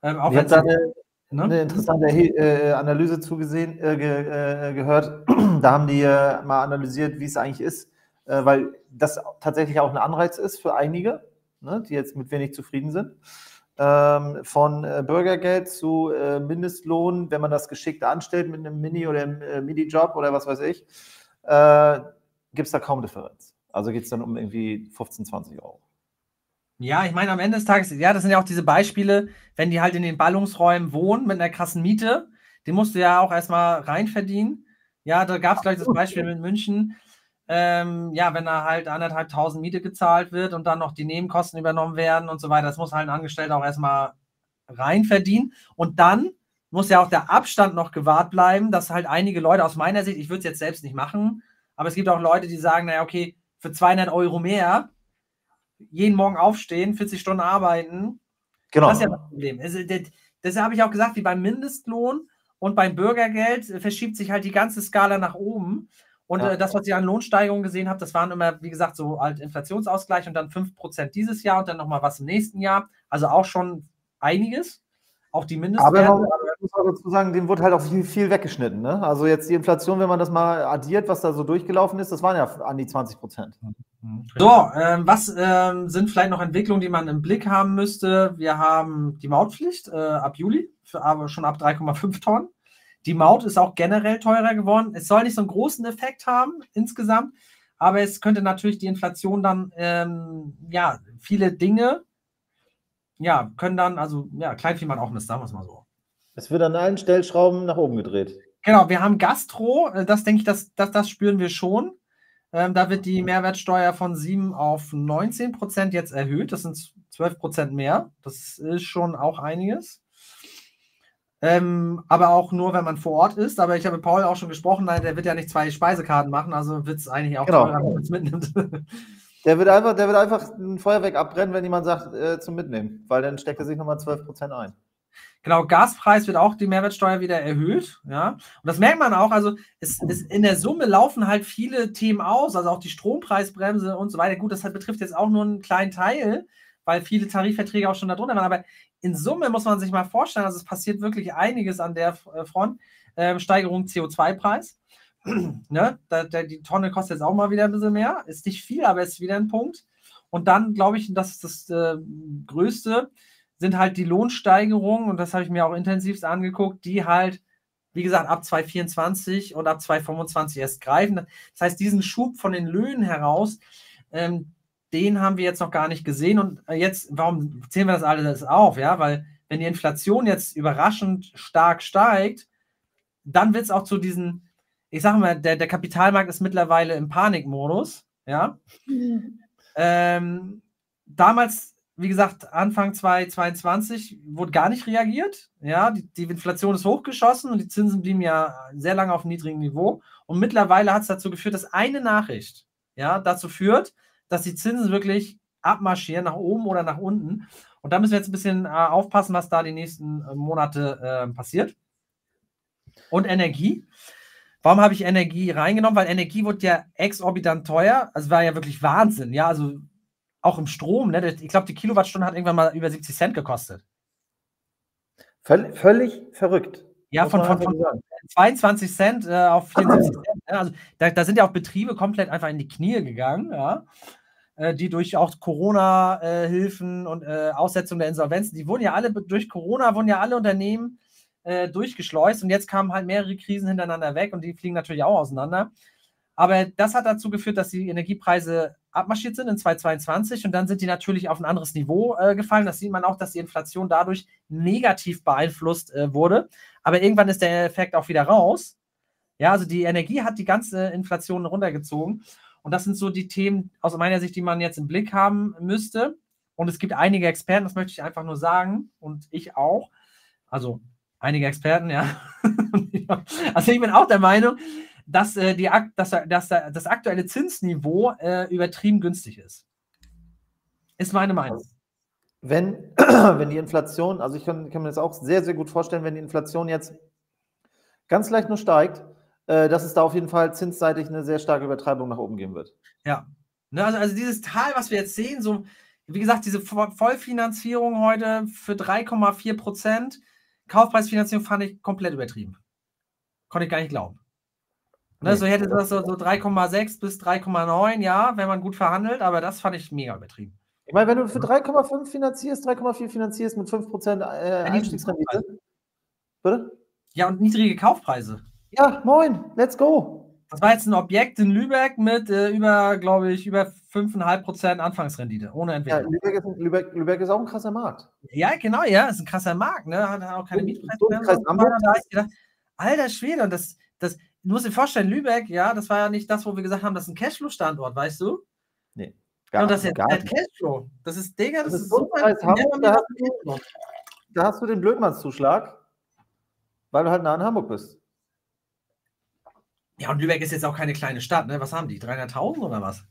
[0.04, 0.94] Ähm, auch wenn eine,
[1.32, 1.44] ne?
[1.44, 5.28] eine interessante äh, Analyse zugesehen, äh, ge, äh, gehört.
[5.28, 7.90] da haben die äh, mal analysiert, wie es eigentlich ist,
[8.26, 11.28] äh, weil das tatsächlich auch ein Anreiz ist für einige,
[11.62, 13.16] ne, die jetzt mit wenig zufrieden sind.
[13.84, 19.24] Ähm, von äh, Bürgergeld zu Mindestlohn, wenn man das geschickt anstellt mit einem Mini- oder
[19.24, 20.86] einem Midi-Job oder was weiß ich,
[22.54, 23.56] gibt es da kaum Differenz.
[23.72, 25.82] Also geht es dann um irgendwie 15, 20 Euro.
[26.78, 29.72] Ja, ich meine, am Ende des Tages, ja, das sind ja auch diese Beispiele, wenn
[29.72, 32.28] die halt in den Ballungsräumen wohnen mit einer krassen Miete,
[32.66, 34.68] die musst du ja auch erstmal reinverdienen.
[35.04, 36.96] Ja, da gab es gleich das Beispiel mit München.
[37.54, 41.98] Ähm, ja, wenn da halt anderthalbtausend Miete gezahlt wird und dann noch die Nebenkosten übernommen
[41.98, 44.14] werden und so weiter, das muss halt ein Angestellter auch erstmal
[44.70, 45.54] reinverdienen.
[45.76, 46.30] Und dann
[46.70, 50.18] muss ja auch der Abstand noch gewahrt bleiben, dass halt einige Leute aus meiner Sicht,
[50.18, 51.44] ich würde es jetzt selbst nicht machen,
[51.76, 54.90] aber es gibt auch Leute, die sagen, naja, okay, für 200 Euro mehr
[55.90, 58.22] jeden Morgen aufstehen, 40 Stunden arbeiten.
[58.72, 58.88] Genau.
[58.88, 59.60] Das ist ja das Problem.
[60.42, 62.30] Das habe ich auch gesagt, wie beim Mindestlohn
[62.60, 65.90] und beim Bürgergeld verschiebt sich halt die ganze Skala nach oben.
[66.32, 66.52] Und ja.
[66.52, 69.42] äh, das, was ich an Lohnsteigerungen gesehen habe, das waren immer, wie gesagt, so halt
[69.42, 72.88] Inflationsausgleich und dann 5% dieses Jahr und dann nochmal was im nächsten Jahr.
[73.10, 73.90] Also auch schon
[74.22, 74.82] einiges.
[75.34, 76.08] Auch die Mindestwerte.
[76.08, 76.30] Aber man
[76.62, 78.82] muss auch dazu sagen, dem wurde halt auch viel, viel weggeschnitten.
[78.82, 79.04] Ne?
[79.04, 82.24] Also jetzt die Inflation, wenn man das mal addiert, was da so durchgelaufen ist, das
[82.24, 83.60] waren ja an die 20 Prozent.
[84.38, 88.36] So, ähm, was ähm, sind vielleicht noch Entwicklungen, die man im Blick haben müsste?
[88.38, 92.48] Wir haben die Mautpflicht äh, ab Juli, für, aber schon ab 3,5 Tonnen.
[93.06, 94.94] Die Maut ist auch generell teurer geworden.
[94.94, 97.34] Es soll nicht so einen großen Effekt haben insgesamt,
[97.78, 102.04] aber es könnte natürlich die Inflation dann, ähm, ja, viele Dinge
[103.22, 105.86] ja, können dann, also ja, Kleinviehmann auch Mist, sagen wir es mal so.
[106.34, 108.40] Es wird an allen Stellschrauben nach oben gedreht.
[108.64, 111.92] Genau, wir haben Gastro, äh, das denke ich, das, das, das spüren wir schon.
[112.52, 116.52] Ähm, da wird die Mehrwertsteuer von 7 auf 19 Prozent jetzt erhöht.
[116.52, 118.12] Das sind 12 Prozent mehr.
[118.24, 120.02] Das ist schon auch einiges.
[121.44, 123.60] Ähm, aber auch nur, wenn man vor Ort ist.
[123.60, 126.54] Aber ich habe mit Paul auch schon gesprochen, der wird ja nicht zwei Speisekarten machen,
[126.54, 127.66] also wird es eigentlich auch genau.
[127.66, 128.54] teurer, wenn man es mitnimmt.
[129.44, 133.06] Der wird einfach, der wird einfach ein Feuerwerk abbrennen, wenn jemand sagt, äh, zum Mitnehmen,
[133.08, 134.74] weil dann steckt er sich nochmal 12% ein.
[135.44, 138.30] Genau, Gaspreis wird auch die Mehrwertsteuer wieder erhöht, ja.
[138.34, 142.22] Und das merkt man auch, also es, es, in der Summe laufen halt viele Themen
[142.22, 144.36] aus, also auch die Strompreisbremse und so weiter.
[144.36, 146.46] Gut, das halt betrifft jetzt auch nur einen kleinen Teil,
[146.86, 148.46] weil viele Tarifverträge auch schon darunter waren.
[148.46, 148.64] Aber
[149.02, 152.46] in Summe muss man sich mal vorstellen, also es passiert wirklich einiges an der äh,
[152.46, 152.80] Front.
[153.18, 154.80] Ähm, Steigerung CO2-Preis,
[155.26, 158.24] ne, da, da, die Tonne kostet jetzt auch mal wieder ein bisschen mehr.
[158.28, 159.86] Ist nicht viel, aber ist wieder ein Punkt.
[160.30, 161.98] Und dann glaube ich, das ist das äh,
[162.48, 163.12] Größte,
[163.60, 167.42] sind halt die Lohnsteigerungen, und das habe ich mir auch intensivst angeguckt, die halt,
[167.94, 171.16] wie gesagt, ab 2024 und ab 2025 erst greifen.
[171.16, 173.60] Das heißt, diesen Schub von den Löhnen heraus,
[174.12, 174.54] ähm,
[174.94, 176.40] den haben wir jetzt noch gar nicht gesehen.
[176.40, 178.78] Und äh, jetzt, warum zählen wir das alles auf?
[178.78, 182.48] Ja, weil wenn die Inflation jetzt überraschend stark steigt,
[183.24, 184.48] dann wird es auch zu diesen
[184.92, 188.06] ich sage mal, der, der Kapitalmarkt ist mittlerweile im Panikmodus.
[188.28, 188.60] Ja.
[188.86, 189.40] Mhm.
[189.74, 190.62] Ähm,
[191.06, 195.50] damals, wie gesagt, Anfang 2022 wurde gar nicht reagiert.
[195.62, 199.30] Ja, die, die, Inflation ist hochgeschossen und die Zinsen blieben ja sehr lange auf einem
[199.30, 200.02] niedrigen Niveau.
[200.26, 202.66] Und mittlerweile hat es dazu geführt, dass eine Nachricht
[202.98, 203.94] ja, dazu führt,
[204.32, 207.48] dass die Zinsen wirklich abmarschieren nach oben oder nach unten.
[207.82, 211.00] Und da müssen wir jetzt ein bisschen äh, aufpassen, was da die nächsten äh, Monate
[211.02, 211.76] äh, passiert.
[213.10, 213.86] Und Energie.
[214.62, 215.96] Warum habe ich Energie reingenommen?
[215.96, 218.12] Weil Energie wird ja exorbitant teuer.
[218.14, 219.34] Also war ja wirklich Wahnsinn.
[219.34, 219.80] Ja, also
[220.42, 221.12] auch im Strom.
[221.12, 221.36] Ne?
[221.42, 223.84] Ich glaube, die Kilowattstunde hat irgendwann mal über 70 Cent gekostet.
[225.44, 226.86] Völ völlig verrückt.
[227.10, 228.02] Ja, von, von, von
[228.34, 230.50] 22 Cent äh, auf 74 Cent.
[230.50, 230.60] Ne?
[230.60, 233.84] Also da, da, sind ja auch Betriebe komplett einfach in die Knie gegangen, ja?
[234.62, 239.12] Äh, die durch auch Corona-Hilfen äh, und äh, Aussetzung der Insolvenzen, die wurden ja alle
[239.12, 241.00] durch Corona, wurden ja alle Unternehmen
[241.74, 245.72] durchgeschleust und jetzt kamen halt mehrere Krisen hintereinander weg und die fliegen natürlich auch auseinander.
[246.36, 250.82] Aber das hat dazu geführt, dass die Energiepreise abmarschiert sind in 2022 und dann sind
[250.82, 252.68] die natürlich auf ein anderes Niveau äh, gefallen.
[252.68, 256.48] Das sieht man auch, dass die Inflation dadurch negativ beeinflusst äh, wurde.
[256.84, 258.78] Aber irgendwann ist der Effekt auch wieder raus.
[259.40, 262.24] Ja, also die Energie hat die ganze Inflation runtergezogen.
[262.62, 265.56] Und das sind so die Themen aus meiner Sicht, die man jetzt im Blick haben
[265.60, 266.18] müsste.
[266.56, 269.90] Und es gibt einige Experten, das möchte ich einfach nur sagen, und ich auch.
[270.48, 270.82] Also
[271.20, 272.22] einige Experten, ja.
[273.54, 274.58] also ich bin auch der Meinung,
[275.08, 279.66] dass, äh, die, dass, dass das aktuelle Zinsniveau äh, übertrieben günstig ist.
[280.98, 281.64] Ist meine Meinung.
[282.42, 286.04] Wenn, wenn die Inflation, also ich kann, kann mir das auch sehr, sehr gut vorstellen,
[286.04, 286.94] wenn die Inflation jetzt
[288.08, 289.04] ganz leicht nur steigt,
[289.48, 292.74] dass es da auf jeden Fall zinsseitig eine sehr starke Übertreibung nach oben geben wird.
[293.06, 293.28] Ja.
[293.72, 295.66] Ne, also, also dieses Tal, was wir jetzt sehen, so,
[296.08, 300.20] wie gesagt, diese Vollfinanzierung heute für 3,4 Prozent,
[300.68, 302.58] Kaufpreisfinanzierung fand ich komplett übertrieben.
[303.50, 304.20] Konnte ich gar nicht glauben.
[305.22, 309.40] Ne, so hätte das so, so 3,6 bis 3,9, ja, wenn man gut verhandelt, aber
[309.40, 310.58] das fand ich mega übertrieben.
[310.86, 315.60] Ich meine, wenn du für 3,5 finanzierst, 3,4 finanzierst mit 5% äh, Einstiegsrendite.
[316.44, 316.72] Bitte?
[317.14, 318.42] Ja, und niedrige Kaufpreise.
[318.72, 320.22] Ja, moin, let's go.
[320.50, 325.52] Das war jetzt ein Objekt in Lübeck mit äh, über, glaube ich, über 5,5% Anfangsrendite,
[325.54, 326.04] ohne Entwicklung.
[326.04, 328.10] Ja, Lübeck ist, Lübeck, Lübeck ist, auch ein krasser Markt.
[328.32, 330.10] Ja, genau, ja, ist ein krasser Markt, ne?
[330.10, 331.42] Hat auch keine Mietpreise.
[332.12, 332.28] Da
[332.78, 336.30] Alter Schwede, und das, das, du musst dir vorstellen, Lübeck, ja, das war ja nicht
[336.30, 338.40] das, wo wir gesagt haben, das ist ein Cashflow-Standort, weißt du?
[338.96, 339.16] Nee.
[339.52, 340.90] Gar, und das ist jetzt Cashflow.
[341.04, 343.06] Das ist, Digga, das, das ist, so ein Hamburg, da, hast
[343.46, 343.58] du,
[344.32, 345.78] da hast du den Blödmannszuschlag,
[346.92, 348.01] weil du halt nah in Hamburg bist.
[350.02, 351.60] Ja, und Lübeck ist jetzt auch keine kleine Stadt, ne?
[351.60, 352.02] Was haben die?
[352.02, 353.06] 300.000 oder was?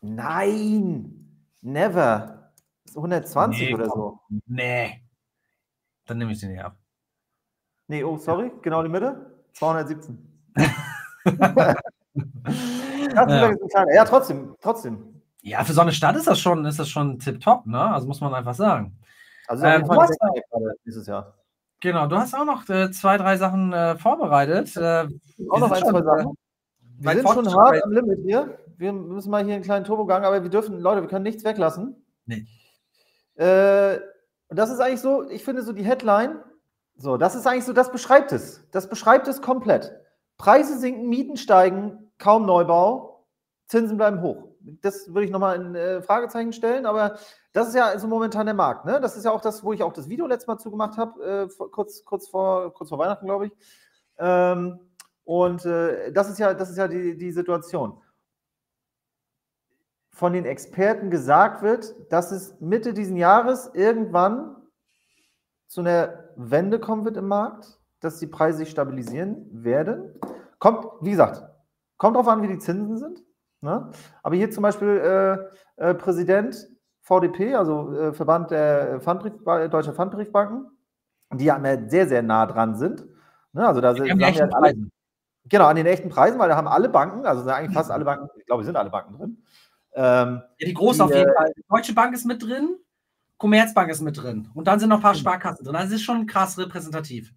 [0.00, 2.52] Nein, never.
[2.94, 4.20] 120 nee, oder so.
[4.46, 5.02] Nee.
[6.06, 6.76] Dann nehme ich den nicht ab.
[7.88, 9.42] Nee, oh, sorry, genau die Mitte.
[9.54, 10.52] 217.
[11.40, 11.74] ja.
[13.92, 15.20] ja, trotzdem, trotzdem.
[15.42, 17.90] Ja, für so eine Stadt ist das schon, ist das schon tipptopp, ne?
[17.90, 18.96] Also muss man einfach sagen.
[19.48, 20.16] Also ähm, du hast,
[20.84, 21.34] dieses Jahr.
[21.80, 24.76] Genau, du hast auch noch äh, zwei, drei Sachen äh, vorbereitet.
[24.76, 25.08] Äh,
[25.50, 26.36] auch noch ein, zwei Sachen.
[26.98, 28.58] Wir sind schon hart am Limit hier.
[28.78, 31.96] Wir müssen mal hier einen kleinen Turbogang, aber wir dürfen, Leute, wir können nichts weglassen.
[32.26, 32.46] Nee.
[33.36, 34.00] Äh,
[34.48, 36.40] und das ist eigentlich so, ich finde so die Headline,
[36.96, 38.66] so, das ist eigentlich so, das beschreibt es.
[38.70, 39.92] Das beschreibt es komplett.
[40.38, 43.26] Preise sinken, Mieten steigen, kaum Neubau,
[43.66, 44.44] Zinsen bleiben hoch.
[44.82, 47.16] Das würde ich nochmal in äh, Fragezeichen stellen, aber
[47.52, 48.84] das ist ja also momentan der Markt.
[48.84, 49.00] Ne?
[49.00, 51.66] Das ist ja auch das, wo ich auch das Video letztes Mal zugemacht habe, äh,
[51.70, 53.52] kurz, kurz, vor, kurz vor Weihnachten, glaube ich.
[54.18, 54.80] Ähm,
[55.24, 58.00] und äh, das ist ja, das ist ja die, die Situation.
[60.10, 64.56] Von den Experten gesagt wird, dass es Mitte dieses Jahres irgendwann
[65.66, 70.18] zu einer Wende kommen wird im Markt, dass die Preise sich stabilisieren werden.
[70.58, 71.42] Kommt, wie gesagt,
[71.96, 73.25] kommt darauf an, wie die Zinsen sind.
[73.60, 73.90] Ne?
[74.22, 76.68] Aber hier zum Beispiel äh, äh, Präsident
[77.02, 80.66] VDP, also äh, Verband der Pfandbrief, Deutscher Pfandbriefbanken,
[81.34, 83.06] die ja sehr, sehr nah dran sind.
[83.52, 83.66] Ne?
[83.66, 84.74] Also da sind ja alle,
[85.44, 88.28] genau, an den echten Preisen, weil da haben alle Banken, also eigentlich fast alle Banken,
[88.38, 89.42] ich glaube, sind alle Banken drin.
[89.94, 91.52] Ähm, ja, die großen auf jeden äh, Fall.
[91.56, 92.76] Die Deutsche Bank ist mit drin,
[93.38, 95.20] Commerzbank ist mit drin und dann sind noch ein paar hm.
[95.20, 95.76] Sparkassen drin.
[95.76, 97.32] Also es ist schon krass repräsentativ.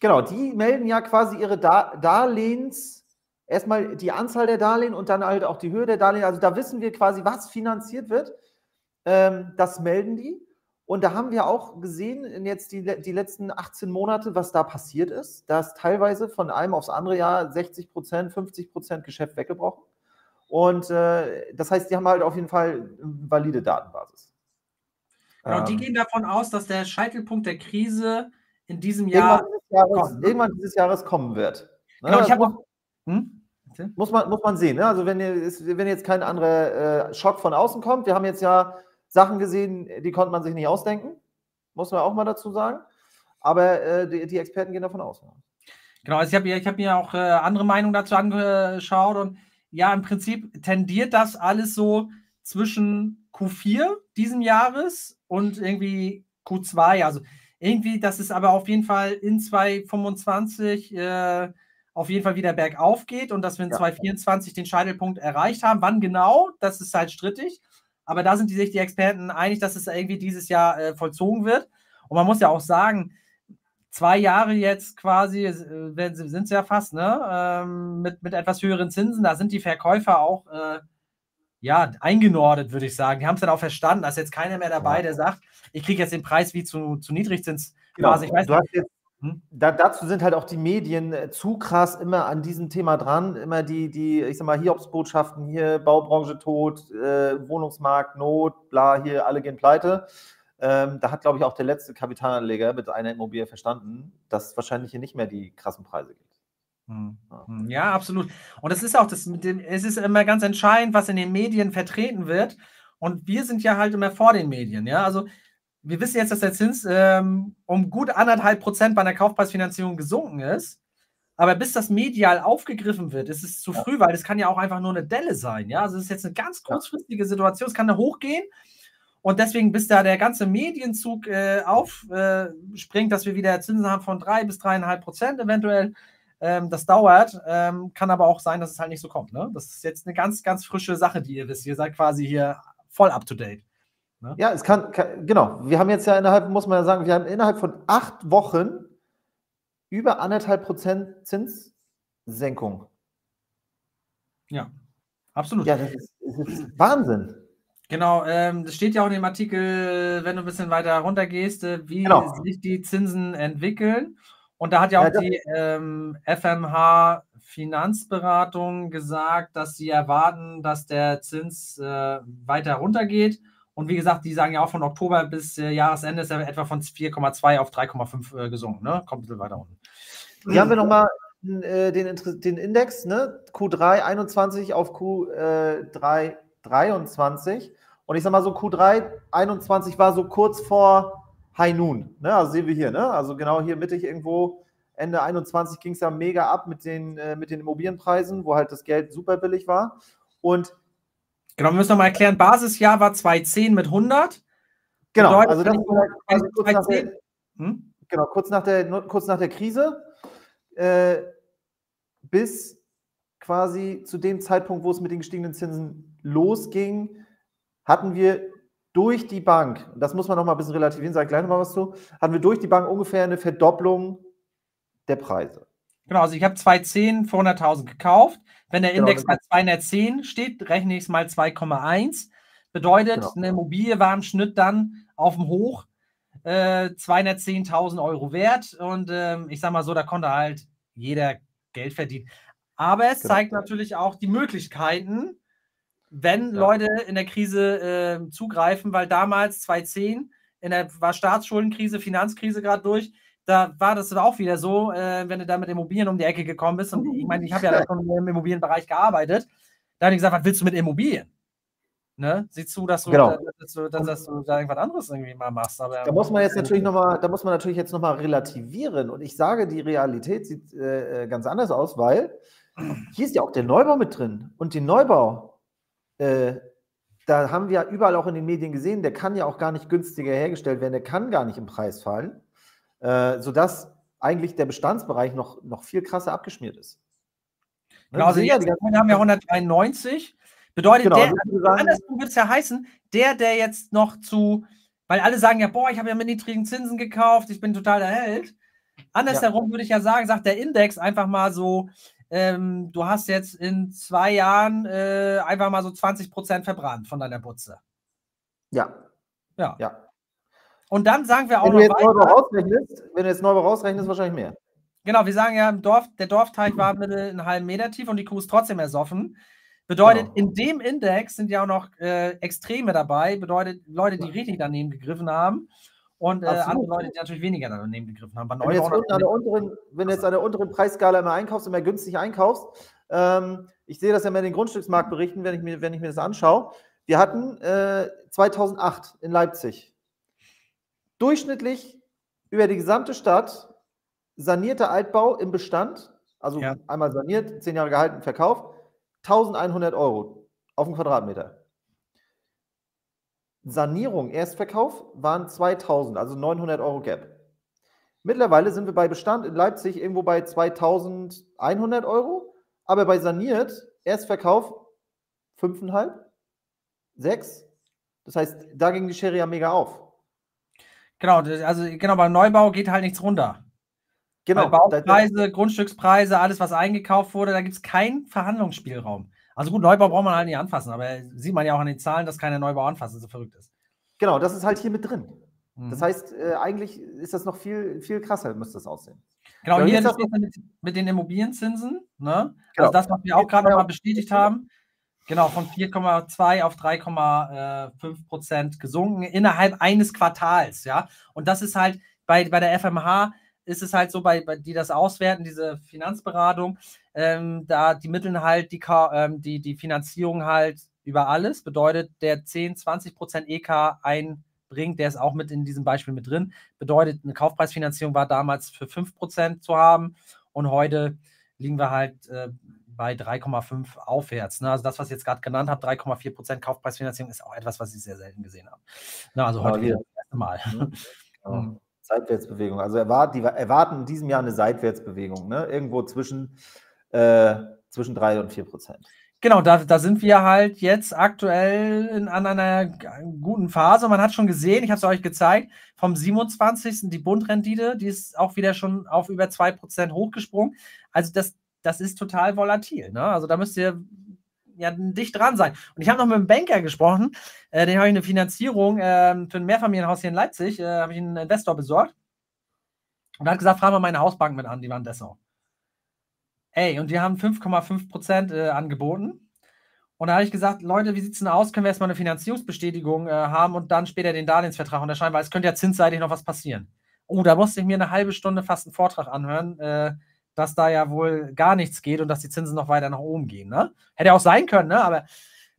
[0.00, 3.03] Genau, die melden ja quasi ihre Dar Darlehens,
[3.46, 6.24] erstmal die Anzahl der Darlehen und dann halt auch die Höhe der Darlehen.
[6.24, 8.32] Also da wissen wir quasi, was finanziert wird.
[9.04, 10.40] Ähm, das melden die.
[10.86, 14.62] Und da haben wir auch gesehen, in jetzt die, die letzten 18 Monate, was da
[14.62, 15.48] passiert ist.
[15.48, 19.82] Da ist teilweise von einem aufs andere Jahr 60 Prozent, 50 Prozent Geschäft weggebrochen.
[20.48, 24.34] Und äh, das heißt, die haben halt auf jeden Fall eine valide Datenbasis.
[25.42, 28.30] Genau, ähm, die gehen davon aus, dass der Scheitelpunkt der Krise
[28.66, 30.26] in diesem Jahr irgendwann dieses Jahres, ne?
[30.26, 31.70] irgendwann dieses Jahres kommen wird.
[32.02, 32.10] Ne?
[32.10, 32.64] Genau, ich habe noch.
[33.06, 33.42] Hm?
[33.96, 34.76] Muss man, muss man sehen.
[34.76, 34.86] Ne?
[34.86, 38.76] Also, wenn, wenn jetzt kein anderer äh, Schock von außen kommt, wir haben jetzt ja
[39.08, 41.16] Sachen gesehen, die konnte man sich nicht ausdenken,
[41.74, 42.78] muss man auch mal dazu sagen.
[43.40, 45.22] Aber äh, die, die, Experten gehen davon aus.
[46.02, 49.38] Genau, also ich habe ich hab mir auch äh, andere Meinungen dazu angeschaut und
[49.70, 52.10] ja, im Prinzip tendiert das alles so
[52.42, 57.04] zwischen Q4 diesen Jahres und irgendwie Q2.
[57.04, 57.20] Also
[57.58, 61.52] irgendwie, dass es aber auf jeden Fall in 2025 äh,
[61.94, 63.78] auf jeden Fall wieder bergauf geht und dass wir in ja.
[63.78, 65.80] 2024 den Scheitelpunkt erreicht haben.
[65.80, 67.60] Wann genau, das ist halt strittig.
[68.04, 71.44] Aber da sind die, sich die Experten einig, dass es irgendwie dieses Jahr äh, vollzogen
[71.44, 71.68] wird.
[72.08, 73.12] Und man muss ja auch sagen,
[73.90, 77.20] zwei Jahre jetzt quasi, äh, sind es ja fast, ne?
[77.30, 80.80] Ähm, mit, mit etwas höheren Zinsen, da sind die Verkäufer auch äh,
[81.60, 83.20] ja, eingenordet, würde ich sagen.
[83.20, 84.02] Die haben es dann auch verstanden.
[84.02, 85.40] Da ist jetzt keiner mehr dabei, der sagt,
[85.72, 87.74] ich kriege jetzt den Preis wie zu, zu Niedrigzins.
[87.94, 88.20] Genau.
[88.20, 88.84] Ich weiß, jetzt, hm?
[89.50, 93.36] Da, dazu sind halt auch die Medien äh, zu krass immer an diesem Thema dran.
[93.36, 99.26] Immer die, die ich sag mal, Hiobsbotschaften hier, Baubranche tot, äh, Wohnungsmarkt, Not, bla, hier,
[99.26, 100.06] alle gehen pleite.
[100.58, 104.56] Ähm, da hat, glaube ich, auch der letzte Kapitalanleger mit einer Immobilie verstanden, dass es
[104.56, 106.40] wahrscheinlich hier nicht mehr die krassen Preise gibt.
[106.88, 107.16] Hm.
[107.46, 107.70] hm.
[107.70, 108.28] Ja, absolut.
[108.60, 111.32] Und es ist auch das mit dem, es ist immer ganz entscheidend, was in den
[111.32, 112.56] Medien vertreten wird.
[112.98, 115.04] Und wir sind ja halt immer vor den Medien, ja.
[115.04, 115.26] Also
[115.84, 120.40] wir wissen jetzt, dass der Zins ähm, um gut anderthalb Prozent bei einer Kaufpreisfinanzierung gesunken
[120.40, 120.80] ist.
[121.36, 123.82] Aber bis das medial aufgegriffen wird, ist es zu ja.
[123.82, 125.68] früh, weil das kann ja auch einfach nur eine Delle sein.
[125.68, 127.68] Ja, also es ist jetzt eine ganz kurzfristige Situation.
[127.68, 128.44] Es kann da hochgehen.
[129.22, 134.02] Und deswegen, bis da der ganze Medienzug äh, aufspringt, äh, dass wir wieder Zinsen haben
[134.02, 135.92] von drei bis dreieinhalb Prozent eventuell,
[136.40, 139.32] Ähm, das dauert, ähm, kann aber auch sein, dass es halt nicht so kommt.
[139.32, 139.50] Ne?
[139.54, 141.64] Das ist jetzt eine ganz, ganz frische Sache, die ihr wisst.
[141.64, 142.58] Ihr seid quasi hier
[142.90, 143.62] voll up to date.
[144.24, 144.34] Ne?
[144.38, 145.60] Ja, es kann, kann, genau.
[145.68, 148.70] Wir haben jetzt ja innerhalb, muss man ja sagen, wir haben innerhalb von acht Wochen
[149.90, 152.86] über anderthalb Prozent Zinssenkung.
[154.48, 154.70] Ja,
[155.34, 155.66] absolut.
[155.66, 157.34] Ja, das ist, das ist Wahnsinn.
[157.90, 161.26] Genau, ähm, das steht ja auch in dem Artikel, wenn du ein bisschen weiter runter
[161.26, 162.34] gehst, äh, wie genau.
[162.42, 164.16] sich die Zinsen entwickeln.
[164.56, 170.86] Und da hat ja auch ja, die ähm, FMH Finanzberatung gesagt, dass sie erwarten, dass
[170.86, 173.38] der Zins äh, weiter runtergeht.
[173.74, 176.64] Und wie gesagt, die sagen ja auch von Oktober bis äh, Jahresende ist er etwa
[176.64, 178.84] von 4,2 auf 3,5 äh, gesunken.
[178.84, 179.02] Ne?
[179.06, 179.76] Kommt ein bisschen weiter unten.
[180.48, 181.08] Hier haben wir nochmal
[181.44, 183.40] äh, den, den Index, ne?
[183.52, 187.72] Q3 21 auf Q3 23.
[188.06, 191.24] Und ich sag mal so, Q3 21 war so kurz vor
[191.56, 192.14] High Noon.
[192.20, 192.34] Ne?
[192.34, 193.10] Also sehen wir hier, ne?
[193.10, 194.64] Also genau hier mittig irgendwo.
[194.96, 198.70] Ende 21 ging es ja mega ab mit den, äh, mit den Immobilienpreisen, wo halt
[198.70, 200.00] das Geld super billig war.
[200.40, 200.74] Und
[201.56, 204.42] Genau, wir müssen nochmal erklären, Basisjahr war 2010 mit 100.
[205.12, 207.12] Genau, Bedeutet, also das war kurz, nach der,
[207.56, 207.94] hm?
[208.08, 210.02] genau kurz, nach der, kurz nach der Krise
[210.74, 211.22] äh,
[212.22, 212.80] bis
[213.38, 217.24] quasi zu dem Zeitpunkt, wo es mit den gestiegenen Zinsen losging,
[217.84, 218.50] hatten wir
[218.92, 221.58] durch die Bank, das muss man noch mal ein bisschen relativieren, sage gleich noch mal
[221.58, 224.24] was zu, hatten wir durch die Bank ungefähr eine Verdopplung
[225.06, 225.66] der Preise.
[226.06, 228.40] Genau, also ich habe 210 für 100.000 gekauft.
[228.74, 232.28] Wenn der genau, Index bei 210 steht, rechne ich es mal 2,1.
[232.72, 233.32] Bedeutet, genau.
[233.36, 235.86] eine Immobilie war im Schnitt dann auf dem Hoch
[236.42, 238.74] äh, 210.000 Euro wert.
[238.74, 240.66] Und ähm, ich sage mal so, da konnte halt
[240.96, 241.36] jeder
[241.72, 242.28] Geld verdienen.
[242.74, 243.34] Aber es genau.
[243.34, 245.38] zeigt natürlich auch die Möglichkeiten,
[246.10, 246.58] wenn ja.
[246.58, 247.78] Leute in der Krise
[248.26, 253.12] äh, zugreifen, weil damals 2010 in der, war Staatsschuldenkrise, Finanzkrise gerade durch.
[253.46, 256.44] Da war das auch wieder so, äh, wenn du da mit Immobilien um die Ecke
[256.44, 256.92] gekommen bist.
[256.94, 259.46] Und ich meine, ich habe ja schon im Immobilienbereich gearbeitet.
[259.98, 261.30] Da habe ich gesagt, was willst du mit Immobilien?
[262.16, 262.46] Ne?
[262.50, 263.36] Sieh zu, dass du, genau.
[263.58, 265.80] dass, du, dass, dass du da irgendwas anderes irgendwie mal machst.
[265.80, 269.10] Aber, da muss man jetzt natürlich nochmal, da muss man natürlich jetzt nochmal relativieren.
[269.10, 272.32] Und ich sage, die Realität sieht äh, äh, ganz anders aus, weil
[273.12, 274.52] hier ist ja auch der Neubau mit drin.
[274.56, 275.60] Und den Neubau,
[276.18, 276.54] äh,
[277.26, 279.88] da haben wir überall auch in den Medien gesehen, der kann ja auch gar nicht
[279.88, 282.40] günstiger hergestellt werden, der kann gar nicht im Preis fallen,
[283.04, 286.98] äh, sodass eigentlich der Bestandsbereich noch, noch viel krasser abgeschmiert ist.
[288.10, 290.34] Genau, also ja, die haben ja 193.
[290.74, 294.64] Bedeutet, genau, der, also andersrum würde es ja heißen, der, der jetzt noch zu,
[295.06, 298.00] weil alle sagen ja, boah, ich habe ja mit niedrigen Zinsen gekauft, ich bin total
[298.00, 298.54] der Held.
[299.12, 299.70] Andersherum ja.
[299.70, 301.90] würde ich ja sagen, sagt der Index einfach mal so,
[302.30, 307.20] ähm, du hast jetzt in zwei Jahren äh, einfach mal so 20 Prozent verbrannt von
[307.20, 307.78] deiner Butze.
[308.70, 308.92] Ja.
[309.56, 309.76] Ja.
[309.78, 310.03] ja.
[310.90, 311.78] Und dann sagen wir auch wenn noch.
[311.78, 314.54] Du jetzt weiter, rausrechnest, wenn du jetzt Neubau rausrechnest, wahrscheinlich mehr.
[315.04, 318.16] Genau, wir sagen ja, im Dorf, der Dorfteich war mit einen halben Meter tief und
[318.16, 319.36] die Kuh ist trotzdem ersoffen.
[319.86, 320.34] Bedeutet, genau.
[320.34, 324.90] in dem Index sind ja auch noch äh, Extreme dabei, bedeutet Leute, die richtig daneben
[324.90, 325.68] gegriffen haben
[326.16, 328.48] und äh, andere Leute, die natürlich weniger daneben gegriffen haben.
[328.48, 331.82] Wenn, jetzt an der unteren, wenn du jetzt an der unteren Preisskala immer einkaufst, immer
[331.82, 332.64] günstig einkaufst,
[333.10, 336.06] ähm, ich sehe das ja immer in den Grundstücksmarktberichten, wenn ich mir, wenn ich mir
[336.06, 336.72] das anschaue.
[337.04, 339.93] Wir hatten äh, 2008 in Leipzig
[341.18, 342.00] durchschnittlich
[342.50, 343.74] über die gesamte Stadt
[344.36, 346.76] sanierter Altbau im Bestand, also ja.
[346.86, 348.74] einmal saniert, zehn Jahre gehalten, verkauft,
[349.22, 351.64] 1100 Euro auf den Quadratmeter.
[353.62, 357.34] Sanierung, Erstverkauf waren 2000, also 900 Euro Gap.
[358.22, 362.54] Mittlerweile sind wir bei Bestand in Leipzig irgendwo bei 2100 Euro,
[362.84, 364.74] aber bei saniert, Erstverkauf
[365.60, 366.12] 5,5,
[367.16, 367.64] 6.
[368.24, 370.03] Das heißt, da ging die Schere ja mega auf.
[371.24, 373.64] Genau, also genau, beim Neubau geht halt nichts runter.
[374.44, 374.70] Genau.
[374.70, 379.30] Weil Baupreise, Grundstückspreise, alles, was eingekauft wurde, da gibt es keinen Verhandlungsspielraum.
[379.56, 381.98] Also gut, Neubau braucht man halt nicht anfassen, aber sieht man ja auch an den
[381.98, 383.70] Zahlen, dass keiner Neubau anfasst, so verrückt ist.
[384.18, 385.26] Genau, das ist halt hier mit drin.
[385.76, 385.92] Mhm.
[385.92, 389.22] Das heißt, äh, eigentlich ist das noch viel, viel krasser, müsste das aussehen.
[389.64, 392.54] Genau, ja, hier ist das mit, mit, den Immobilienzinsen, ne?
[392.76, 392.88] Genau.
[392.88, 394.68] Also das, was wir auch gerade nochmal bestätigt haben,
[395.26, 401.08] genau, von 4,2 auf 3,5 Prozent gesunken innerhalb eines Quartals, ja.
[401.32, 403.32] Und das ist halt bei, bei der FMH
[403.64, 406.78] ist es halt so, bei, bei die das auswerten, diese Finanzberatung,
[407.14, 408.80] ähm, da die Mitteln halt die,
[409.12, 411.62] ähm, die, die Finanzierung halt über alles.
[411.62, 416.26] Bedeutet, der 10, 20 Prozent EK einbringt, der ist auch mit in diesem Beispiel mit
[416.26, 416.52] drin.
[416.78, 420.16] Bedeutet, eine Kaufpreisfinanzierung war damals für 5 Prozent zu haben
[420.52, 421.16] und heute
[421.58, 422.48] liegen wir halt äh,
[422.96, 424.60] bei 3,5 aufwärts.
[424.60, 424.70] Ne?
[424.70, 427.94] Also das, was ich jetzt gerade genannt habe, 3,4 Prozent Kaufpreisfinanzierung, ist auch etwas, was
[427.94, 428.80] ich sehr selten gesehen habe.
[429.34, 430.60] Na, also heute wieder das erste Mal.
[431.46, 431.78] Mhm.
[432.00, 432.80] Seitwärtsbewegung.
[432.80, 435.66] Also erwart, die erwarten in diesem Jahr eine Seitwärtsbewegung, ne?
[435.66, 436.56] irgendwo zwischen,
[437.10, 437.56] äh,
[437.90, 439.06] zwischen 3 und 4 Prozent.
[439.40, 444.08] Genau, da, da sind wir halt jetzt aktuell in, an einer guten Phase.
[444.08, 447.10] Man hat schon gesehen, ich habe es euch gezeigt, vom 27.
[447.10, 450.76] die Bundrendite, die ist auch wieder schon auf über 2% hochgesprungen.
[451.12, 451.54] Also das,
[451.84, 453.12] das ist total volatil.
[453.12, 453.22] Ne?
[453.22, 454.02] Also da müsst ihr
[454.76, 455.74] ja dicht dran sein.
[455.94, 457.32] Und ich habe noch mit einem Banker gesprochen,
[457.70, 461.12] äh, den habe ich eine Finanzierung äh, für ein Mehrfamilienhaus hier in Leipzig, äh, habe
[461.12, 462.14] ich einen Investor besorgt.
[463.38, 465.38] Und er hat gesagt, fragen wir meine Hausbank mit an, die waren Dessau.
[466.72, 469.48] Ey, und die haben 5,5 Prozent äh, angeboten.
[470.16, 471.72] Und da habe ich gesagt, Leute, wie sieht es denn aus?
[471.72, 475.50] Können wir erstmal eine Finanzierungsbestätigung äh, haben und dann später den Darlehensvertrag unterschreiben, weil es
[475.50, 476.88] könnte ja zinsseitig noch was passieren.
[477.26, 480.14] Oh, da musste ich mir eine halbe Stunde fast einen Vortrag anhören, äh,
[480.54, 483.46] dass da ja wohl gar nichts geht und dass die Zinsen noch weiter nach oben
[483.46, 483.68] gehen.
[483.68, 483.92] Ne?
[484.14, 485.02] Hätte auch sein können, ne?
[485.02, 485.24] aber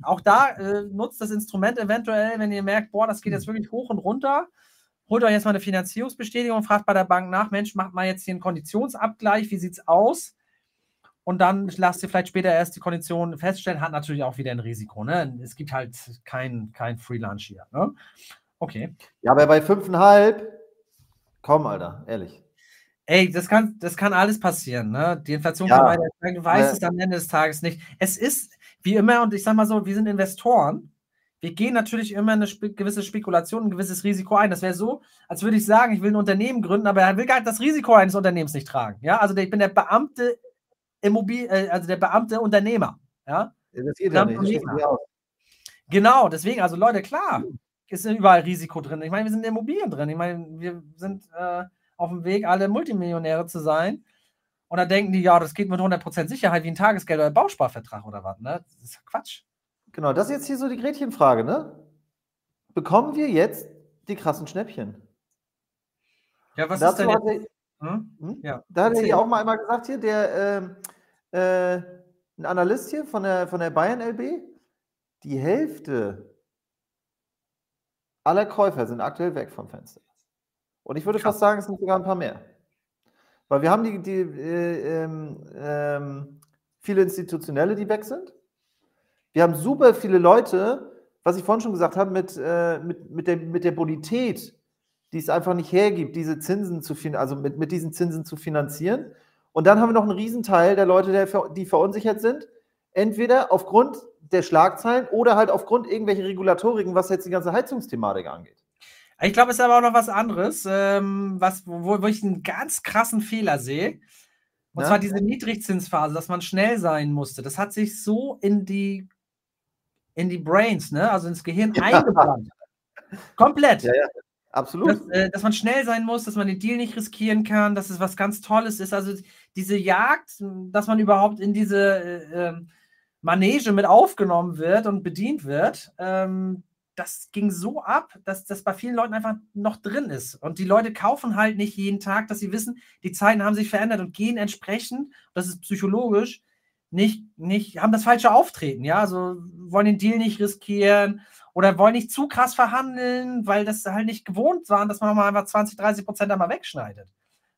[0.04, 3.72] auch da äh, nutzt das Instrument eventuell, wenn ihr merkt, boah, das geht jetzt wirklich
[3.72, 4.48] hoch und runter.
[5.10, 8.24] Holt euch jetzt mal eine Finanzierungsbestätigung fragt bei der Bank nach, Mensch, macht mal jetzt
[8.24, 10.36] hier einen Konditionsabgleich, wie sieht es aus?
[11.26, 14.60] und dann lasst ihr vielleicht später erst die Konditionen feststellen, hat natürlich auch wieder ein
[14.60, 15.04] Risiko.
[15.04, 15.38] Ne?
[15.42, 17.66] Es gibt halt kein, kein Free Lunch hier.
[17.72, 17.94] Ne?
[18.60, 18.96] Okay.
[19.22, 20.46] Ja, aber bei 5,5,
[21.42, 22.45] komm, Alter, ehrlich.
[23.08, 24.92] Ey, das kann, das kann alles passieren.
[24.92, 25.22] Ne?
[25.26, 25.84] Die Inflation ja.
[25.84, 26.78] weiter Du weißt ja.
[26.78, 27.80] es am Ende des Tages nicht.
[28.00, 30.92] Es ist wie immer, und ich sage mal so, wir sind Investoren.
[31.40, 34.50] Wir gehen natürlich immer eine spe gewisse Spekulation, ein gewisses Risiko ein.
[34.50, 37.26] Das wäre so, als würde ich sagen, ich will ein Unternehmen gründen, aber er will
[37.26, 38.98] gar das Risiko eines Unternehmens nicht tragen.
[39.02, 40.40] Ja, also ich bin der Beamte
[41.02, 43.00] Immobil äh, also der Beamte Unternehmer.
[43.28, 43.54] Ja?
[43.72, 44.64] Das geht ja nicht.
[45.90, 47.44] Genau, deswegen, also Leute, klar,
[47.88, 49.02] ist überall Risiko drin.
[49.04, 50.10] Ich meine, wir sind in Immobilien drin.
[50.10, 51.64] Ich meine, wir sind äh,
[51.98, 54.04] auf dem Weg, alle Multimillionäre zu sein.
[54.68, 57.34] Und da denken die, ja, das geht mit 100% Sicherheit wie ein Tagesgeld oder ein
[57.34, 58.40] Bausparvertrag oder was.
[58.40, 58.64] Ne?
[58.64, 59.44] Das ist Quatsch.
[59.92, 61.44] Genau, das ist jetzt hier so die Gretchenfrage.
[61.44, 61.80] Ne?
[62.74, 63.68] Bekommen wir jetzt
[64.08, 65.02] die krassen Schnäppchen?
[66.58, 67.50] Ja, was Dazu ist denn jetzt?
[67.80, 68.18] Hm?
[68.20, 68.40] Hm?
[68.42, 68.64] Ja.
[68.70, 70.76] Da hat er ja auch mal einmal gesagt hier, der, ähm,
[71.32, 71.82] äh,
[72.38, 74.42] ein Analyst hier von der, von der Bayern LB,
[75.24, 76.36] die Hälfte
[78.24, 80.02] aller Käufer sind aktuell weg vom Fenster.
[80.86, 81.34] Und ich würde Krass.
[81.34, 82.40] fast sagen, es sind sogar ein paar mehr.
[83.48, 86.42] Weil wir haben die, die äh, ähm, ähm,
[86.80, 88.34] viele Institutionelle, die weg sind.
[89.34, 90.92] Wir haben super viele Leute,
[91.24, 94.56] was ich vorhin schon gesagt habe, mit, äh, mit, mit, der, mit der Bonität,
[95.12, 99.12] die es einfach nicht hergibt, diese Zinsen zu also mit, mit diesen Zinsen zu finanzieren.
[99.54, 102.48] Und dann haben wir noch einen Riesenteil der Leute, der, die verunsichert sind,
[102.92, 108.65] entweder aufgrund der Schlagzeilen oder halt aufgrund irgendwelcher Regulatoriken, was jetzt die ganze Heizungsthematik angeht.
[109.22, 112.44] Ich glaube, es ist aber auch noch was anderes, ähm, was, wo, wo, ich einen
[112.44, 114.00] ganz krassen Fehler sehe.
[114.74, 114.88] Und ja?
[114.90, 117.42] zwar diese Niedrigzinsphase, dass man schnell sein musste.
[117.42, 119.08] Das hat sich so in die,
[120.16, 121.10] in die Brains, ne?
[121.10, 121.84] also ins Gehirn ja.
[121.84, 122.50] eingebrannt.
[123.38, 123.84] Komplett.
[123.84, 124.08] Ja, ja.
[124.52, 124.90] Absolut.
[124.90, 127.90] Dass, äh, dass, man schnell sein muss, dass man den Deal nicht riskieren kann, dass
[127.90, 128.94] es was ganz Tolles ist.
[128.94, 129.14] Also
[129.56, 130.42] diese Jagd,
[130.72, 132.70] dass man überhaupt in diese äh, ähm,
[133.22, 136.64] Manege mit aufgenommen wird und bedient wird, ähm,
[136.96, 140.36] das ging so ab, dass das bei vielen Leuten einfach noch drin ist.
[140.36, 143.70] Und die Leute kaufen halt nicht jeden Tag, dass sie wissen, die Zeiten haben sich
[143.70, 146.42] verändert und gehen entsprechend, das ist psychologisch,
[146.92, 151.22] nicht, nicht, haben das falsche Auftreten, ja, also wollen den Deal nicht riskieren
[151.54, 155.28] oder wollen nicht zu krass verhandeln, weil das halt nicht gewohnt waren, dass man mal
[155.28, 157.10] einfach 20, 30 Prozent einmal wegschneidet.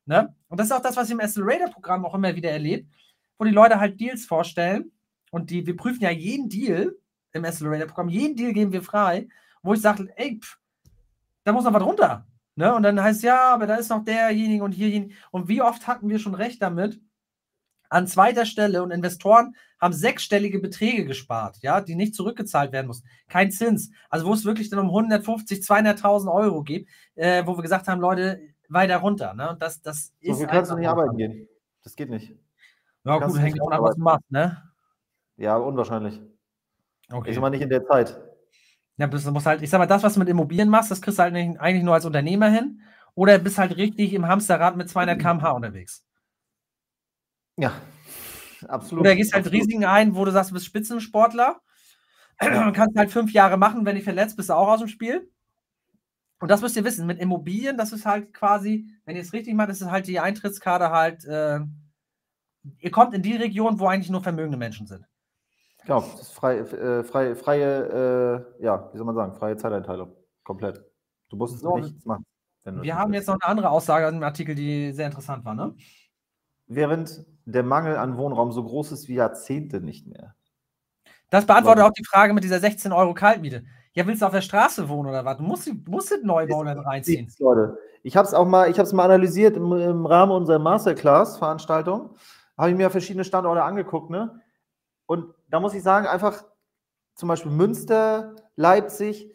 [0.06, 0.34] Ne?
[0.48, 2.90] Und das ist auch das, was ich im Accelerator-Programm auch immer wieder erlebt,
[3.38, 4.90] wo die Leute halt Deals vorstellen
[5.30, 6.96] und die, wir prüfen ja jeden Deal
[7.32, 9.28] im Accelerator-Programm, jeden Deal geben wir frei,
[9.62, 10.58] wo ich sage, ey, pff,
[11.44, 12.26] da muss noch was runter.
[12.56, 12.74] Ne?
[12.74, 15.14] Und dann heißt ja, aber da ist noch derjenige und hierjenige.
[15.30, 17.00] Und wie oft hatten wir schon recht damit,
[17.90, 23.08] an zweiter Stelle und Investoren haben sechsstellige Beträge gespart, ja, die nicht zurückgezahlt werden mussten.
[23.28, 23.90] Kein Zins.
[24.10, 28.00] Also wo es wirklich dann um 150, 200.000 Euro geht, äh, wo wir gesagt haben,
[28.00, 29.34] Leute, weiter runter.
[29.34, 29.50] Ne?
[29.50, 30.42] Und das, das so, ist.
[30.42, 31.48] Du kannst nicht arbeiten gehen.
[31.82, 32.36] Das geht nicht.
[33.04, 34.62] Ja, gut, hängt davon ab, was du machst, ne?
[35.36, 36.20] Ja, unwahrscheinlich.
[37.10, 37.30] Okay.
[37.30, 38.16] Ist immer nicht in der Zeit.
[38.96, 41.18] Ja, du musst halt, ich sag mal, das, was du mit Immobilien machst, das kriegst
[41.18, 42.82] du halt nicht, eigentlich nur als Unternehmer hin.
[43.14, 46.04] Oder bist halt richtig im Hamsterrad mit 200 km/h unterwegs.
[47.56, 47.72] Ja,
[48.66, 49.02] absolut.
[49.02, 49.62] Oder gehst halt absolut.
[49.62, 51.60] Risiken ein, wo du sagst, du bist Spitzensportler
[52.40, 55.28] und kannst halt fünf Jahre machen, wenn du verletzt bist, du auch aus dem Spiel.
[56.40, 59.54] Und das müsst ihr wissen, mit Immobilien, das ist halt quasi, wenn ihr es richtig
[59.54, 61.60] macht, das ist halt die Eintrittskarte halt, äh,
[62.78, 65.04] ihr kommt in die Region, wo eigentlich nur vermögende Menschen sind.
[65.84, 70.12] Genau, das ist frei, äh, frei, freie, äh, ja, wie soll man sagen, freie Zeiteinteilung.
[70.44, 70.84] Komplett.
[71.28, 72.24] Du musst so, nichts machen.
[72.64, 75.74] wir haben jetzt noch eine andere Aussage im Artikel, die sehr interessant war, ne?
[76.68, 80.34] während der Mangel an Wohnraum so groß ist wie Jahrzehnte nicht mehr.
[81.30, 83.64] Das beantwortet auch die Frage mit dieser 16 Euro Kaltmiete.
[83.92, 85.38] Ja, willst du auf der Straße wohnen oder was?
[85.38, 87.30] Du musst, du musst den Neubau dann reinziehen.
[87.38, 87.78] Leute.
[88.02, 92.14] Ich habe es auch mal, ich habe es mal analysiert im, im, Rahmen unserer Masterclass-Veranstaltung.
[92.56, 94.40] Habe ich mir verschiedene Standorte angeguckt, ne?
[95.06, 96.44] Und da muss ich sagen, einfach
[97.14, 99.32] zum Beispiel Münster, Leipzig,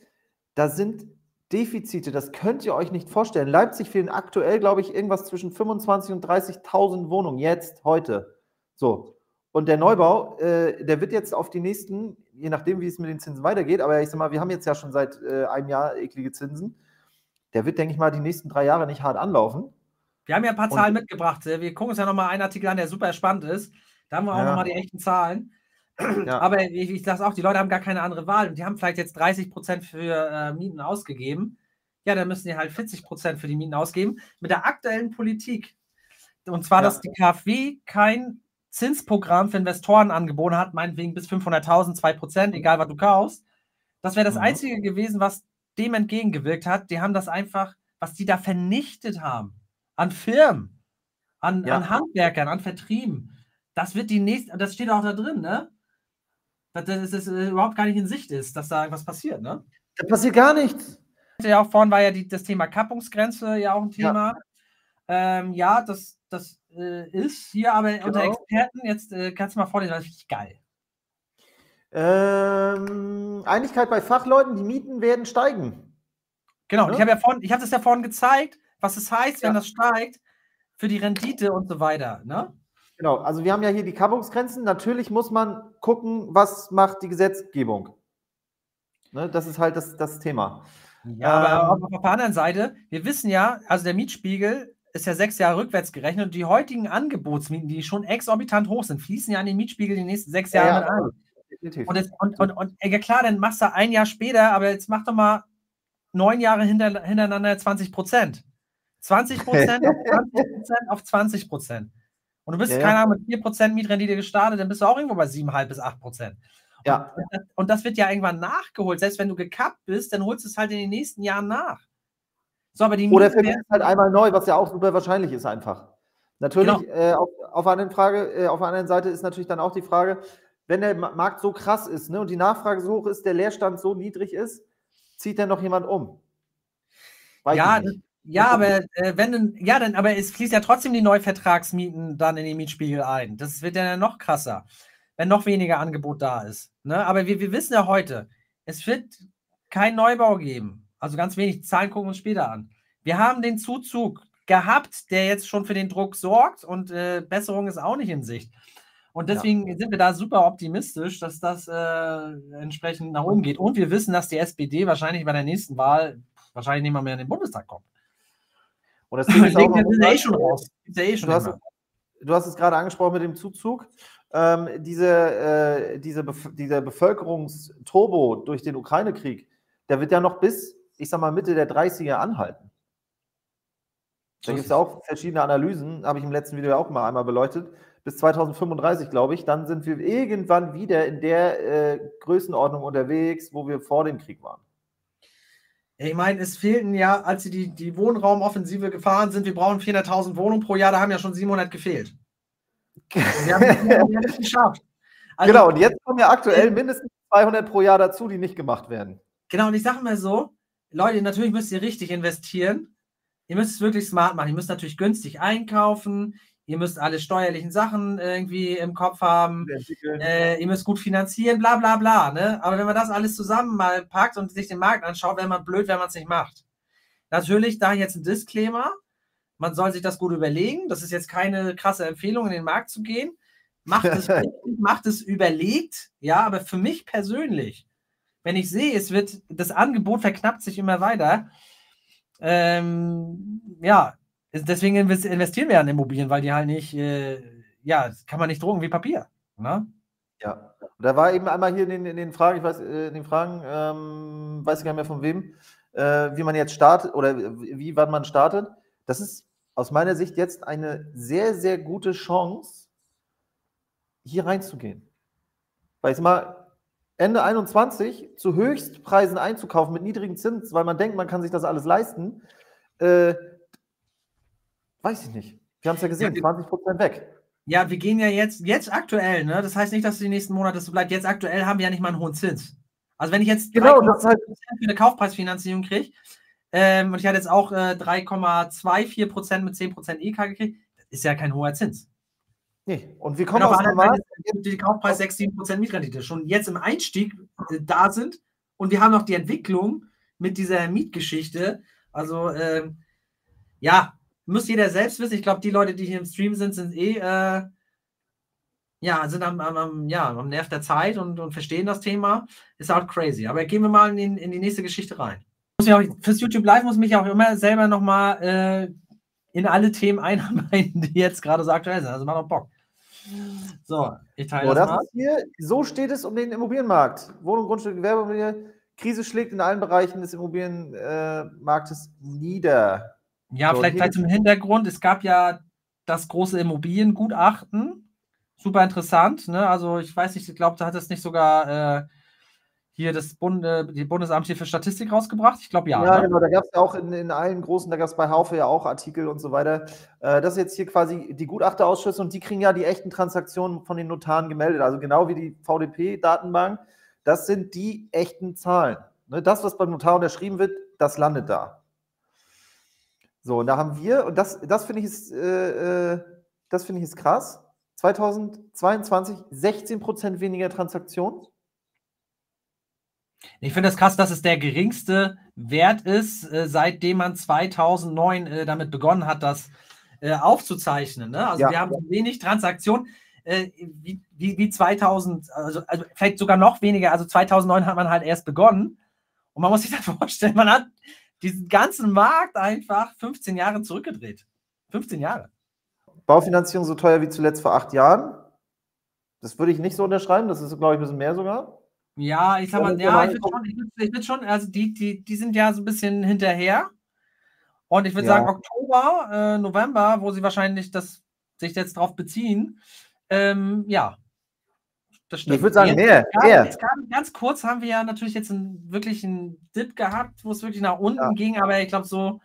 [0.56, 1.06] da sind
[1.52, 3.48] Defizite, das könnt ihr euch nicht vorstellen.
[3.48, 8.38] Leipzig fehlen aktuell, glaube ich, irgendwas zwischen 25.000 und 30.000 Wohnungen, jetzt, heute.
[8.76, 9.18] So.
[9.52, 13.10] Und der Neubau, äh, der wird jetzt auf die nächsten, je nachdem, wie es mit
[13.10, 15.70] den Zinsen weitergeht, aber ich sag mal, wir haben jetzt ja schon seit äh, einem
[15.70, 16.76] Jahr eklige Zinsen.
[17.54, 19.72] Der wird, denke ich mal, die nächsten drei Jahre nicht hart anlaufen.
[20.26, 21.46] Wir haben ja ein paar Zahlen mitgebracht.
[21.46, 23.74] Wir gucken uns ja nochmal einen Artikel an, der super spannend ist.
[24.10, 24.46] Da haben wir auch ja.
[24.46, 25.52] nochmal die echten Zahlen.
[26.00, 26.40] Ja.
[26.40, 28.50] Aber ich, ich sage auch, die Leute haben gar keine andere Wahl.
[28.50, 31.58] Und die haben vielleicht jetzt 30 Prozent für äh, Mieten ausgegeben.
[32.06, 34.18] Ja, dann müssen die halt 40 Prozent für die Mieten ausgeben.
[34.40, 35.76] Mit der aktuellen Politik.
[36.46, 36.84] Und zwar, ja.
[36.86, 42.80] dass die KfW kein Zinsprogramm für Investoren angeboten hat, meinetwegen bis 500.000, 2 Prozent, egal
[42.80, 43.46] was du kaufst.
[44.02, 44.42] Das wäre das mhm.
[44.42, 45.44] Einzige gewesen, was
[45.78, 46.90] dem entgegengewirkt hat.
[46.90, 49.56] Die haben das einfach, was die da vernichtet haben,
[49.96, 50.82] an Firmen,
[51.40, 51.78] an, ja.
[51.78, 53.38] an Handwerkern, an Vertrieben.
[53.76, 55.70] Das wird die nächste, das steht auch da drin, ne?
[56.74, 59.64] Dass es äh, überhaupt gar nicht in Sicht ist, dass da was passiert, ne?
[59.98, 61.00] Da passiert gar nichts.
[61.42, 64.38] Ja, auch vorhin war ja die, das Thema Kappungsgrenze ja auch ein Thema.
[65.08, 68.08] Ja, ähm, ja das, das äh, ist hier aber genau.
[68.08, 70.60] unter Experten, jetzt äh, kannst du mal vorlesen, das ist richtig geil.
[71.92, 75.96] Ähm, Einigkeit bei Fachleuten, die Mieten werden steigen.
[76.68, 76.94] Genau, ja?
[76.94, 79.68] ich habe ja vorhin, ich habe das ja vorhin gezeigt, was es heißt, wenn das
[79.68, 80.20] steigt,
[80.76, 82.22] für die Rendite und so weiter.
[82.26, 82.52] Ne?
[83.04, 84.64] Genau, also wir haben ja hier die Kappungsgrenzen.
[84.64, 87.90] Natürlich muss man gucken, was macht die Gesetzgebung.
[89.12, 90.64] Ne, das ist halt das, das Thema.
[91.18, 95.16] Ja, aber ähm, auf der anderen Seite, wir wissen ja, also der Mietspiegel ist ja
[95.16, 99.42] sechs Jahre rückwärts gerechnet und die heutigen Angebotsmieten, die schon exorbitant hoch sind, fließen ja
[99.42, 101.24] in den Mietspiegel die nächsten sechs Jahre ja, mit ein.
[101.52, 101.88] Definitiv.
[101.90, 104.88] Und, jetzt, und, und, und ja klar, dann machst du ein Jahr später, aber jetzt
[104.88, 105.44] mach doch mal
[106.14, 108.46] neun Jahre hinter, hintereinander 20 Prozent.
[109.02, 111.92] 20 Prozent auf 20 Prozent auf 20 Prozent
[112.46, 115.16] und du bist, ja, keine Ahnung, mit 4% Mietrendite gestartet, dann bist du auch irgendwo
[115.16, 116.34] bei 7,5 bis 8%.
[116.86, 117.14] Ja.
[117.16, 119.00] Und, und, das wird ja irgendwann nachgeholt.
[119.00, 121.80] Selbst wenn du gekappt bist, dann holst du es halt in den nächsten Jahren nach.
[122.74, 125.88] So, aber die Oder vermietest halt einmal neu, was ja auch super wahrscheinlich ist einfach.
[126.40, 126.94] Natürlich, genau.
[126.94, 129.82] äh, auf, auf, einer Frage, äh, auf der anderen Seite ist natürlich dann auch die
[129.82, 130.22] Frage,
[130.68, 133.80] wenn der Markt so krass ist ne, und die Nachfrage so hoch ist, der Leerstand
[133.80, 134.64] so niedrig ist,
[135.18, 136.20] zieht dann noch jemand um?
[137.44, 137.82] Weiß ja,
[138.24, 142.46] ja, aber äh, wenn ja, dann, aber es fließt ja trotzdem die Neuvertragsmieten dann in
[142.46, 143.38] den Mietspiegel ein.
[143.38, 144.66] Das wird ja noch krasser,
[145.18, 146.72] wenn noch weniger Angebot da ist.
[146.84, 147.06] Ne?
[147.06, 148.30] Aber wir, wir wissen ja heute,
[148.66, 149.06] es wird
[149.70, 150.88] keinen Neubau geben.
[151.00, 151.64] Also ganz wenig.
[151.66, 152.70] Zahlen gucken wir uns später an.
[153.04, 157.68] Wir haben den Zuzug gehabt, der jetzt schon für den Druck sorgt und äh, Besserung
[157.68, 158.54] ist auch nicht in Sicht.
[159.12, 159.76] Und deswegen ja.
[159.78, 163.60] sind wir da super optimistisch, dass das äh, entsprechend nach oben geht.
[163.60, 166.22] Und wir wissen, dass die SPD wahrscheinlich bei der nächsten Wahl
[166.54, 167.86] wahrscheinlich nicht mal mehr in den Bundestag kommt.
[169.14, 170.72] Und das Ding ist auch noch, eh schon raus.
[170.98, 171.50] Eh schon du, hast,
[172.20, 173.88] du hast es gerade angesprochen mit dem Zuzug.
[174.34, 179.48] Ähm, diese, äh, diese, Bef dieser Bevölkerungsturbo durch den Ukraine-Krieg,
[179.88, 182.72] der wird ja noch bis, ich sag mal, Mitte der 30er anhalten.
[184.44, 187.24] Da gibt es ja auch verschiedene Analysen, habe ich im letzten Video auch mal einmal
[187.24, 187.72] beleuchtet.
[188.04, 191.60] Bis 2035, glaube ich, dann sind wir irgendwann wieder in der
[191.94, 194.60] äh, Größenordnung unterwegs, wo wir vor dem Krieg waren.
[195.98, 200.36] Ich meine, es fehlten ja, als sie die, die Wohnraumoffensive gefahren sind, wir brauchen 400.000
[200.36, 202.14] Wohnungen pro Jahr, da haben ja schon 700 gefehlt.
[203.14, 204.82] wir haben, nicht geschafft.
[205.38, 208.90] Also, genau, und jetzt kommen ja aktuell mindestens 200 pro Jahr dazu, die nicht gemacht
[208.90, 209.20] werden.
[209.50, 210.56] Genau, und ich sage mal so,
[210.92, 212.96] Leute, natürlich müsst ihr richtig investieren.
[213.48, 214.50] Ihr müsst es wirklich smart machen.
[214.50, 219.68] Ihr müsst natürlich günstig einkaufen ihr müsst alle steuerlichen Sachen irgendwie im Kopf haben,
[220.20, 222.32] äh, ihr müsst gut finanzieren, bla bla bla.
[222.32, 222.64] Ne?
[222.64, 225.66] Aber wenn man das alles zusammen mal packt und sich den Markt anschaut, wäre man
[225.66, 226.64] blöd, wenn man es nicht macht.
[227.30, 228.92] Natürlich, da jetzt ein Disclaimer,
[229.58, 230.88] man soll sich das gut überlegen.
[230.88, 233.32] Das ist jetzt keine krasse Empfehlung, in den Markt zu gehen.
[233.84, 234.28] Macht es,
[234.78, 237.88] macht es überlegt, ja, aber für mich persönlich,
[238.44, 241.50] wenn ich sehe, es wird, das Angebot verknappt sich immer weiter,
[242.40, 244.16] ähm, ja,
[244.54, 247.42] Deswegen investieren wir ja in Immobilien, weil die halt nicht, äh,
[247.82, 249.28] ja, kann man nicht drucken wie Papier.
[249.58, 249.88] Ne?
[250.40, 253.16] Ja, da war eben einmal hier in den, in den Fragen, ich weiß, äh, in
[253.16, 255.56] den Fragen, ähm, weiß ich gar nicht mehr von wem,
[255.94, 258.68] äh, wie man jetzt startet oder wie, wann man startet.
[259.08, 262.90] Das ist aus meiner Sicht jetzt eine sehr, sehr gute Chance,
[264.24, 265.10] hier reinzugehen.
[266.02, 266.68] Weil ich mal,
[267.18, 271.64] Ende 21 zu Höchstpreisen einzukaufen mit niedrigen Zins, weil man denkt, man kann sich das
[271.64, 272.42] alles leisten,
[273.00, 273.36] äh,
[275.04, 275.60] Weiß ich nicht.
[275.82, 277.28] Wir haben es ja gesehen, ja, 20 Prozent weg.
[277.66, 279.62] Ja, wir gehen ja jetzt, jetzt aktuell, ne?
[279.62, 281.12] Das heißt nicht, dass die nächsten Monate so bleibt.
[281.12, 282.76] Jetzt aktuell haben wir ja nicht mal einen hohen Zins.
[283.18, 286.12] Also wenn ich jetzt Genau, 3,2% das halt, für eine Kaufpreisfinanzierung kriege,
[286.72, 291.36] ähm, und ich hatte jetzt auch äh, 3,24% mit 10% EK gekriegt, das ist ja
[291.36, 292.10] kein hoher Zins.
[292.86, 293.16] nee.
[293.20, 296.68] Und wir Und kommen auf Markt, Seite ist die Kaufpreis 6, 7% Mietrendite schon jetzt
[296.68, 297.34] im Einstieg
[297.70, 298.40] äh, da sind.
[298.78, 300.06] Und wir haben noch die Entwicklung
[300.40, 301.84] mit dieser Mietgeschichte.
[302.12, 302.98] Also, ähm,
[303.80, 305.36] ja, muss jeder selbst wissen.
[305.36, 307.64] Ich glaube, die Leute, die hier im Stream sind, sind eh, äh,
[309.02, 312.46] ja, sind am, am, ja, am Nerv der Zeit und, und verstehen das Thema.
[312.78, 313.48] Ist auch crazy.
[313.48, 315.44] Aber gehen wir mal in, in die nächste Geschichte rein.
[315.78, 318.94] Muss mich auch, fürs YouTube Live muss ich mich auch immer selber nochmal äh,
[319.52, 322.12] in alle Themen einarbeiten, die jetzt gerade so aktuell sind.
[322.12, 322.70] Also macht auch Bock.
[323.84, 325.06] So, ich teile So, das, das mal.
[325.12, 327.34] hier, so steht es um den Immobilienmarkt.
[327.42, 328.74] Wohnung, Grundstück, Gewerbeimmobilie.
[328.98, 333.16] Krise schlägt in allen Bereichen des Immobilienmarktes nieder.
[333.54, 334.88] Ja, So, vielleicht, vielleicht zum Hintergrund.
[334.88, 335.60] Es gab ja
[336.06, 338.16] das große Immobiliengutachten.
[338.58, 339.48] Super interessant.
[339.48, 339.68] Ne?
[339.68, 342.04] Also ich weiß nicht, ich glaube, da hat es nicht sogar äh,
[342.94, 345.60] hier das Bund, äh, die Bundesamt hier für Statistik rausgebracht.
[345.62, 346.04] Ich glaube ja.
[346.04, 346.28] Ja, ne?
[346.28, 348.56] genau, da gab es ja auch in, in allen großen, da gab es bei Haufe
[348.56, 349.86] ja auch Artikel und so weiter.
[350.20, 353.82] Äh, das ist jetzt hier quasi die Gutachterausschüsse und die kriegen ja die echten Transaktionen
[353.82, 354.82] von den Notaren gemeldet.
[354.82, 356.80] Also genau wie die VDP-Datenbank.
[357.24, 358.98] Das sind die echten Zahlen.
[359.28, 361.83] Ne, das, was beim Notar unterschrieben wird, das landet da.
[363.44, 366.24] So, und da haben wir, und das, das finde ich, ist, äh, äh,
[366.70, 367.62] das finde ich ist krass.
[367.98, 371.46] 2022 16 Prozent weniger Transaktionen.
[373.60, 378.48] Ich finde es das krass, dass es der geringste Wert ist, äh, seitdem man 2009
[378.48, 379.70] äh, damit begonnen hat, das
[380.22, 381.32] äh, aufzuzeichnen.
[381.32, 381.48] Ne?
[381.48, 381.70] Also Ja.
[381.70, 383.08] wir haben wenig Transaktionen
[383.44, 387.12] äh, wie, wie, wie 2000, also, also vielleicht sogar noch weniger.
[387.12, 388.98] Also 2009 hat man halt erst begonnen.
[389.54, 390.86] Und man muss sich das vorstellen, man hat
[391.44, 394.46] diesen ganzen Markt einfach 15 Jahre zurückgedreht.
[394.90, 395.50] 15 Jahre.
[396.26, 398.34] Baufinanzierung so teuer wie zuletzt vor acht Jahren.
[399.42, 400.48] Das würde ich nicht so unterschreiben.
[400.48, 401.80] Das ist, glaube ich, ein bisschen mehr sogar.
[402.16, 404.94] Ja, ich sag mal, ja, ich würde schon, ich würd, ich würd schon, also die,
[404.94, 406.90] die, die sind ja so ein bisschen hinterher.
[407.90, 408.36] Und ich würde Ja.
[408.36, 411.24] sagen, Oktober, äh, November, wo sie wahrscheinlich das
[411.58, 412.80] sich jetzt drauf beziehen,
[413.30, 414.18] ähm, ja.
[415.34, 415.56] Das stimmt.
[415.56, 416.64] Ich würde sagen, mehr, mehr.
[416.64, 416.80] jetzt
[417.10, 420.84] ganz kurz haben wir ja natürlich jetzt einen, wirklich einen Dip gehabt, wo es wirklich
[420.84, 421.32] nach unten Ja.
[421.32, 422.40] ging, aber ich glaube, so,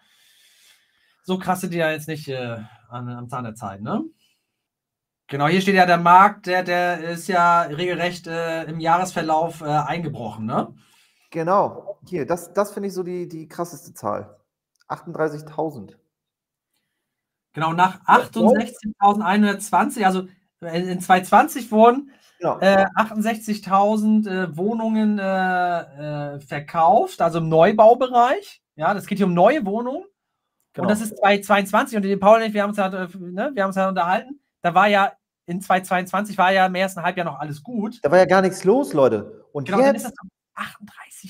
[1.23, 2.57] so krass sind die ja jetzt nicht äh,
[2.89, 4.05] an, am Zahn der Zeit, ne?
[5.27, 9.67] Genau, hier steht ja der Markt, der, der ist ja regelrecht äh, im Jahresverlauf äh,
[9.67, 10.75] eingebrochen, ne?
[11.31, 11.99] Genau.
[12.09, 14.35] Hier, das, das finde ich so die, die krasseste Zahl.
[14.89, 15.95] 38.000.
[17.53, 20.21] Genau, nach 68.120, also
[20.63, 22.59] in in 2020 wurden Genau.
[22.61, 28.63] äh, 68.000 äh, Wohnungen äh, äh, verkauft, also im Neubaubereich.
[28.77, 30.05] Ja, das geht hier um neue Wohnungen.
[30.73, 30.85] genau.
[30.85, 33.51] Und das ist 2022 und die Paul und ich, wir haben uns ja, äh, ne,
[33.55, 34.41] wir haben uns ja unterhalten.
[34.63, 35.13] Da war ja
[35.47, 37.99] in 2022 war ja im ersten Halbjahr noch alles gut.
[38.03, 39.47] da war ja gar nichts los, Leute.
[39.53, 40.31] Und Genau, dann ist jetzt, das um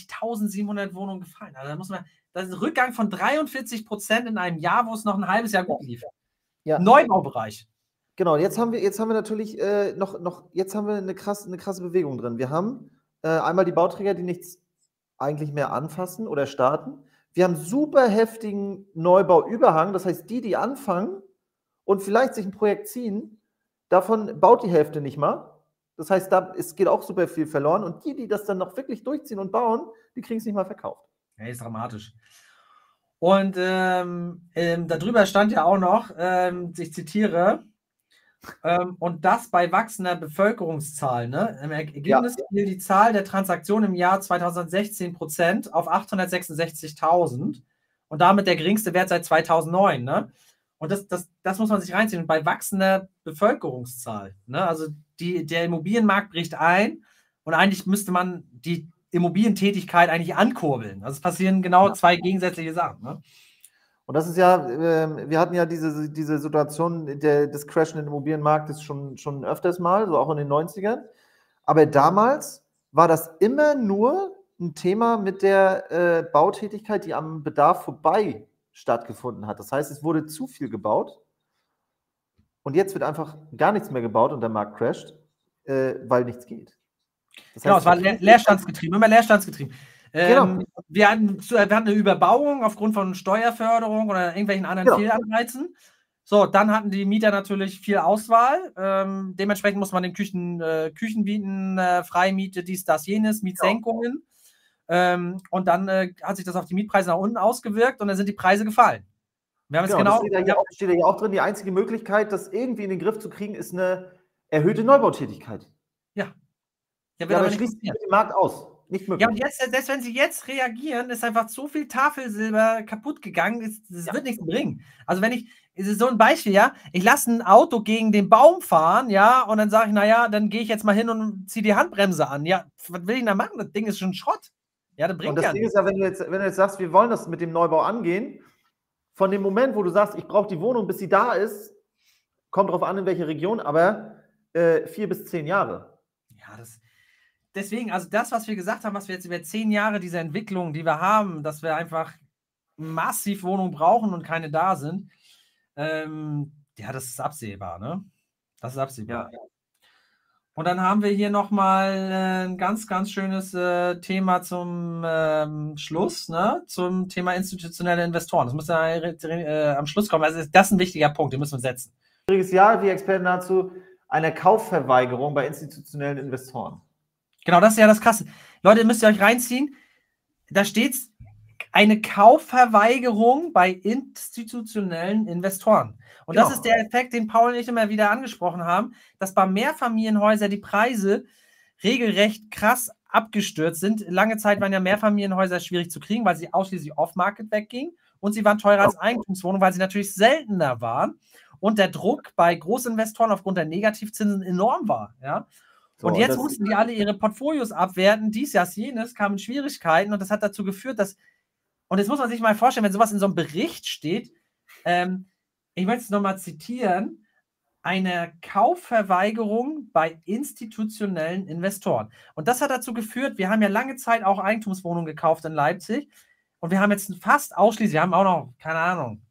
[0.08, 1.54] 38.700 Wohnungen gefallen.
[1.56, 4.94] Also da muss man, das ist ein Rückgang von 43 Prozent in einem Jahr, wo
[4.94, 6.02] es noch ein halbes Jahr gut lief.
[6.64, 6.78] Ja.
[6.78, 7.66] Neubaubereich.
[8.18, 11.14] Genau, jetzt haben wir, jetzt haben wir natürlich äh, noch, noch, jetzt haben wir eine
[11.14, 12.36] krasse, eine krasse Bewegung drin.
[12.36, 12.90] Wir haben
[13.22, 14.58] äh, einmal die Bauträger, die nichts
[15.16, 16.98] eigentlich mehr anfassen oder starten.
[17.32, 19.92] Wir haben super heftigen Neubauüberhang.
[19.92, 21.22] Das heißt, die, die anfangen
[21.84, 23.40] und vielleicht sich ein Projekt ziehen,
[23.88, 25.54] davon baut die Hälfte nicht mal.
[25.96, 27.84] Das heißt, da es geht auch super viel verloren.
[27.84, 29.82] Und die, die das dann noch wirklich durchziehen und bauen,
[30.16, 31.08] die kriegen es nicht mal verkauft.
[31.38, 32.12] Ja, ist dramatisch.
[33.20, 37.64] Und ähm, ähm, darüber stand ja auch noch, ähm, ich zitiere,
[38.64, 41.28] ähm, und das bei wachsender Bevölkerungszahl.
[41.28, 41.58] Ne?
[41.62, 47.62] Im Ergebnis fiel die Zahl der Transaktionen im Jahr 2016 Prozent auf 866.000
[48.08, 50.02] und damit der geringste Wert seit 2009.
[50.04, 50.30] Ne?
[50.78, 52.22] Und das, das, das muss man sich reinziehen.
[52.22, 54.66] Und bei wachsender Bevölkerungszahl, ne?
[54.66, 54.86] also
[55.20, 57.04] die, der Immobilienmarkt bricht ein
[57.44, 61.02] und eigentlich müsste man die Immobilientätigkeit eigentlich ankurbeln.
[61.02, 61.94] Also es passieren genau Ja.
[61.94, 63.02] zwei gegensätzliche Sachen.
[63.02, 63.22] Ne?
[64.08, 68.82] Und das ist ja, ähm, wir hatten ja diese, diese Situation der, des crashenden Immobilienmarktes
[68.82, 71.02] schon, schon öfters mal, so auch in den 90ern.
[71.64, 77.84] Aber damals war das immer nur ein Thema mit der äh, Bautätigkeit, die am Bedarf
[77.84, 79.58] vorbei stattgefunden hat.
[79.58, 81.20] Das heißt, es wurde zu viel gebaut
[82.62, 85.12] und jetzt wird einfach gar nichts mehr gebaut und der Markt crasht,
[85.64, 86.78] äh, weil nichts geht.
[87.52, 89.74] Das Genau, heißt, es war leer, leerstandsgetrieben, immer leerstandsgetrieben.
[90.12, 90.64] Ähm, Genau.
[90.88, 94.98] wir, hatten, wir hatten eine Überbauung aufgrund von Steuerförderung oder irgendwelchen anderen Genau.
[94.98, 95.74] Fehlanreizen.
[96.24, 98.72] So, dann hatten die Mieter natürlich viel Auswahl.
[98.76, 104.22] Ähm, dementsprechend muss man den Küchen, äh, Küchen bieten, äh, Freimiete, dies, das, jenes, Mietsenkungen.
[104.88, 108.16] Ähm, und dann äh, hat sich das auf die Mietpreise nach unten ausgewirkt und dann
[108.16, 109.04] sind die Preise gefallen.
[109.68, 110.10] Wir haben Genau, genau.
[110.10, 112.84] das steht ja, hier auch, steht ja hier auch drin, die einzige Möglichkeit, das irgendwie
[112.84, 114.12] in den Griff zu kriegen, ist eine
[114.48, 115.68] erhöhte Neubautätigkeit.
[116.14, 116.32] ja,
[117.18, 118.66] wird Ja, aber schließt den Markt aus.
[118.90, 119.22] Nicht möglich.
[119.22, 123.78] Ja, und jetzt, selbst wenn sie jetzt reagieren, ist einfach so viel Tafelsilber kaputt gegangen,
[123.88, 124.12] das, ja.
[124.12, 124.82] wird nichts bringen.
[125.06, 128.60] Also wenn ich, ist so ein Beispiel, ja, ich lasse ein Auto gegen den Baum
[128.60, 131.62] fahren, ja, und dann sage ich, naja, dann gehe ich jetzt mal hin und ziehe
[131.62, 132.46] die Handbremse an.
[132.46, 133.58] Ja, was will ich da machen?
[133.58, 134.50] Das Ding ist schon Schrott.
[134.96, 135.74] Ja, das bringt und das ja Ding nichts.
[135.74, 137.80] ist ja, wenn du, jetzt, wenn du jetzt sagst, wir wollen das mit dem Neubau
[137.80, 138.40] angehen,
[139.14, 141.72] von dem Moment, wo du sagst, ich brauche die Wohnung, bis sie da ist,
[142.50, 144.16] kommt drauf an, in welche Region, aber
[144.52, 145.98] äh, vier bis zehn Jahre.
[146.36, 146.80] Ja, das,
[147.54, 150.72] deswegen, also das, was wir gesagt haben, was wir jetzt über zehn Jahre, diese Entwicklung,
[150.72, 152.12] die wir haben, dass wir einfach
[152.76, 155.10] massiv Wohnungen brauchen und keine da sind,
[155.76, 158.04] ähm, ja, das ist absehbar, ne?
[158.60, 159.30] Das ist absehbar.
[159.32, 159.38] Ja.
[160.58, 165.76] Und dann haben wir hier nochmal äh, ein ganz, ganz schönes äh, Thema zum ähm,
[165.76, 166.64] Schluss, ne?
[166.66, 168.48] zum Thema institutionelle Investoren.
[168.48, 170.24] Das muss ja äh, am Schluss kommen.
[170.24, 171.92] Also das ist ein wichtiger Punkt, den müssen wir setzen.
[172.28, 173.70] Schwieriges Jahr, wie Experten dazu,
[174.08, 176.80] eine Kaufverweigerung bei institutionellen Investoren.
[177.48, 178.26] Genau, das ist ja das Krasse.
[178.62, 179.74] Leute, müsst ihr euch reinziehen.
[180.50, 180.94] Da steht
[181.72, 185.98] eine Kaufverweigerung bei institutionellen Investoren.
[186.26, 186.46] Und genau.
[186.46, 190.50] das ist der Effekt, den Paul und ich immer wieder angesprochen haben, dass bei Mehrfamilienhäusern
[190.50, 191.24] die Preise
[191.82, 194.04] regelrecht krass abgestürzt sind.
[194.06, 198.44] Lange Zeit waren ja Mehrfamilienhäuser schwierig zu kriegen, weil sie ausschließlich off-market weggingen und sie
[198.44, 201.18] waren teurer als Eigentumswohnungen, weil sie natürlich seltener waren
[201.60, 205.14] und der Druck bei Großinvestoren aufgrund der Negativzinsen enorm war.
[205.22, 205.46] Ja?
[206.00, 210.20] So, und jetzt mussten die alle ihre Portfolios abwerten, dies, das, jenes, kamen Schwierigkeiten und
[210.20, 211.16] das hat dazu geführt, dass,
[211.88, 214.32] und jetzt muss man sich mal vorstellen, wenn sowas in so einem Bericht steht,
[214.84, 215.28] ähm,
[215.74, 217.26] ich möchte es nochmal zitieren,
[217.82, 222.12] eine Kaufverweigerung bei institutionellen Investoren.
[222.34, 226.08] Und das hat dazu geführt, wir haben ja lange Zeit auch Eigentumswohnungen gekauft in Leipzig
[226.60, 229.22] und wir haben jetzt fast ausschließlich, wir haben auch noch, keine Ahnung,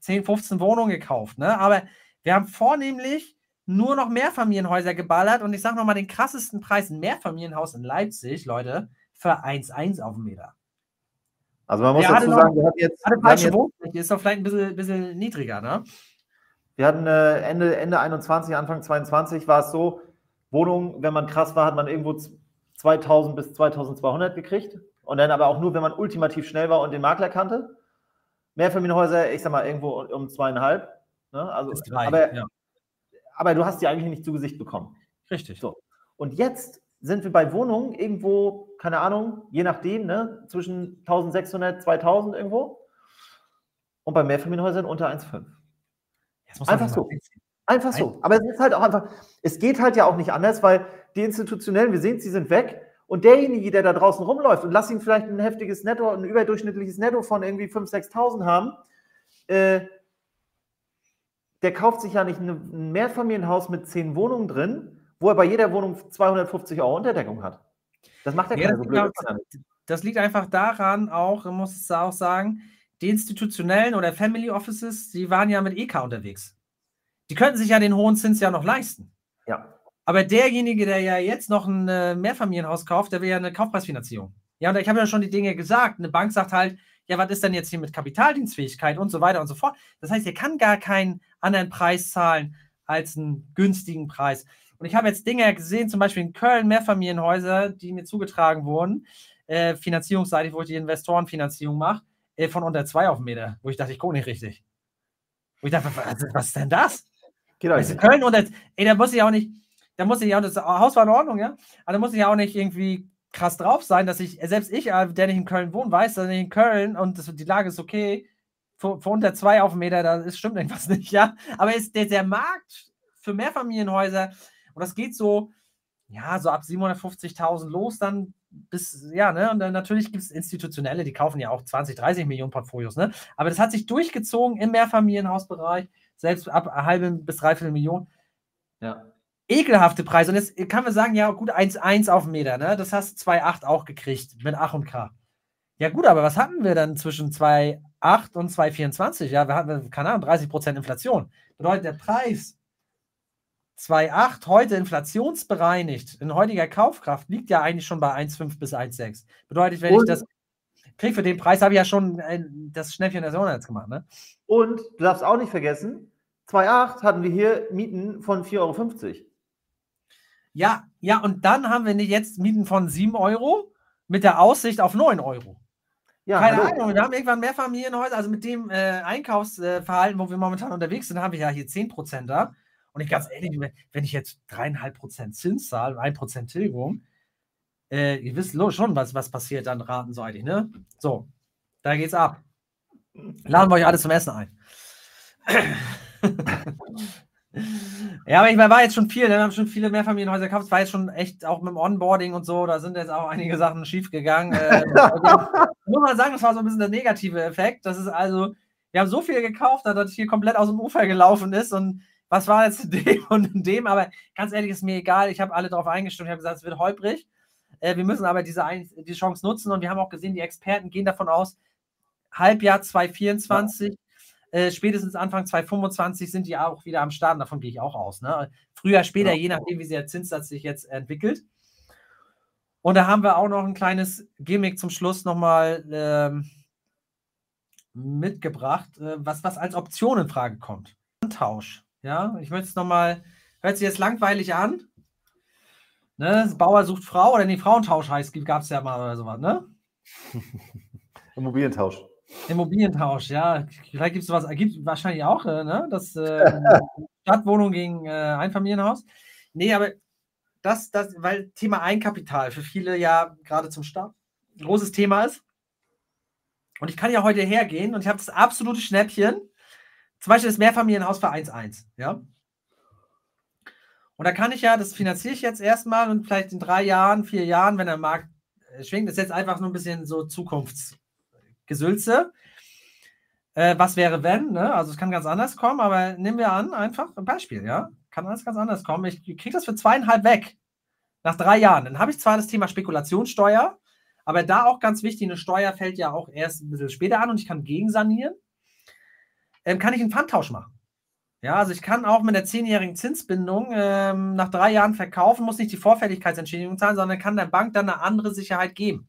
[0.00, 1.58] 10, 15 Wohnungen gekauft, ne?
[1.58, 1.82] aber
[2.22, 3.35] wir haben vornehmlich
[3.66, 8.46] nur noch Mehrfamilienhäuser geballert und ich sage nochmal den krassesten Preis, ein Mehrfamilienhaus in Leipzig,
[8.46, 10.54] Leute, für 1,1 auf dem Meter.
[11.66, 13.04] Also man muss ja, dazu sagen, wir hatten jetzt.
[13.04, 15.82] Hatte falsche Wohnfläche, ist doch vielleicht ein bisschen, bisschen niedriger, ne?
[16.76, 20.00] Wir hatten äh, Ende, Ende 21, Anfang 22 war es so,
[20.50, 22.16] Wohnungen, wenn man krass war, hat man irgendwo
[22.76, 24.78] 2000 bis 2200 gekriegt.
[25.02, 27.76] Und dann aber auch nur, wenn man ultimativ schnell war und den Makler kannte.
[28.56, 30.88] Mehrfamilienhäuser, ich sag mal, irgendwo um zweieinhalb.
[31.32, 31.52] Ne?
[31.52, 32.44] Also, drei, aber, ja.
[33.36, 34.96] Aber du hast die eigentlich nicht zu Gesicht bekommen.
[35.30, 35.60] Richtig.
[35.60, 35.76] So.
[36.16, 42.34] Und jetzt sind wir bei Wohnungen irgendwo, keine Ahnung, je nachdem, ne, zwischen 1600, 2000
[42.34, 42.80] irgendwo.
[44.04, 45.44] Und bei Mehrfamilienhäusern unter 1,5.
[46.66, 47.08] Einfach so.
[47.66, 48.18] Einfach so.
[48.22, 49.10] Aber es ist halt auch einfach,
[49.42, 50.86] es geht halt ja auch nicht anders, weil
[51.16, 52.80] die Institutionellen, wir sehen, sie sind weg.
[53.08, 56.98] Und derjenige, der da draußen rumläuft und lass ihn vielleicht ein heftiges Netto, ein überdurchschnittliches
[56.98, 58.72] Netto von irgendwie 5.000, 6.000 haben,
[59.48, 59.82] äh,
[61.66, 65.72] der kauft sich ja nicht ein Mehrfamilienhaus mit zehn Wohnungen drin, wo er bei jeder
[65.72, 67.60] Wohnung 250 Euro Unterdeckung hat.
[68.22, 69.10] Das macht er ja, keine so blöd.
[69.86, 72.60] Das liegt einfach daran, auch, muss es auch sagen,
[73.00, 76.56] die institutionellen oder Family Offices, die waren ja mit EK unterwegs.
[77.30, 79.10] Die könnten sich ja den hohen Zins ja noch leisten.
[79.48, 79.74] Ja.
[80.04, 84.32] Aber derjenige, der ja jetzt noch ein äh, Mehrfamilienhaus kauft, der will ja eine Kaufpreisfinanzierung.
[84.60, 85.98] Ja, und ich habe ja schon die Dinge gesagt.
[85.98, 86.78] Eine Bank sagt halt,
[87.08, 89.76] ja, was ist denn jetzt hier mit Kapitaldienstfähigkeit und so weiter und so fort.
[90.00, 94.44] Das heißt, er kann gar keinen anderen Preis zahlen als einen günstigen Preis.
[94.78, 99.06] Und ich habe jetzt Dinge gesehen, zum Beispiel in Köln, Mehrfamilienhäuser, die mir zugetragen wurden,
[99.46, 102.02] äh, finanzierungsseitig, wo ich die Investorenfinanzierung mache,
[102.36, 104.64] äh, von unter zwei auf Meter, wo ich dachte, ich gucke nicht richtig.
[105.60, 107.04] Wo ich dachte, was, was ist denn das?
[107.58, 107.74] Genau.
[107.74, 108.44] Also Köln unter,
[108.76, 109.50] ey, da muss ich auch nicht,
[109.96, 112.36] da muss ich auch, das Haus war in Ordnung, ja, aber da muss ich auch
[112.36, 115.90] nicht irgendwie krass drauf sein, dass ich, selbst ich, äh, der nicht in Köln wohnt,
[115.90, 118.26] weiß, dass ich in Köln und das, die Lage ist okay,
[118.76, 121.34] für, für unter zwei auf dem Meter, da ist, stimmt irgendwas nicht, ja.
[121.58, 124.32] Aber ist der, der Markt für Mehrfamilienhäuser
[124.74, 125.50] und das geht so,
[126.08, 131.04] ja, so ab 750.000 los, dann bis, ja, ne, und dann natürlich gibt es Institutionelle,
[131.04, 134.70] die kaufen ja auch 20, 30 Millionen Portfolios, ne, aber das hat sich durchgezogen im
[134.70, 138.08] Mehrfamilienhausbereich, selbst ab halbe bis dreiviertel Million.
[138.80, 139.04] Ja.
[139.48, 140.32] Ekelhafte Preise.
[140.32, 143.64] Und jetzt kann man sagen, ja, gut, 1,1 auf den Meter, ne, das hast 2,8
[143.64, 145.10] auch gekriegt mit Ach und K.
[145.78, 147.80] Ja, gut, aber was hatten wir dann zwischen 2,8
[148.34, 149.26] und 2,24?
[149.26, 151.30] Ja, wir hatten, keine Ahnung, 30 Prozent Inflation.
[151.56, 152.56] Bedeutet, der Preis
[153.78, 159.24] 2,8 heute inflationsbereinigt in heutiger Kaufkraft liegt ja eigentlich schon bei 1,5 bis 1,6.
[159.48, 160.24] Bedeutet, wenn und, ich das
[160.96, 162.22] kriege für den Preis, habe ich ja schon
[162.72, 163.88] das Schnäppchen der Sonne jetzt gemacht.
[163.88, 164.04] Ne?
[164.46, 166.10] Und du darfst auch nicht vergessen,
[166.48, 169.14] 2,8 hatten wir hier Mieten von 4,50 Euro.
[170.52, 173.72] Ja, ja, und dann haben wir jetzt Mieten von 7 Euro
[174.08, 175.60] mit der Aussicht auf 9 Euro.
[176.26, 176.68] Ja, Keine hallo.
[176.82, 181.08] Ahnung, wir haben irgendwann mehr Familienhäuser, also mit dem äh, Einkaufsverhalten, wo wir momentan unterwegs
[181.08, 182.52] sind, haben wir ja hier 10% da.
[182.92, 183.58] Und ich ganz ehrlich,
[183.92, 187.04] wenn ich jetzt dreieinhalb Prozent Zins zahle, ein Prozent Tilgung,
[187.90, 190.70] Äh, ihr wisst schon, was, was passiert dann ratenseitig, ne?
[190.98, 191.28] So,
[191.82, 192.42] da geht's ab.
[193.44, 194.58] Laden wir euch alle zum Essen ein.
[198.26, 199.36] ja, aber ich war jetzt schon viel, ne?
[199.36, 200.66] wir haben schon viele Mehrfamilienhäuser gekauft.
[200.66, 203.28] Es war jetzt schon echt auch mit dem Onboarding und so, da sind jetzt auch
[203.28, 204.52] einige Sachen schief gegangen.
[204.52, 204.84] Äh,
[205.86, 207.86] muss man sagen, das war so ein bisschen der negative Effekt.
[207.86, 208.54] Das ist also,
[208.92, 212.02] wir haben so viel gekauft, dass das hier komplett aus dem Ufer gelaufen ist und
[212.28, 215.30] was war jetzt in dem und in dem, aber ganz ehrlich, ist mir egal.
[215.30, 217.26] Ich habe alle darauf eingestimmt, ich habe gesagt, es wird holprig.
[217.80, 218.64] Äh, wir müssen aber diese,
[218.96, 221.56] die Chance nutzen und wir haben auch gesehen, die Experten gehen davon aus,
[222.32, 223.96] Halbjahr 2024, ja.
[224.52, 227.40] Äh, spätestens Anfang 2025 sind die auch wieder am Start.
[227.40, 228.22] Davon gehe ich auch aus.
[228.22, 228.50] Ne?
[228.74, 229.38] Früher, später, ja.
[229.38, 231.42] je nachdem, wie der Zinssatz sich jetzt entwickelt.
[232.82, 236.48] Und da haben wir auch noch ein kleines Gimmick zum Schluss nochmal ähm,
[237.94, 240.96] mitgebracht, äh, was, was als Option in Frage kommt.
[241.28, 241.84] Tausch.
[242.02, 243.24] Ja, ich möchte es nochmal,
[243.60, 244.82] hört sich jetzt langweilig an.
[246.16, 246.54] Ne?
[246.56, 249.64] Bauer sucht Frau oder nee, Frauentausch heißt, gab es ja mal oder sowas, ne?
[251.36, 252.00] Immobilientausch.
[252.48, 253.66] Immobilientausch, ja.
[253.90, 255.86] Vielleicht gibt es sowas, gibt wahrscheinlich auch, äh, ne?
[255.90, 256.60] Das äh,
[257.22, 259.04] Stadtwohnung gegen äh, Einfamilienhaus.
[259.52, 259.92] Nee, aber
[260.62, 264.14] das, das, weil Thema Eigenkapital für viele ja gerade zum Start
[264.58, 265.42] ein großes Thema ist.
[266.80, 269.40] Und ich kann ja heute hergehen und ich habe das absolute Schnäppchen.
[270.20, 272.22] Zum Beispiel das Mehrfamilienhaus für 1,1, ja.
[274.16, 277.24] Und da kann ich ja, das finanziere ich jetzt erstmal und vielleicht in drei Jahren,
[277.24, 278.28] vier Jahren, wenn der Markt
[278.72, 280.24] äh, schwingt, ist jetzt einfach nur ein bisschen so
[281.66, 282.32] Zukunftsgesülze.
[283.54, 284.52] Äh, was wäre, wenn?
[284.52, 284.72] Ne?
[284.72, 287.90] Also es kann ganz anders kommen, aber nehmen wir an, einfach ein Beispiel, ja.
[288.10, 289.04] Kann alles ganz anders kommen.
[289.06, 290.56] Ich kriege das für zweieinhalb weg.
[291.22, 291.84] Nach drei Jahren.
[291.84, 293.78] Dann habe ich zwar das Thema Spekulationssteuer,
[294.24, 297.30] aber da auch ganz wichtig, eine Steuer fällt ja auch erst ein bisschen später an
[297.30, 298.34] und ich kann gegensanieren.
[299.64, 300.72] Ähm, kann ich einen Pfandtausch machen.
[301.42, 305.58] Ja, also ich kann auch mit der zehnjährigen Zinsbindung ähm, nach drei Jahren verkaufen, muss
[305.58, 309.08] nicht die Vorfälligkeitsentschädigung zahlen, sondern kann der Bank dann eine andere Sicherheit geben.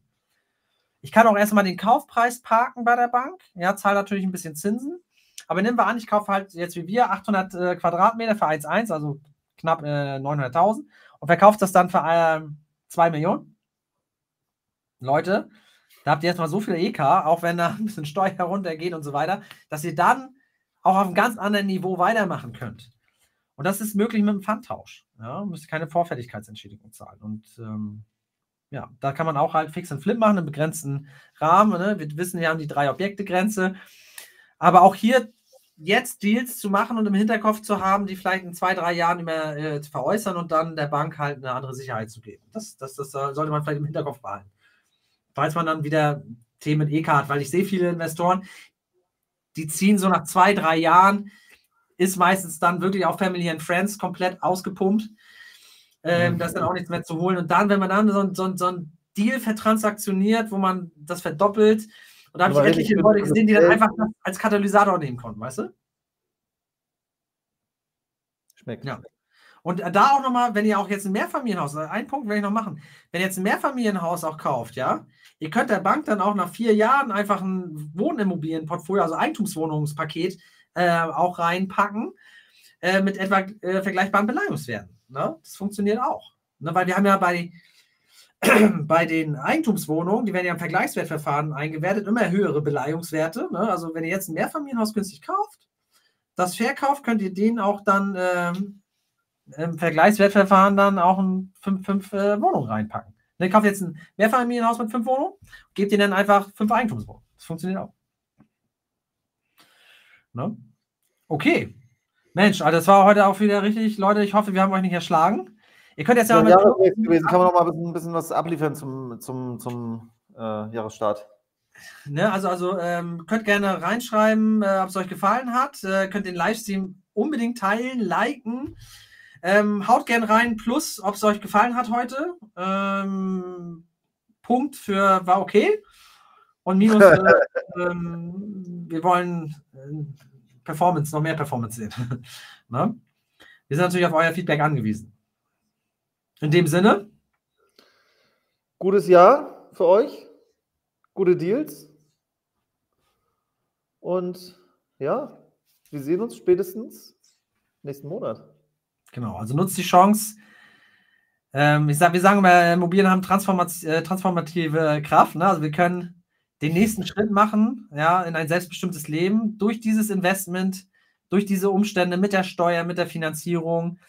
[1.02, 4.56] Ich kann auch erstmal den Kaufpreis parken bei der Bank, ja, zahle natürlich ein bisschen
[4.56, 5.00] Zinsen.
[5.48, 8.92] Aber nehmen wir an, ich kaufe halt jetzt wie wir 800 äh, Quadratmeter für 1,1,
[8.92, 9.22] also
[9.58, 10.86] knapp äh, 900.000
[11.20, 12.42] und verkaufe das dann für äh,
[12.90, 13.56] 2 Millionen.
[15.00, 15.50] Leute,
[16.04, 19.04] da habt ihr erstmal so viel EK, auch wenn da ein bisschen Steuer runtergeht und
[19.04, 20.36] so weiter, dass ihr dann
[20.82, 22.92] auch auf einem ganz anderen Niveau weitermachen könnt.
[23.56, 25.06] Und das ist möglich mit dem Pfandtausch.
[25.20, 27.20] Ja, müsst ihr keine Vorfälligkeitsentschädigung zahlen.
[27.22, 28.06] Und ähm,
[28.70, 31.08] ja, da kann man auch halt Fix und Flip machen, im begrenzten
[31.38, 31.80] Rahmen.
[31.80, 32.00] Ne?
[32.00, 33.76] Wir wissen, wir haben die drei Objekte-Grenze.
[34.60, 35.32] Aber auch hier
[35.78, 39.20] jetzt Deals zu machen und im Hinterkopf zu haben, die vielleicht in zwei, drei Jahren
[39.20, 42.44] immer äh, veräußern und dann der Bank halt eine andere Sicherheit zu geben.
[42.52, 44.52] Das, das, das sollte man vielleicht im Hinterkopf behalten.
[45.36, 46.24] Falls man dann wieder
[46.60, 48.44] Themen hat, weil ich sehe viele Investoren,
[49.56, 51.32] die ziehen so nach zwei, drei Jahren,
[51.98, 55.10] ist meistens dann wirklich auch Family and Friends komplett ausgepumpt.
[56.08, 56.38] Ähm, mhm.
[56.38, 57.38] Da ist dann auch nichts mehr zu holen.
[57.38, 61.88] Und dann, wenn man dann so, so, so ein Deal vertransaktioniert, wo man das verdoppelt,
[62.34, 63.90] und da habe ich etliche Leute gesehen, die dann einfach
[64.22, 65.74] als Katalysator nehmen konnten, weißt du?
[68.56, 68.86] Schmeckt.
[68.86, 69.02] Ja.
[69.64, 72.52] Und da auch nochmal, wenn ihr auch jetzt ein Mehrfamilienhaus, ein Punkt werde ich noch
[72.52, 72.82] machen,
[73.12, 75.06] wenn ihr jetzt ein Mehrfamilienhaus auch kauft, ja,
[75.40, 80.40] ihr könnt der Bank dann auch nach vier Jahren einfach ein Wohnimmobilienportfolio, also Eigentumswohnungspaket,
[80.76, 82.14] äh, auch reinpacken
[82.82, 84.97] äh, mit etwa äh, vergleichbaren Beleihungswerten.
[85.10, 85.38] Ne?
[85.42, 86.36] Das funktioniert auch.
[86.60, 86.74] Ne?
[86.74, 87.52] Weil wir haben ja bei,
[88.82, 93.50] bei den Eigentumswohnungen, die werden ja im Vergleichswertverfahren eingewertet, immer höhere Beleihungswerte.
[93.52, 93.60] Ne?
[93.60, 95.68] Also wenn ihr jetzt ein Mehrfamilienhaus günstig kauft,
[96.36, 98.82] das verkauft, könnt ihr den auch dann ähm,
[99.56, 103.14] im Vergleichswertverfahren dann auch in fünf, fünf äh, Wohnungen reinpacken.
[103.40, 105.34] Ne, kauft jetzt ein Mehrfamilienhaus mit fünf Wohnungen,
[105.74, 107.28] gebt ihnen dann einfach fünf Eigentumswohnungen.
[107.36, 107.94] Das funktioniert auch.
[110.34, 110.58] Ne?
[111.28, 111.76] Okay.
[112.38, 113.98] Mensch, also das war heute auch wieder richtig.
[113.98, 115.58] Leute, ich hoffe, wir haben euch nicht erschlagen.
[115.96, 117.26] Ihr könnt jetzt ja, ja mit gewesen.
[117.26, 121.28] Kann man noch mal ein bisschen, ein bisschen was abliefern zum, zum, zum äh, Jahresstart?
[122.06, 125.84] Ne, also also ähm, könnt gerne reinschreiben, äh, ob es euch gefallen hat.
[125.84, 128.78] Äh, könnt den Livestream unbedingt teilen, liken.
[129.42, 132.36] Ähm, haut gern rein, plus, ob es euch gefallen hat heute.
[132.56, 133.88] Ähm,
[134.44, 135.82] Punkt für war okay.
[136.62, 137.18] Und minus, äh,
[137.82, 140.28] ähm, wir wollen äh,
[140.68, 141.94] Performance, noch mehr Performance sehen.
[142.68, 142.96] ne?
[143.68, 145.14] Wir sind natürlich auf euer Feedback angewiesen.
[146.42, 147.10] In dem Sinne.
[148.78, 150.28] Gutes Jahr für euch.
[151.14, 151.90] Gute Deals.
[154.02, 154.60] Und
[155.00, 155.42] ja,
[155.90, 157.18] wir sehen uns spätestens
[157.82, 158.44] nächsten Monat.
[159.14, 160.36] Genau, also nutzt die Chance.
[161.54, 165.36] Ähm, ich sag, wir sagen immer, Immobilien haben äh, transformative Kraft.
[165.36, 165.48] Ne?
[165.48, 166.17] Also wir können
[166.62, 170.88] den nächsten Schritt machen, ja, in ein selbstbestimmtes Leben durch dieses Investment,
[171.30, 174.00] durch diese Umstände mit der Steuer, mit der Finanzierung.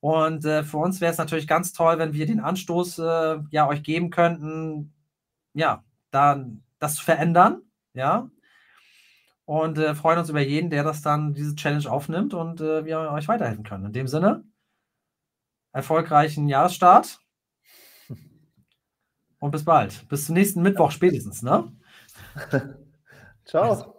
[0.00, 3.68] Und äh, für uns wäre es natürlich ganz toll, wenn wir den Anstoß äh, ja
[3.68, 4.92] euch geben könnten,
[5.54, 7.62] ja, dann das zu verändern,
[7.94, 8.30] ja.
[9.44, 13.00] Und äh, freuen uns über jeden, der das dann, diese Challenge aufnimmt und äh, wir
[13.12, 13.86] euch weiterhelfen können.
[13.86, 14.44] In dem Sinne,
[15.72, 17.20] erfolgreichen Jahresstart
[19.40, 20.08] und bis bald.
[20.08, 21.70] Bis zum nächsten Mittwoch spätestens, ne?
[23.44, 23.91] Ciao.